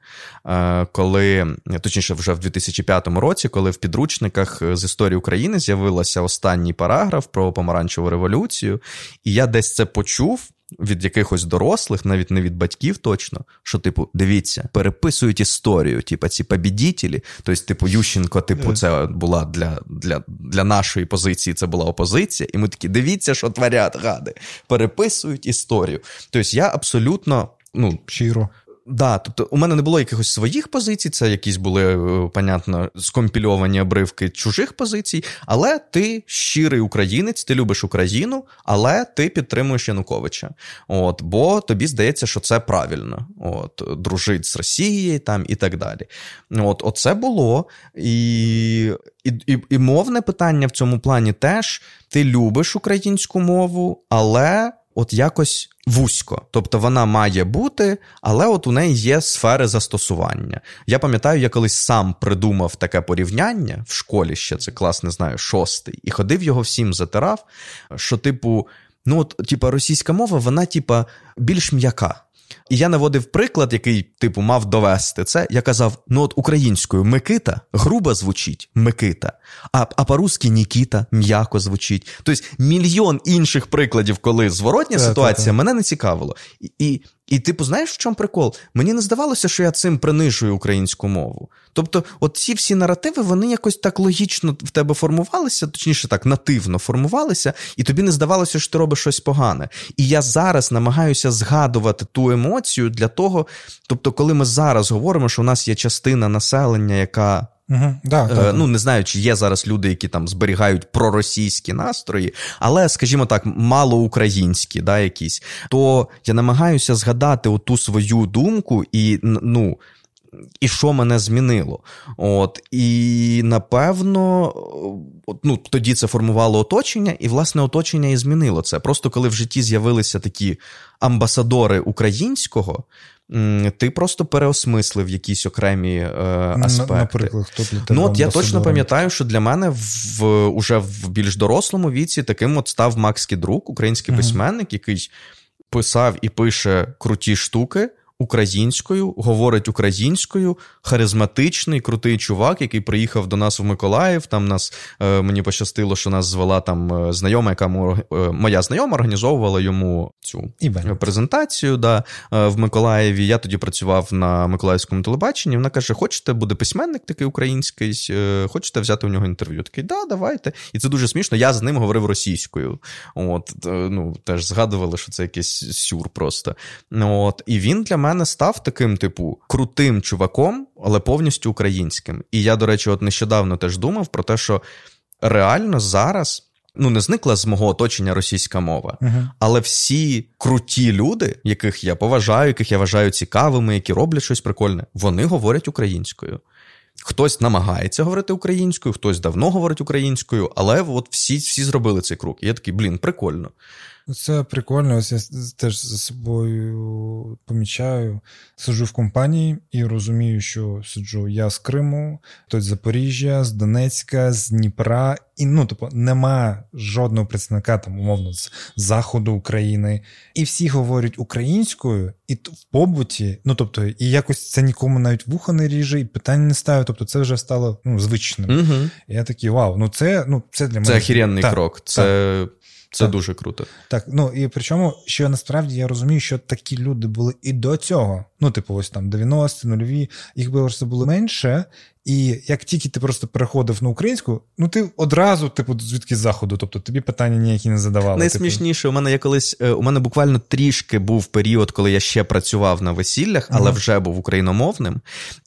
[0.92, 7.26] коли точніше, вже в 2005 році, коли в підручниках з історії України з'явився останній параграф
[7.26, 8.80] про помаранчеву революцію,
[9.24, 14.08] і я десь це почув від якихось дорослих, навіть не від батьків точно, що, типу,
[14.14, 17.22] дивіться, переписують історію, типу, ці побідітелі.
[17.42, 22.48] Тобто, типу, Ющенко, типу, це була для для, для нашої позиції, це була опозиція.
[22.54, 24.34] І ми такі, дивіться, що творять гади,
[24.66, 26.00] переписують історію.
[26.30, 27.48] Тобто, я абсолютно.
[27.74, 28.48] Ну, щиро
[28.86, 33.80] Да, тобто у мене не було якихось своїх позицій, це якісь були, е, понятно, скомпільовані
[33.80, 40.50] обривки чужих позицій, але ти щирий українець, ти любиш Україну, але ти підтримуєш Януковича.
[40.88, 43.26] От, Бо тобі здається, що це правильно.
[43.40, 46.06] От, Дружить з Росією там і так далі.
[46.50, 47.66] От, Оце було.
[47.94, 48.82] І,
[49.24, 55.12] і, і, і мовне питання в цьому плані теж: ти любиш українську мову, але от
[55.12, 56.42] якось вузько.
[56.50, 60.60] Тобто вона має бути, але от у неї є сфери застосування.
[60.86, 65.38] Я пам'ятаю, я колись сам придумав таке порівняння в школі ще це клас, не знаю,
[65.38, 67.44] шостий, і ходив його всім затирав,
[67.96, 68.68] що, типу,
[69.06, 71.06] ну, от, типа, російська мова, вона, типа,
[71.36, 72.22] більш м'яка.
[72.70, 75.46] І я наводив приклад, який, типу, мав довести це.
[75.50, 79.32] Я казав: ну от українською Микита грубо звучить Микита,
[79.72, 82.08] а а по-русски Нікіта м'яко звучить.
[82.22, 85.54] Тобто мільйон інших прикладів, коли зворотня так, ситуація, так, так.
[85.54, 86.36] мене не цікавило.
[86.60, 88.54] І, і і, типу, знаєш, в чому прикол?
[88.74, 91.50] Мені не здавалося, що я цим принижую українську мову.
[91.72, 96.78] Тобто, от ці всі наративи, вони якось так логічно в тебе формувалися, точніше так, нативно
[96.78, 99.68] формувалися, і тобі не здавалося, що ти робиш щось погане.
[99.96, 103.46] І я зараз намагаюся згадувати ту емоцію для того,
[103.86, 107.94] тобто, коли ми зараз говоримо, що у нас є частина населення, яка Угу.
[108.04, 112.88] Да, е, ну, не знаю, чи є зараз люди, які там зберігають проросійські настрої, але,
[112.88, 119.78] скажімо так, малоукраїнські, да, якісь, то я намагаюся згадати оту свою думку і ну.
[120.60, 121.80] І що мене змінило?
[122.16, 124.52] От, І напевно,
[125.42, 128.78] ну, тоді це формувало оточення, і власне оточення і змінило це.
[128.78, 130.58] Просто коли в житті з'явилися такі
[131.00, 132.84] амбасадори українського,
[133.76, 136.14] ти просто переосмислив якісь окремі е,
[136.62, 136.94] аспекти.
[136.94, 141.08] Наприклад, хто для тебе Ну, от я точно пам'ятаю, що для мене в уже в
[141.08, 145.10] більш дорослому віці таким от став Макс Кідрук, український письменник, який
[145.70, 147.88] писав і пише круті штуки
[148.20, 154.26] українською, говорить українською, харизматичний, крутий чувак, який приїхав до нас в Миколаїв.
[154.26, 157.70] Там нас е, мені пощастило, що нас звела там е, знайома, яка е,
[158.32, 160.96] моя знайома організовувала йому цю Ібен.
[160.96, 163.26] презентацію да, в Миколаєві.
[163.26, 165.56] Я тоді працював на Миколаївському телебаченні.
[165.56, 167.94] Вона каже: Хочете, буде письменник такий український,
[168.48, 169.62] хочете взяти у нього інтерв'ю?
[169.62, 170.52] Такий, да, давайте.
[170.72, 171.38] І це дуже смішно.
[171.38, 172.78] Я з ним говорив російською.
[173.14, 176.56] От, ну, Теж згадували, що це якийсь сюр просто.
[177.00, 182.24] От, І він для мене мене став таким, типу, крутим чуваком, але повністю українським.
[182.30, 184.62] І я, до речі, от нещодавно теж думав про те, що
[185.20, 186.46] реально зараз.
[186.74, 189.28] Ну, не зникла з мого оточення російська мова, uh-huh.
[189.38, 194.84] але всі круті люди, яких я поважаю, яких я вважаю цікавими, які роблять щось прикольне,
[194.94, 196.40] вони говорять українською.
[197.04, 202.38] Хтось намагається говорити українською, хтось давно говорить українською, але от всі всі зробили цей крок.
[202.42, 203.50] І я такий, блін, прикольно.
[204.14, 204.96] Це прикольно.
[204.96, 205.18] Ось я
[205.56, 208.20] теж за собою помічаю.
[208.56, 214.32] Сиджу в компанії і розумію, що сиджу я з Криму, хтось з Запоріжжя, з Донецька,
[214.32, 215.16] з Дніпра.
[215.36, 220.00] І ну, тобто, нема жодного представника там, умовно, з заходу України.
[220.34, 225.52] І всі говорять українською, і в побуті, ну тобто, і якось це нікому навіть вуха
[225.52, 226.86] не ріже, і питань не ставить.
[226.86, 228.58] Тобто, це вже стало ну, звичним.
[228.58, 228.90] Угу.
[229.08, 230.86] І я такий, вау, ну це ну це для мене.
[230.86, 231.80] Це охеренний крок.
[231.84, 232.46] Це.
[232.90, 233.10] Це так.
[233.10, 233.66] дуже круто.
[233.88, 238.24] Так, ну і причому, що насправді я розумію, що такі люди були і до цього.
[238.40, 240.50] Ну, типу, ось там 90-ті, нульові, їх
[240.86, 241.64] було менше,
[242.04, 246.56] і як тільки ти просто переходив на українську, ну ти одразу, типу, звідки з заходу,
[246.56, 248.18] тобто тобі питання ніякі не задавали.
[248.18, 248.90] Найсмішніше, типу.
[248.90, 252.82] у мене є колись, е, у мене буквально трішки був період, коли я ще працював
[252.82, 255.00] на весіллях, але uh вже був україномовним.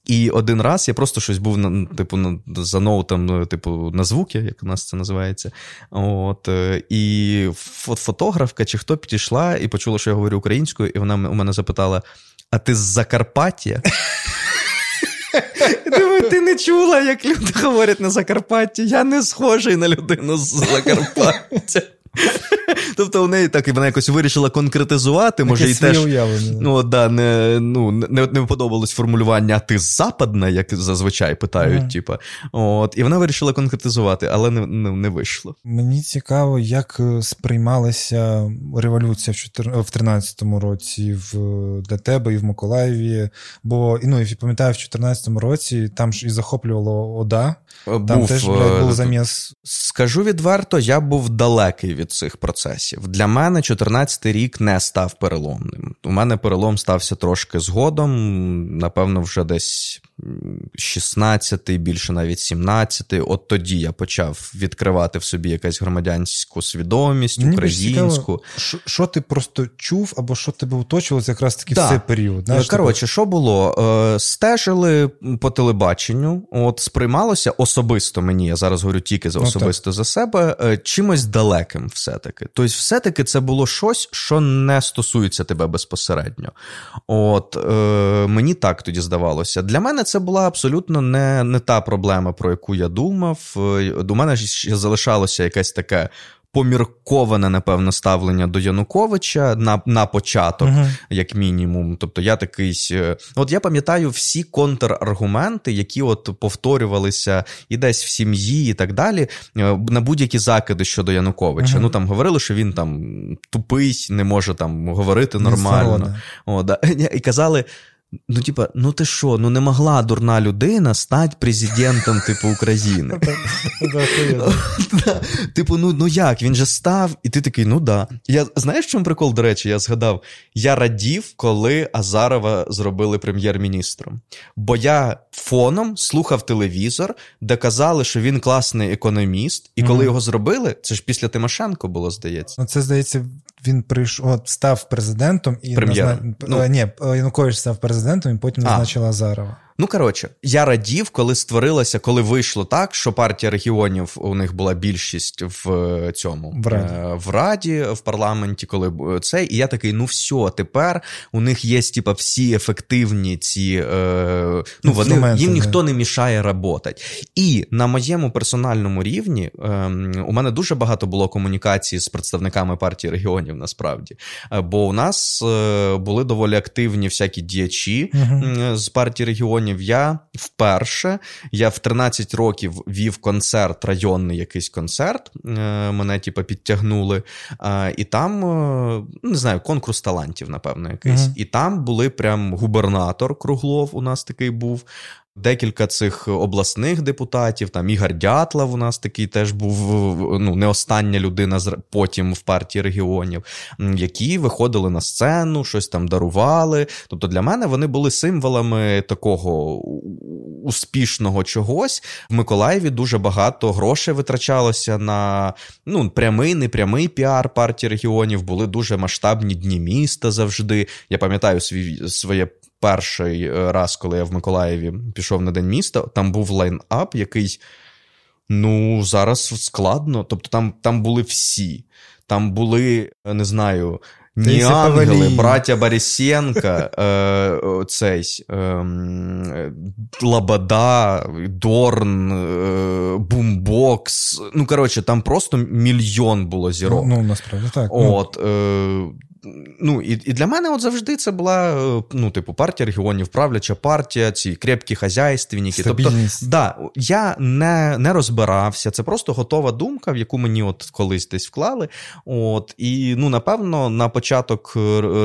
[0.04, 4.04] І один раз я просто щось був на типу на за ноутом, ну, типу, на
[4.04, 5.50] звуки, як у нас це називається.
[5.90, 7.48] От, е, І
[7.82, 12.02] фотографка чи хто підійшла і почула, що я говорю українською, і вона у мене запитала:
[12.50, 13.82] А ти з Закарпаття?
[15.86, 18.86] Думаю, ти не чула, як люди говорять на Закарпатті.
[18.86, 21.82] Я не схожий на людину з Закарпаття.
[22.96, 26.06] Тобто у неї так і вона якось вирішила конкретизувати, може і теж
[26.60, 31.82] ну, да, не ну, не, не подобалось формулювання, а ти западна, як зазвичай питають.
[31.82, 31.92] Mm.
[31.92, 32.14] Типу.
[32.52, 35.54] От, І вона вирішила конкретизувати, але не, не не, вийшло.
[35.64, 41.34] Мені цікаво, як е, сприймалася революція в 13-му році в,
[41.82, 43.28] для тебе і в Миколаєві.
[43.62, 47.56] Бо ну, і пам'ятаю, в 14-му році там ж і захоплювало ОДА.
[47.84, 49.54] Там був, теж блядь, був е, заміс.
[49.62, 53.08] Скажу відверто, я був далекий від цих процесів.
[53.08, 55.94] Для мене 14-й рік не став переломним.
[56.04, 60.02] У мене перелом стався трошки згодом, напевно, вже десь
[60.78, 63.20] 16-й, більше навіть 17-й.
[63.20, 68.42] От тоді я почав відкривати в собі якась громадянську свідомість, Мені українську.
[68.86, 71.86] Що ти просто чув, або що тебе оточувалося якраз таки да.
[71.86, 72.44] в цей період?
[72.46, 73.74] Знаєш, Коротше, що було?
[74.14, 75.08] Е, стежили
[75.40, 80.04] по телебаченню, от сприймалося особисто мені, я зараз говорю тільки за ну, особисто ну, за
[80.04, 82.46] себе, е, чимось далеким все-таки.
[82.52, 86.52] Тобто, все-таки це було щось, що не стосується тебе безпосередньо.
[87.06, 87.70] От е,
[88.26, 89.62] Мені так тоді здавалося.
[89.62, 93.54] Для мене це була абсолютно не не та проблема, про яку я думав.
[93.56, 96.08] Е, до мене ще залишалося якесь таке.
[96.52, 100.90] Помірковане, напевно, ставлення до Януковича на на початок, uh-huh.
[101.10, 101.96] як мінімум.
[101.96, 102.88] Тобто, я такий.
[102.92, 108.92] Е, от я пам'ятаю всі контраргументи, які от повторювалися і десь в сім'ї, і так
[108.92, 111.76] далі, е, на будь-які закиди щодо Януковича.
[111.76, 111.80] Uh-huh.
[111.80, 113.02] Ну там говорили, що він там
[113.50, 116.16] тупий, не може там говорити нормально.
[116.46, 116.78] О, да.
[117.12, 117.64] І казали.
[118.28, 123.20] Ну, типа, ну ти що, ну не могла дурна людина стати президентом, типу, України.
[125.54, 126.42] Типу, ну ну як?
[126.42, 128.08] Він же став, і ти такий, ну да.
[128.26, 130.22] Я знаєш, в чому прикол, до речі, я згадав?
[130.54, 134.20] Я радів, коли Азарова зробили прем'єр-міністром.
[134.56, 140.76] Бо я фоном слухав телевізор, де казали, що він класний економіст, і коли його зробили,
[140.82, 142.56] це ж після Тимошенко було, здається.
[142.58, 143.24] Ну, це здається,
[143.66, 146.06] він прийшов, став президентом і Прем'єр.
[146.06, 146.34] Назна...
[146.48, 149.56] Ну, Ні, Янукович став президентом і потім назначила Азарова.
[149.78, 154.74] Ну, коротше, я радів, коли створилося, коли вийшло так, що партія регіонів у них була
[154.74, 159.44] більшість в е, цьому в раді, е, в, раді, в парламенті, коли це.
[159.44, 161.00] І я такий: ну все, тепер
[161.32, 163.84] у них є типа, всі ефективні ці.
[163.92, 166.94] Е, ну, вони, Їм ніхто не мішає роботи.
[167.34, 169.86] І на моєму персональному рівні е,
[170.26, 174.16] у мене дуже багато було комунікації з представниками партії регіонів, насправді.
[174.52, 179.82] Е, бо у нас е, були доволі активні всякі діячі uh з партії регіонів регіонів
[179.82, 181.18] я вперше.
[181.52, 185.30] Я в 13 років вів концерт, районний якийсь концерт.
[185.44, 185.50] Е,
[185.92, 187.22] мене типу, підтягнули.
[187.96, 191.20] І там, е, не знаю, конкурс талантів, напевно, якийсь.
[191.20, 191.36] Mm-hmm.
[191.36, 194.84] І там були прям губернатор Круглов, у нас такий був.
[195.36, 199.78] Декілька цих обласних депутатів, там Ігор Дятлав у нас такий теж був
[200.40, 203.44] ну, не остання людина потім в партії регіонів,
[203.94, 206.86] які виходили на сцену, щось там дарували.
[207.08, 209.82] Тобто для мене вони були символами такого
[210.64, 212.02] успішного чогось.
[212.30, 215.54] В Миколаєві дуже багато грошей витрачалося на
[215.86, 218.42] ну, прямий, непрямий піар партії регіонів.
[218.42, 220.86] Були дуже масштабні дні міста завжди.
[221.10, 222.48] Я пам'ятаю свій своє
[222.84, 227.60] перший е, раз, коли я в Миколаєві пішов на день міста, там був лайн-ап, який.
[228.48, 230.24] Ну, зараз складно.
[230.24, 231.84] Тобто там там були всі.
[232.26, 234.00] Там були, не знаю,
[234.36, 239.72] НеАнгели, брати Борисенки, е, цей, е,
[240.22, 244.40] Лобода, Дорн, е, Бумбокс.
[244.54, 247.04] Ну, коротше, там просто мільйон було зірок.
[247.06, 247.88] Ну, насправді так.
[247.92, 249.04] От, е,
[249.80, 251.74] ну, І і для мене от завжди це була
[252.12, 255.82] ну, типу, партія регіонів, правляча партія, ці крепкі хазяйственники.
[255.82, 256.12] Тобто,
[256.42, 261.48] да, я не не розбирався, це просто готова думка, в яку мені от колись десь
[261.48, 261.88] вклали.
[262.24, 264.72] От, І ну, напевно, на початок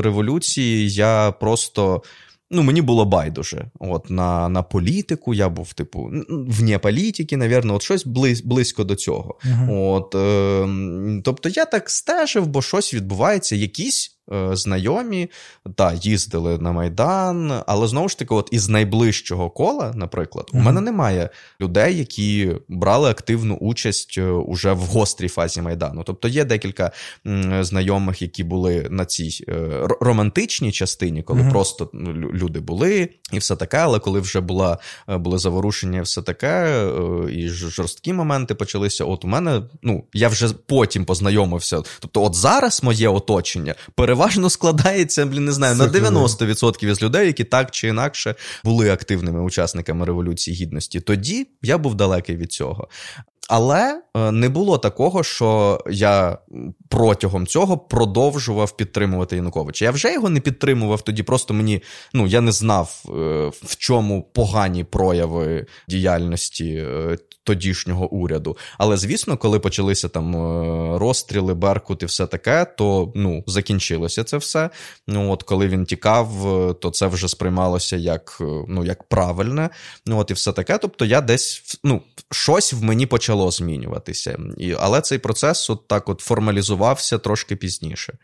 [0.02, 2.02] революції я просто
[2.50, 3.64] ну, мені було байдуже.
[3.78, 8.94] От на на політику я був, типу, вне політики, навірно, от щось близь, близько до
[8.94, 9.38] цього.
[9.44, 9.92] Uh-huh.
[9.92, 14.19] От, е, Тобто я так стежив, бо щось відбувається, якісь Е,
[14.52, 15.30] знайомі,
[15.74, 20.62] та, їздили на Майдан, але знову ж таки, от із найближчого кола, наприклад, у mm-hmm.
[20.62, 21.30] мене немає
[21.60, 26.02] людей, які брали активну участь е, уже в гострій фазі Майдану.
[26.06, 26.90] Тобто є декілька
[27.60, 29.54] знайомих, які були на цій е,
[30.00, 31.50] романтичній частині, коли mm-hmm.
[31.50, 34.78] просто ну, люди були і все таке, але коли вже була,
[35.08, 36.84] були заворушення, і все таке,
[37.32, 39.04] і жорсткі моменти почалися.
[39.04, 41.82] От у мене, ну, я вже потім познайомився.
[42.00, 47.26] Тобто, от зараз моє оточення переважно переважно складається, блін, не знаю, на 90% із людей,
[47.26, 48.34] які так чи інакше
[48.64, 51.00] були активними учасниками Революції Гідності.
[51.00, 52.88] Тоді я був далекий від цього.
[53.52, 56.38] Але е, не було такого, що я
[56.88, 59.84] протягом цього продовжував підтримувати Януковича.
[59.84, 61.22] Я вже його не підтримував тоді.
[61.22, 61.82] Просто мені
[62.12, 63.10] ну я не знав, е,
[63.62, 68.56] в чому погані прояви діяльності е, тодішнього уряду.
[68.78, 70.36] Але звісно, коли почалися там
[70.96, 74.70] розстріли, Беркут і все таке, то ну закінчилося це все.
[75.08, 76.28] Ну от коли він тікав,
[76.80, 78.36] то це вже сприймалося як
[78.68, 79.70] ну як правильне.
[80.06, 80.78] Ну от і все таке.
[80.78, 84.38] Тобто я десь ну щось в мені почало почало змінюватися.
[84.58, 88.18] І, Але цей процес от так от формалізувався трошки пізніше.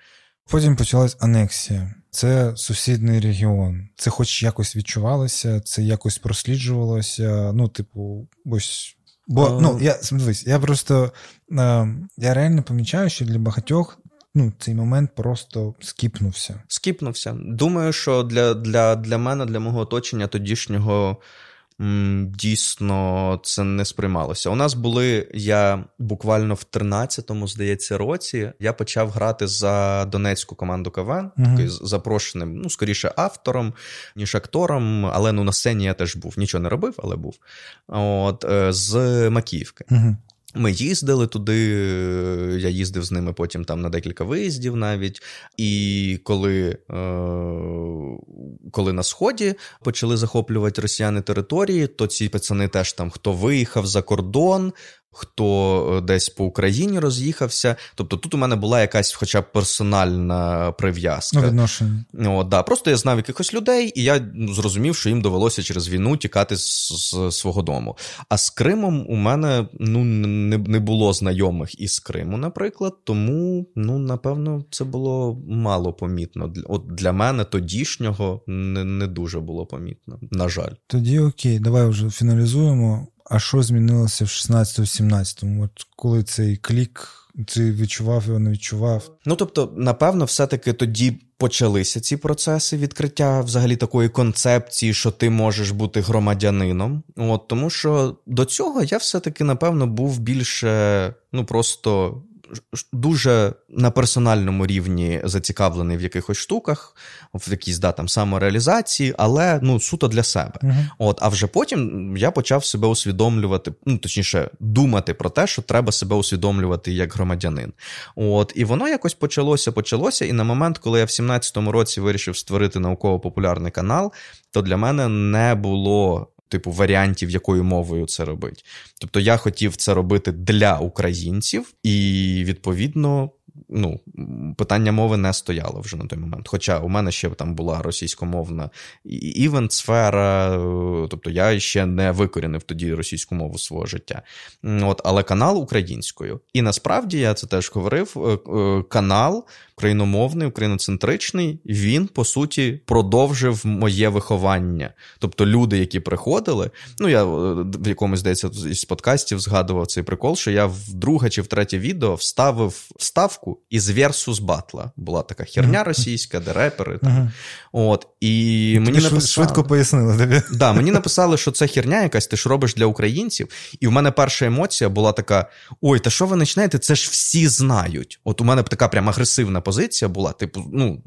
[0.50, 1.94] Потім почалась анексія.
[2.10, 3.88] Це сусідний регіон.
[3.96, 7.52] Це хоч якось відчувалося, це якось просліджувалося.
[7.54, 8.96] Ну, типу, ось.
[9.28, 9.60] Бо а...
[9.60, 11.12] ну, я дивись, я просто
[11.52, 13.98] е, я реально помічаю, що для багатьох
[14.34, 16.62] ну, цей момент просто скіпнувся.
[16.68, 17.36] Скіпнувся.
[17.38, 21.16] Думаю, що для для, для мене, для мого оточення тодішнього
[22.26, 24.50] дійсно це не сприймалося.
[24.50, 30.90] У нас були я буквально в 13-му, здається, році я почав грати за донецьку команду
[30.90, 33.74] КВН, uh запрошеним, ну, скоріше, автором,
[34.16, 36.34] ніж актором, але ну на сцені я теж був.
[36.36, 37.34] Нічого не робив, але був.
[37.88, 39.84] От, е, З Макіївки.
[39.90, 40.16] uh
[40.56, 41.58] ми їздили туди,
[42.60, 45.22] я їздив з ними потім там на декілька виїздів навіть.
[45.56, 46.96] І коли е,
[48.70, 54.02] коли на Сході почали захоплювати росіяни території, то ці пацани теж там хто виїхав за
[54.02, 54.72] кордон,
[55.16, 57.76] хто е, десь по Україні роз'їхався.
[57.94, 61.40] Тобто тут у мене була якась, хоча б персональна прив'язка.
[61.40, 62.04] Ну, відношення.
[62.26, 62.62] О, да.
[62.62, 66.92] Просто я знав якихось людей, і я зрозумів, що їм довелося через війну тікати з,
[66.92, 67.96] з свого дому.
[68.28, 73.98] А з Кримом у мене ну, не не було знайомих із Криму, наприклад, тому ну,
[73.98, 76.52] напевно це було мало помітно.
[76.64, 80.18] От Для мене тодішнього не, не дуже було помітно.
[80.30, 80.72] На жаль.
[80.86, 83.08] Тоді окей, давай вже фіналізуємо.
[83.30, 85.62] А що змінилося в 16-17?
[85.64, 87.08] От коли цей клік,
[87.46, 89.10] ти відчував його, не відчував?
[89.26, 95.70] Ну тобто, напевно, все-таки тоді почалися ці процеси відкриття взагалі такої концепції, що ти можеш
[95.70, 97.02] бути громадянином.
[97.16, 102.22] От Тому що до цього я все-таки, напевно, був більше ну просто
[102.92, 106.96] дуже на персональному рівні зацікавлений в якихось штуках,
[107.34, 110.52] в якійсь да, там самореалізації, але ну суто для себе.
[110.62, 110.86] Uh-huh.
[110.98, 115.92] От, А вже потім я почав себе усвідомлювати, ну точніше, думати про те, що треба
[115.92, 117.72] себе усвідомлювати як громадянин.
[118.16, 120.24] От, І воно якось почалося, почалося.
[120.24, 124.12] І на момент, коли я в 17-му році вирішив створити науково-популярний канал,
[124.50, 128.64] то для мене не було типу варіантів, якою мовою це робить.
[129.00, 133.30] Тобто я хотів це робити для українців, і відповідно.
[133.68, 134.00] Ну,
[134.56, 136.48] питання мови не стояло вже на той момент.
[136.48, 138.70] Хоча у мене ще там була російськомовна
[139.34, 144.22] івент-сфера, е, тобто я ще не викорінив тоді російську мову свого життя.
[144.62, 146.40] От, Але канал українською.
[146.52, 149.46] І насправді я це теж говорив: е, е, канал
[149.78, 154.90] україномовний, україноцентричний, він по суті продовжив моє виховання.
[155.18, 157.26] Тобто люди, які приходили, ну я е,
[157.62, 161.78] в якомусь здається із подкастів згадував цей прикол, що я в друге чи в третє
[161.78, 164.90] відео вставив вставку із Versus Батла.
[164.96, 166.98] Була така херня російська, де репери.
[166.98, 167.32] Там.
[167.72, 170.42] От, і мені написали, швидко пояснили тобі.
[170.52, 173.48] Да, Мені написали, що це херня якась, ти ж робиш для українців.
[173.80, 175.50] І в мене перша емоція була така:
[175.80, 176.78] ой, та що ви починаєте?
[176.78, 178.20] Це ж всі знають.
[178.24, 180.32] От у мене така прям агресивна позиція була.
[180.32, 181.02] Типу, ну.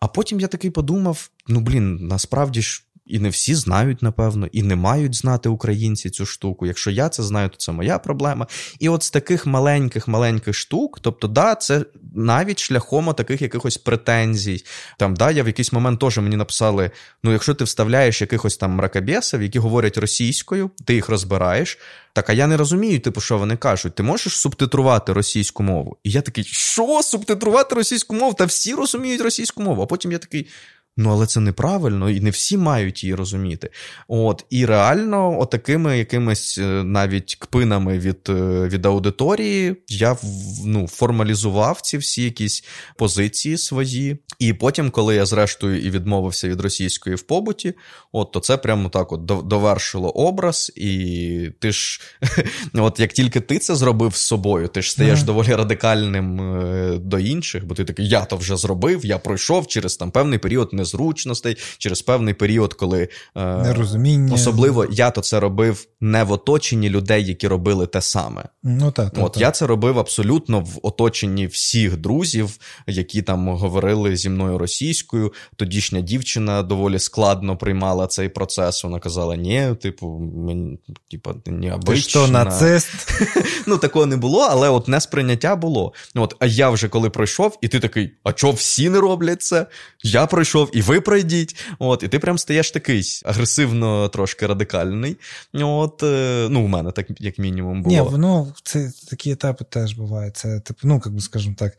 [0.00, 2.84] А потім я такий подумав: ну, блін, насправді ж.
[3.06, 6.66] І не всі знають, напевно, і не мають знати українці цю штуку.
[6.66, 8.46] Якщо я це знаю, то це моя проблема.
[8.78, 11.84] І от з таких маленьких-маленьких штук, тобто, да, це
[12.14, 14.64] навіть шляхом таких якихось претензій.
[14.98, 16.90] Там, да, я в якийсь момент теж мені написали:
[17.22, 21.78] ну, якщо ти вставляєш якихось там мракобєсів, які говорять російською, ти їх розбираєш.
[22.12, 23.94] Так, а я не розумію, типу, що вони кажуть.
[23.94, 25.96] Ти можеш субтитрувати російську мову?
[26.04, 28.34] І я такий, що субтитрувати російську мову?
[28.34, 29.82] Та всі розуміють російську мову.
[29.82, 30.48] А потім я такий.
[30.96, 33.70] Ну, але це неправильно, і не всі мають її розуміти.
[34.08, 40.16] От, І реально, отакими якимись е, навіть кпинами від е, від аудиторії я
[40.64, 42.64] ну, формалізував ці всі якісь
[42.96, 44.16] позиції свої.
[44.38, 47.74] І потім, коли я, зрештою, і відмовився від російської в побуті,
[48.12, 52.00] от, то це прямо так от довершило образ, і ти ж,
[52.74, 57.18] от як тільки ти це зробив з собою, ти ж стаєш доволі радикальним е, до
[57.18, 61.56] інших, бо ти такий, я то вже зробив, я пройшов через там певний період незручностей,
[61.78, 64.34] через певний період, коли е, Нерозуміння.
[64.34, 68.44] особливо я то це робив не в оточенні людей, які робили те саме.
[68.62, 69.40] Ну так, так от так.
[69.40, 75.32] я це робив абсолютно в оточенні всіх друзів, які там говорили зі мною російською.
[75.56, 78.84] Тодішня дівчина доволі складно приймала цей процес.
[78.84, 80.78] Вона казала: ні, типу, мені
[81.10, 83.12] типу, не Ти що, нацист?
[83.66, 85.92] Ну такого не було, але от несприйняття було.
[86.14, 89.66] От, а я вже коли пройшов, і ти такий: а чого всі не роблять це?
[90.02, 91.56] Я пройшов і ви пройдіть.
[91.78, 95.16] От, І ти прям стаєш такий агресивно, трошки радикальний.
[95.54, 97.96] От, е, Ну, у мене так, як мінімум, було.
[97.96, 100.36] Ні, воно це такі етапи теж бувають.
[100.36, 101.78] Це, типу, ну, як би скажімо так.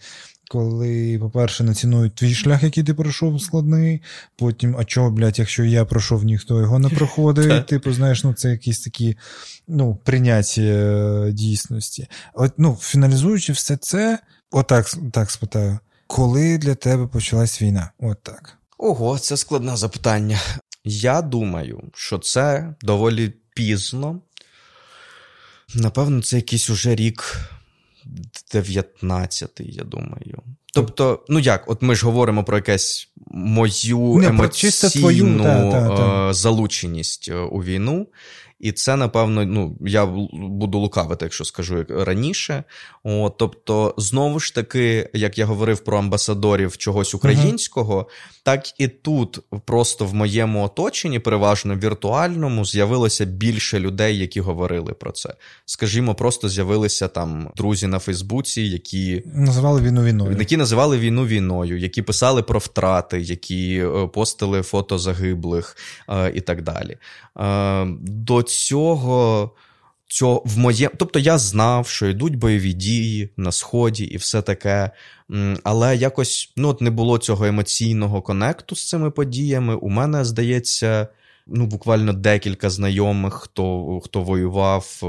[0.50, 4.02] Коли, по-перше, націнують твій шлях, який ти пройшов складний,
[4.36, 7.66] потім, а чого, блядь, якщо я пройшов, ніхто його не проходить.
[7.68, 9.18] Типу, знаєш, ну це якісь такі
[9.68, 12.08] ну, прийняття е, дійсності.
[12.34, 14.20] От, ну, Фіналізуючи все це,
[14.52, 17.92] отак так спитаю, коли для тебе почалась війна?
[18.00, 18.58] От так.
[18.84, 20.40] Ого, це складне запитання.
[20.84, 24.22] Я думаю, що це доволі пізно.
[25.76, 27.38] Напевно, це якийсь уже рік
[28.54, 30.44] 19-й, я думаю.
[30.74, 35.98] Тобто, ну як, от ми ж говоримо про якесь мою Не, емоційну твою, та, та,
[35.98, 36.30] та.
[36.30, 38.08] Е, залученість е, у війну.
[38.64, 42.64] І це, напевно, ну, я буду лукавити, якщо скажу як раніше.
[43.04, 48.42] О, тобто, знову ж таки, як я говорив про амбасадорів чогось українського, uh-huh.
[48.44, 55.12] так і тут, просто в моєму оточенні, переважно віртуальному, з'явилося більше людей, які говорили про
[55.12, 55.34] це.
[55.66, 60.38] Скажімо, просто з'явилися там друзі на Фейсбуці, які називали війну війною.
[60.40, 65.78] Які називали війну війною, які писали про втрати, які е, постили фото загиблих
[66.10, 66.98] е, і так далі.
[67.40, 69.52] Е, до цього.
[70.08, 70.90] Цього в моє...
[70.98, 74.92] Тобто я знав, що йдуть бойові дії на сході і все таке,
[75.64, 79.76] але якось ну, от не було цього емоційного конекту з цими подіями.
[79.76, 81.08] У мене здається,
[81.48, 85.00] ну буквально декілька знайомих, хто хто воював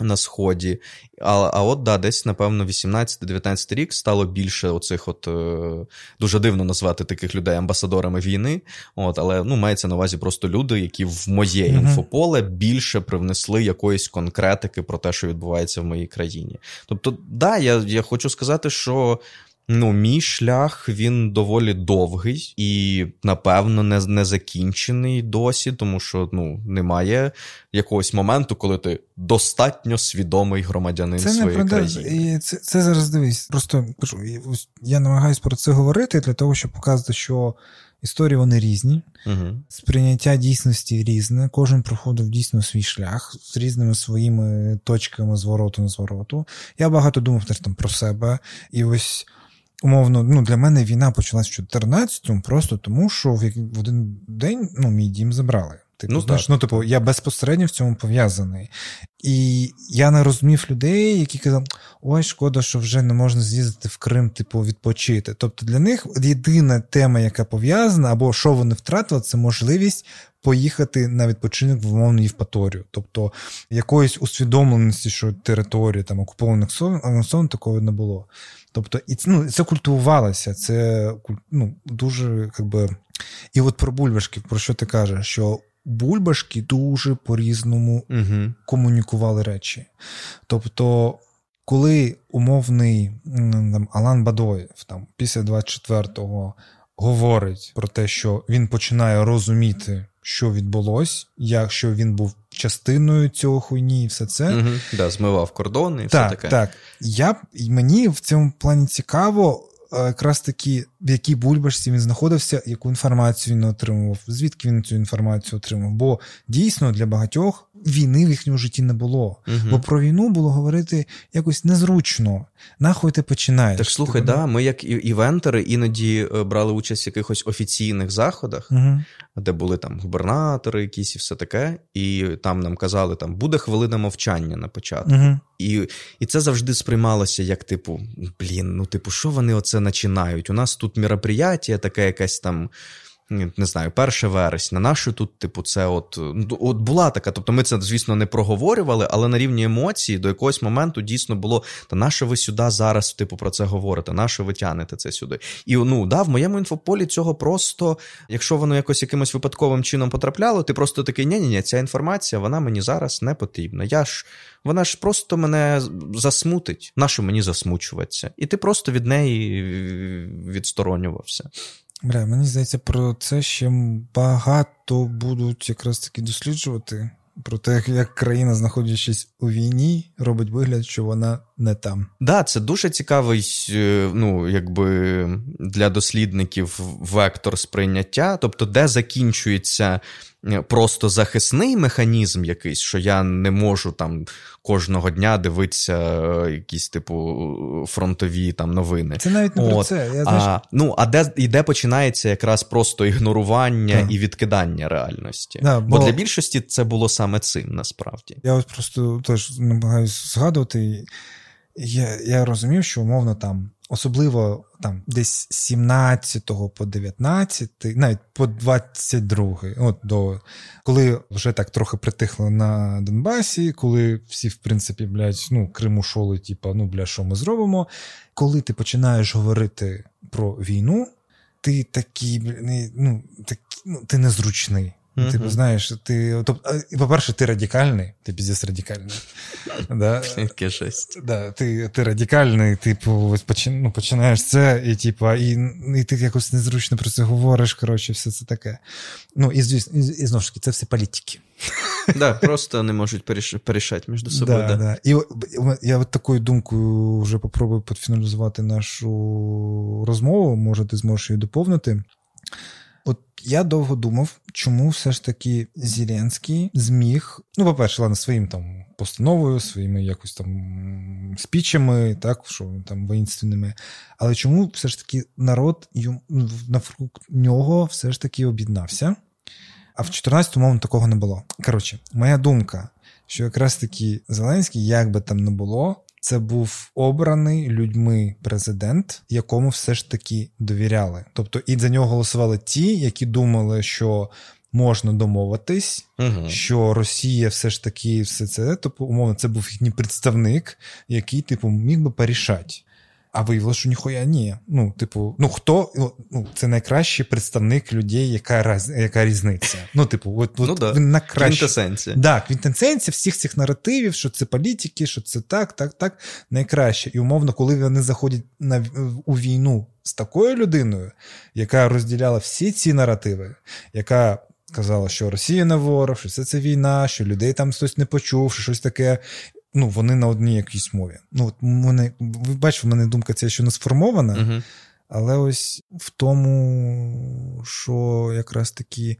[0.00, 0.78] на сході.
[1.20, 5.86] А а от да, десь, напевно, 18-19 рік стало більше оцих от е,
[6.20, 8.60] дуже дивно назвати таких людей амбасадорами війни.
[8.96, 11.80] От, Але ну, мається на увазі просто люди, які в моє mm-hmm.
[11.80, 16.58] інфополе більше привнесли якоїсь конкретики про те, що відбувається в моїй країні.
[16.86, 19.20] Тобто, да, я, я хочу сказати, що
[19.68, 26.60] Ну, мій шлях він доволі довгий і, напевно, не не закінчений досі, тому що ну,
[26.66, 27.32] немає
[27.72, 32.38] якогось моменту, коли ти достатньо свідомий громадянин це своєї не країни.
[32.38, 33.46] Це це зараз дивись.
[33.46, 34.18] Просто кажу,
[34.82, 37.54] я намагаюся про це говорити для того, щоб показати, що
[38.02, 39.62] історії вони різні, угу.
[39.68, 41.48] сприйняття дійсності різне.
[41.52, 46.46] Кожен проходив дійсно свій шлях з різними своїми точками звороту на звороту.
[46.78, 48.38] Я багато думав теж там про себе.
[48.72, 49.26] І ось
[49.82, 54.90] умовно, ну для мене війна почалась в 14-му, просто тому, що в один день ну,
[54.90, 55.78] мій дім забрали.
[55.98, 58.70] Типу, ну, знаєш, ну, типу, я безпосередньо в цьому пов'язаний.
[59.24, 61.64] І я не розумів людей, які казали,
[62.02, 65.34] ой, шкода, що вже не можна з'їздити в Крим, типу, відпочити.
[65.34, 70.06] Тобто для них єдина тема, яка пов'язана, або що вони втратили, це можливість
[70.42, 72.84] поїхати на відпочинок в умовну Євпаторію.
[72.90, 73.32] Тобто
[73.70, 76.68] якоїсь усвідомленості, що території там окупованих
[77.22, 78.26] зон такого не було.
[78.76, 81.12] Тобто, і ну, це культивувалося, це
[81.50, 82.88] ну, дуже якби.
[83.52, 85.26] І от про бульбашки, про що ти кажеш?
[85.26, 88.54] Що бульбашки дуже по-різному угу.
[88.66, 89.86] комунікували речі.
[90.46, 91.14] Тобто,
[91.64, 96.54] коли умовний там, Алан Бадоєв там, після 24-го
[96.96, 104.04] говорить про те, що він починає розуміти, що відбулось, якщо він був частиною цього хуйні,
[104.04, 104.54] і все це.
[104.54, 104.68] Угу.
[104.92, 106.48] Да, Змивав кордони і так, все таке.
[106.48, 106.70] Так,
[107.00, 107.36] я,
[107.68, 113.64] Мені в цьому плані цікаво, якраз таки, в якій бульбашці він знаходився, яку інформацію він
[113.64, 115.90] отримував, звідки він цю інформацію отримав.
[115.90, 119.42] Бо дійсно для багатьох війни в їхньому житті не було.
[119.48, 119.58] Угу.
[119.70, 122.46] Бо про війну було говорити якось незручно.
[122.78, 123.78] Нахуй ти починаєш.
[123.78, 128.68] Так слухай, ти, да, ми, як івентери, іноді е, брали участь в якихось офіційних заходах,
[128.70, 129.02] угу.
[129.36, 133.96] де були там губернатори, якісь і все таке, і там нам казали, там буде хвилина
[133.96, 135.14] мовчання на початку.
[135.14, 135.38] Угу.
[135.58, 135.88] І
[136.20, 138.00] і це завжди сприймалося як, типу,
[138.40, 140.50] блін, ну, типу, що вони оце починають?
[140.50, 142.70] У нас тут мероприятие, таке якесь там
[143.30, 144.80] не знаю, 1 вересня.
[144.80, 147.32] Нащо тут, типу, це от ну, от була така.
[147.32, 151.62] Тобто ми це, звісно, не проговорювали, але на рівні емоцій до якогось моменту дійсно було:
[151.90, 154.12] та нащо ви сюди зараз, типу, про це говорите?
[154.12, 155.38] Нащо ви тянете це сюди?
[155.66, 157.98] І ну да, в моєму інфополі цього просто,
[158.28, 162.40] якщо воно якось якимось випадковим чином потрапляло, ти просто такий, ні ні ні ця інформація
[162.40, 163.84] вона мені зараз не потрібна.
[163.84, 164.26] Я ж.
[164.64, 165.82] Вона ж просто мене
[166.14, 168.30] засмутить, нащо мені засмучуватися?
[168.36, 169.62] І ти просто від неї
[170.46, 171.50] відсторонювався.
[172.02, 173.72] Бля, мені здається, про це ще
[174.14, 177.10] багато будуть якраз таки досліджувати.
[177.42, 182.06] Про те, як країна, знаходячись у війні, робить вигляд, що вона не там.
[182.20, 185.26] Да, це дуже цікавий, е, ну якби
[185.58, 190.00] для дослідників вектор сприйняття, тобто, де закінчується
[190.52, 194.24] Е, просто захисний механізм якийсь, що я не можу там
[194.62, 195.98] кожного дня дивитися
[196.46, 199.16] е, якісь типу фронтові там новини.
[199.20, 199.70] Це навіть не От.
[199.70, 200.10] про це.
[200.14, 200.42] Я, знаєш...
[200.42, 204.12] А, ну, а де і де починається якраз просто ігнорування так.
[204.12, 205.60] і відкидання реальності.
[205.62, 205.98] Да, бо...
[205.98, 208.36] бо для більшості це було саме цим насправді.
[208.42, 211.04] Я ось просто теж намагаюся згадувати.
[211.78, 219.58] Я я розумів, що умовно там, особливо там десь 17 по 19, навіть по 22,
[219.76, 220.40] от до
[220.84, 226.38] коли вже так трохи притихло на Донбасі, коли всі, в принципі, блядь, ну, Криму шоли,
[226.38, 227.86] типа, ну, бля, що ми зробимо?
[228.34, 231.08] Коли ти починаєш говорити про війну,
[231.60, 232.42] ти такий,
[232.94, 234.92] ну, так, ну, ти незручний.
[235.16, 235.32] Mm-hmm.
[235.32, 236.42] Типу, знаєш, ти.
[236.46, 239.14] Тобто, по-перше, ти радикальний, ти піздець радикальний.
[239.90, 240.22] да?
[241.24, 243.36] Да, Ти ти радикальний, типу,
[243.66, 245.58] ну, починаєш це, і типу, і
[245.96, 247.74] і ти якось незручно про це говориш.
[247.74, 248.78] Коротше, все це таке.
[249.36, 251.38] Ну, і звісно, і, і знову ж таки, це все політики.
[252.16, 253.24] Да, Просто не можуть
[253.64, 254.58] порішати між собою.
[254.58, 254.76] Да, да.
[254.76, 254.96] Да.
[255.04, 255.16] І
[255.82, 260.56] я от такою думкою вже попробую підфіналізувати нашу розмову.
[260.56, 262.02] Може, ти зможеш її доповнити.
[263.08, 268.84] От я довго думав, чому все ж таки Зеленський зміг, ну, по-перше, ладно, своїм там
[268.98, 273.74] постановою, своїми якось там спічами, так, що там воїнственними,
[274.18, 275.88] але чому все ж таки народ
[276.68, 279.16] навкруг нього все ж таки об'єднався?
[279.94, 281.42] А в 14-му такого не було.
[281.64, 282.88] Коротше, моя думка,
[283.26, 289.68] що якраз таки Зеленський, як би там не було, це був обраний людьми президент, якому
[289.68, 291.24] все ж таки довіряли.
[291.32, 294.30] Тобто і за нього голосували ті, які думали, що
[294.72, 296.48] можна домовитись, угу.
[296.48, 298.76] що Росія все ж таки все це.
[298.76, 300.78] типу, умовно, це був їхній представник,
[301.08, 302.74] який, типу, міг би порішати.
[303.36, 304.56] А виявилося, що ніхуя ні.
[304.68, 305.92] Ну, типу, ну хто
[306.30, 309.78] ну, це найкращий представник людей, яка раз, яка різниця.
[309.94, 310.92] Ну, типу, от, ну, от да.
[310.92, 311.58] він найкращий.
[311.58, 312.16] Квінтесенція.
[312.16, 316.18] Да, квінтесенція всіх цих наративів, що це політики, що це так, так, так,
[316.50, 317.10] найкраще.
[317.14, 318.86] І умовно, коли вони заходять на,
[319.26, 321.12] у війну з такою людиною,
[321.54, 323.54] яка розділяла всі ці наративи,
[323.92, 324.38] яка.
[324.72, 328.52] Казала, що Росія не ворог, що це це війна, що людей там хтось не почув,
[328.52, 329.18] що щось таке
[329.76, 331.18] ну, вони на одній якійсь мові.
[331.32, 334.62] Ну, от мене, Ви бачите, в мене думка ця ще не сформована, uh
[335.08, 339.16] але ось в тому, що якраз таки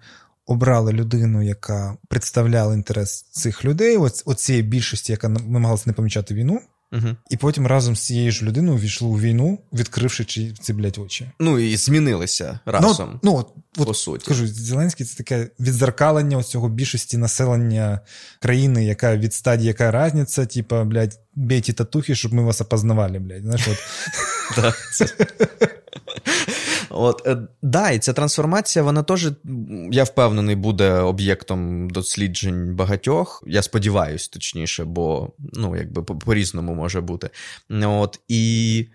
[0.46, 6.60] обрали людину, яка представляла інтерес цих людей, оцієї більшості, яка намагалася не помічати війну.
[6.92, 7.16] Угу.
[7.30, 10.24] І потім разом з цією ж людиною війшли у війну, відкривши
[10.60, 11.30] ці, блядь, очі.
[11.40, 13.10] Ну і змінилися разом.
[13.12, 14.26] Ну, ну от, по от, суті.
[14.26, 18.00] Кажу, Зеленський це таке відзеркалення цього більшості населення
[18.42, 23.42] країни, яка від стадії, яка різниця, типа, блядь, бейте татухи, щоб ми вас опознавали, блядь.
[23.42, 23.78] Знаєш, от.
[26.97, 29.32] От, е, да, і ця трансформація, вона теж,
[29.90, 33.44] я впевнений, буде об'єктом досліджень багатьох.
[33.47, 37.31] Я сподіваюся, точніше, бо ну, якби по-різному може бути.
[37.70, 38.86] От, І.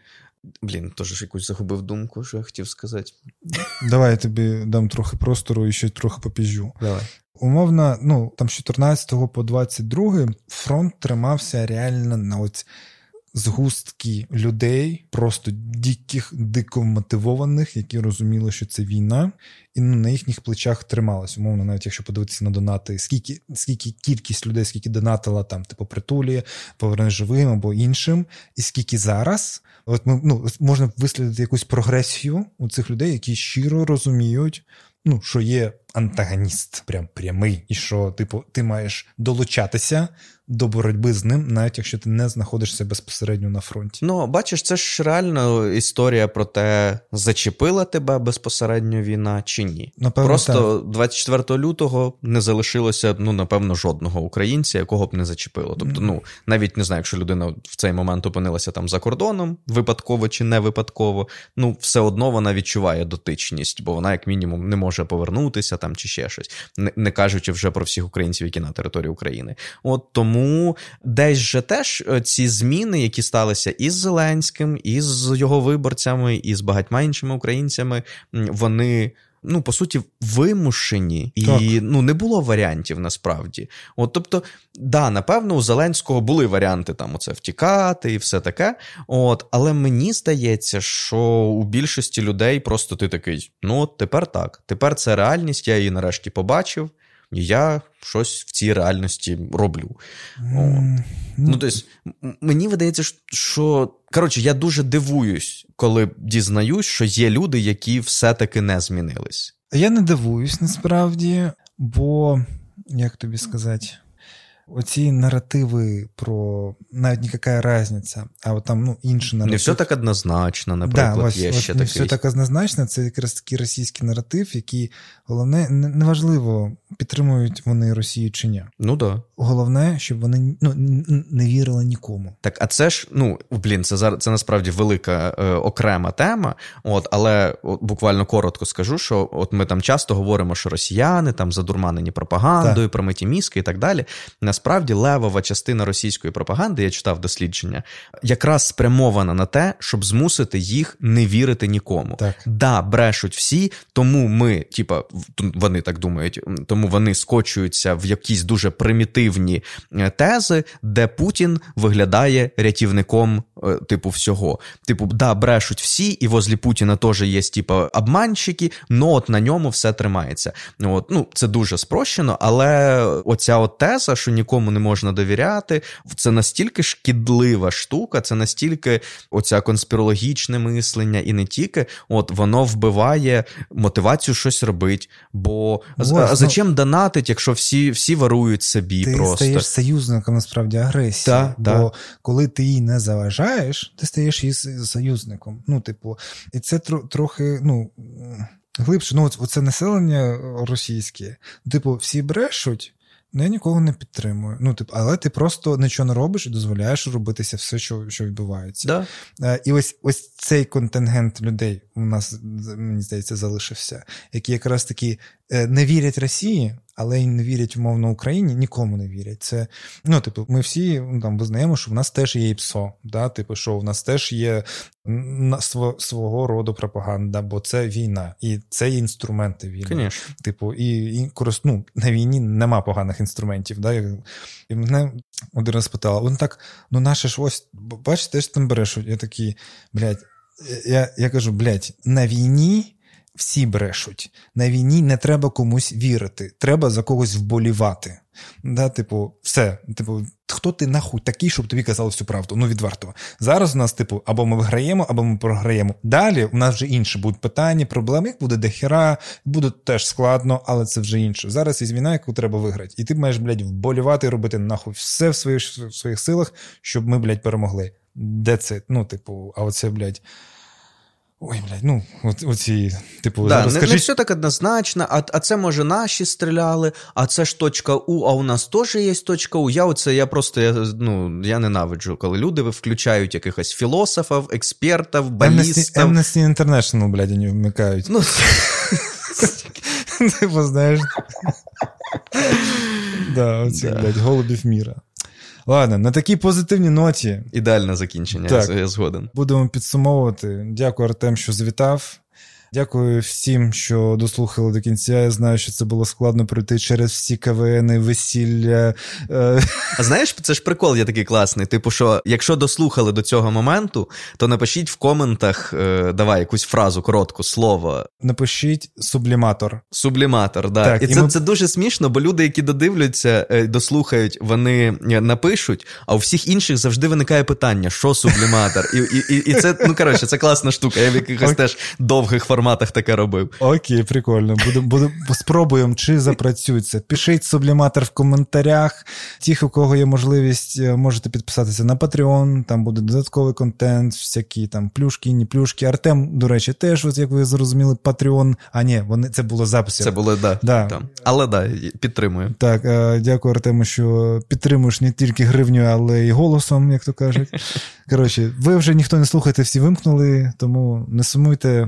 [0.62, 3.12] Блін, теж якусь загубив думку, що я хотів сказати.
[3.90, 6.74] Давай я тобі дам трохи простору і ще трохи попіжу.
[6.82, 7.02] Давай.
[7.34, 12.66] Умовно, ну там з 14 по 22 фронт тримався реально на ось
[13.34, 19.32] згустки людей, просто диких, дико мотивованих, які розуміли, що це війна,
[19.76, 21.38] і ну, на їхніх плечах трималась.
[21.38, 26.44] Умовно, навіть якщо подивитися на донати, скільки скільки кількість людей, скільки донатила там, типу, притулі,
[26.78, 28.26] поверне живим або іншим,
[28.56, 29.64] і скільки зараз.
[29.86, 34.66] От ми ну, можна вислідити якусь прогресію у цих людей, які щиро розуміють,
[35.06, 40.08] ну, що є антагоніст, прям прямий, і що, типу, ти маєш долучатися
[40.52, 44.06] до боротьби з ним, навіть якщо ти не знаходишся безпосередньо на фронті.
[44.06, 49.94] Ну, бачиш, це ж реально історія про те, зачепила тебе безпосередньо війна чи ні.
[49.98, 50.92] Напевно, Просто так.
[50.92, 55.76] 24 лютого не залишилося, ну, напевно, жодного українця, якого б не зачепило.
[55.80, 60.28] Тобто, ну, навіть не знаю, якщо людина в цей момент опинилася там за кордоном, випадково
[60.28, 61.28] чи не випадково,
[61.58, 66.08] ну, все одно вона відчуває дотичність, бо вона, як мінімум, не може повернутися там чи
[66.08, 66.52] ще щось,
[66.96, 69.56] не, кажучи вже про всіх українців, які на території України.
[69.84, 70.32] От тому.
[70.32, 76.36] Тому десь же теж е, ці зміни, які сталися із Зеленським, і з його виборцями,
[76.36, 78.04] і з багатьма іншими українцями,
[78.34, 79.12] вони.
[79.44, 81.62] Ну, по суті, вимушені, і так.
[81.82, 83.70] ну не було варіантів насправді.
[83.96, 84.44] От, тобто,
[84.76, 88.76] да, напевно, у Зеленського були варіанти там оце втікати і все таке.
[89.08, 94.64] От, але мені здається, що у більшості людей просто ти такий: ну, от тепер так,
[94.66, 96.90] тепер це реальність, я її нарешті побачив,
[97.34, 99.96] і я щось в цій реальності роблю.
[100.40, 101.04] Mm.
[101.38, 101.78] Ну, тобто,
[102.42, 108.80] Мені видається, що коротше, я дуже дивуюсь, коли дізнаюсь, що є люди, які все-таки не
[108.80, 109.56] змінились.
[109.74, 112.42] Я не дивуюсь насправді, бо
[112.88, 113.88] як тобі сказати
[114.76, 119.52] оці наративи про навіть ніяка різниця, а от там ну, інші наратив.
[119.52, 121.94] Не все так однозначно, наприклад, да, ось, є ще Не такий.
[121.94, 124.92] все так однозначно, це якраз такий російський наратив, який
[125.26, 128.64] головне, неважливо, підтримують вони Росію чи ні.
[128.80, 129.22] Ну да.
[129.36, 130.74] Головне, щоб вони ну,
[131.32, 132.36] не вірили нікому.
[132.42, 136.56] Так, а це ж, ну, блін, це зараз це насправді велика е, окрема тема.
[136.84, 141.52] От, але от, буквально коротко скажу, що от ми там часто говоримо, що росіяни там
[141.52, 144.06] задурманені пропагандою, промиті мізки і так далі
[144.62, 147.84] насправді левова частина російської пропаганди, я читав дослідження,
[148.24, 152.16] якраз спрямована на те, щоб змусити їх не вірити нікому.
[152.16, 155.04] Так, да, брешуть всі, тому ми, типа,
[155.38, 159.64] вони так думають, тому вони скочуються в якісь дуже примітивні
[159.94, 163.44] е, тези, де Путін виглядає рятівником,
[163.88, 164.60] типу, всього.
[164.86, 169.70] Типу, да, брешуть всі, і возле Путіна теж є, типу, обманщики, но от на ньому
[169.70, 170.54] все тримається.
[170.80, 175.82] От, ну, Це дуже спрощено, але оця от теза, що нікому не можна довіряти.
[176.16, 179.02] Це настільки шкідлива штука, це настільки
[179.32, 185.08] оця конспірологічне мислення, і не тільки от воно вбиває мотивацію щось робити.
[185.34, 189.38] Бо Ось, а, ну, зачем донатить, якщо всі всі варують собі ти просто?
[189.38, 191.36] Ти стаєш союзником насправді агресії.
[191.36, 191.92] Да, бо да.
[192.22, 193.51] коли ти її не заважаєш,
[193.98, 194.54] ти стаєш її
[194.86, 195.64] союзником.
[195.68, 196.18] Ну, типу,
[196.54, 196.80] і це
[197.10, 197.92] трохи, ну.
[198.80, 201.38] Глибше, ну, оце населення російське,
[201.72, 202.96] типу, всі брешуть,
[203.34, 204.58] Ну, я нікого не підтримую.
[204.60, 208.88] Ну, тип, але ти просто нічого не робиш і дозволяєш робитися все, що що відбувається.
[208.88, 209.08] Да.
[209.54, 212.40] Е, і ось ось цей контингент людей у нас,
[212.78, 214.04] мені здається, залишився,
[214.34, 215.20] які якраз таки
[215.52, 219.44] е, не вірять Росії, але й не вірять умовно Україні, нікому не вірять.
[219.44, 219.68] Це
[220.06, 223.30] ну, типу, ми всі ну, там визнаємо, що в нас теж є ІПСО, да?
[223.30, 224.64] типу, що в нас теж є
[225.98, 229.88] свого роду пропаганда, бо це війна, і це є інструменти війни.
[229.88, 230.36] Конечно.
[230.44, 231.32] Типу, і, і
[231.64, 233.80] ну, на війні нема поганих інструментів.
[233.80, 233.94] Да?
[234.70, 235.12] І мене
[235.54, 236.60] один раз питала: вони так,
[236.92, 239.08] ну наше ж ось, бачите, теж там брешуть.
[239.08, 239.58] Я такий,
[239.94, 240.26] блядь,
[240.86, 242.96] я, я кажу, блядь, на війні.
[243.42, 244.32] Всі брешуть.
[244.56, 248.20] На війні не треба комусь вірити, треба за когось вболівати.
[248.64, 249.78] Да, Типу, все.
[249.98, 252.56] Типу, хто ти нахуй такий, щоб тобі казали всю правду?
[252.56, 253.14] Ну, відверто.
[253.40, 255.96] Зараз у нас, типу, або ми виграємо, або ми програємо.
[256.04, 258.28] Далі у нас вже інше будуть питання, проблеми.
[258.28, 261.50] Їх буде дохера, буде теж складно, але це вже інше.
[261.50, 262.94] Зараз є війна, яку треба виграти.
[262.98, 267.20] І ти маєш, блядь, вболівати робити нахуй все в своїх, в своїх силах, щоб ми,
[267.20, 267.92] блядь, перемогли.
[268.16, 268.82] Де це?
[268.90, 270.22] Ну, типу, а оце, блядь.
[271.44, 275.84] Ой, блядь, ну, оці, типу, да, не, не все так однозначно, а а це, може,
[275.84, 279.70] наші стріляли, а це ж точка У, а у нас теж є точка У.
[279.70, 286.04] Я оце, я просто я, ну, я ненавиджу, коли люди включають якихось філософів, експертів, балістів.
[286.04, 288.06] Amnesty International, блядь, вони вмикають.
[288.10, 288.24] Ну,
[290.40, 291.00] Типу, знаєш.
[293.36, 294.96] Да, оці, блядь, голубів міра.
[295.66, 297.44] Ладно, на такій позитивній ноті.
[297.52, 298.70] Ідеальне закінчення, так.
[298.70, 299.30] я згоден.
[299.34, 300.66] Будемо підсумовувати.
[300.70, 302.21] Дякую, Артем, що завітав.
[302.74, 305.14] Дякую всім, що дослухали до кінця.
[305.14, 308.94] Я знаю, що це було складно пройти через всі КВН, весілля.
[309.30, 309.62] Е.
[309.98, 311.66] А знаєш, це ж прикол є такий класний.
[311.66, 317.02] Типу, що якщо дослухали до цього моменту, то напишіть в коментах, е, давай якусь фразу,
[317.02, 318.06] коротку слово.
[318.22, 319.82] Напишіть субліматор.
[319.92, 320.86] Субліматор, да.
[320.86, 321.28] Так, і, і це ми...
[321.28, 326.78] це дуже смішно, бо люди, які додивляться, е, дослухають, вони напишуть, а у всіх інших
[326.78, 328.86] завжди виникає питання, що субліматор.
[328.94, 331.00] І і, і, і це, ну коротше, це класна штука.
[331.00, 333.50] Я в якихось теж довгих форматах форматах таке робив.
[333.60, 334.56] Окей, прикольно.
[334.66, 337.00] Будемо буду, спробуємо, чи запрацюється.
[337.00, 339.06] Пишіть субліматор в коментарях.
[339.40, 344.68] Ті, у кого є можливість, е, можете підписатися на Patreon, там буде додатковий контент, всякі
[344.68, 345.86] там плюшки, не плюшки.
[345.86, 348.56] Артем, до речі, теж, от, як ви зрозуміли, Patreon.
[348.72, 350.04] А ні, вони це було записи.
[350.04, 350.88] Це було, да, да.
[350.88, 351.04] Там.
[351.24, 351.70] Але да,
[352.00, 352.54] підтримую.
[352.58, 357.50] Так, е, дякую, Артему, що підтримуєш не тільки гривню, але й голосом, як то кажуть.
[358.10, 361.88] Коротше, ви вже ніхто не слухаєте, всі вимкнули, тому не сумуйте.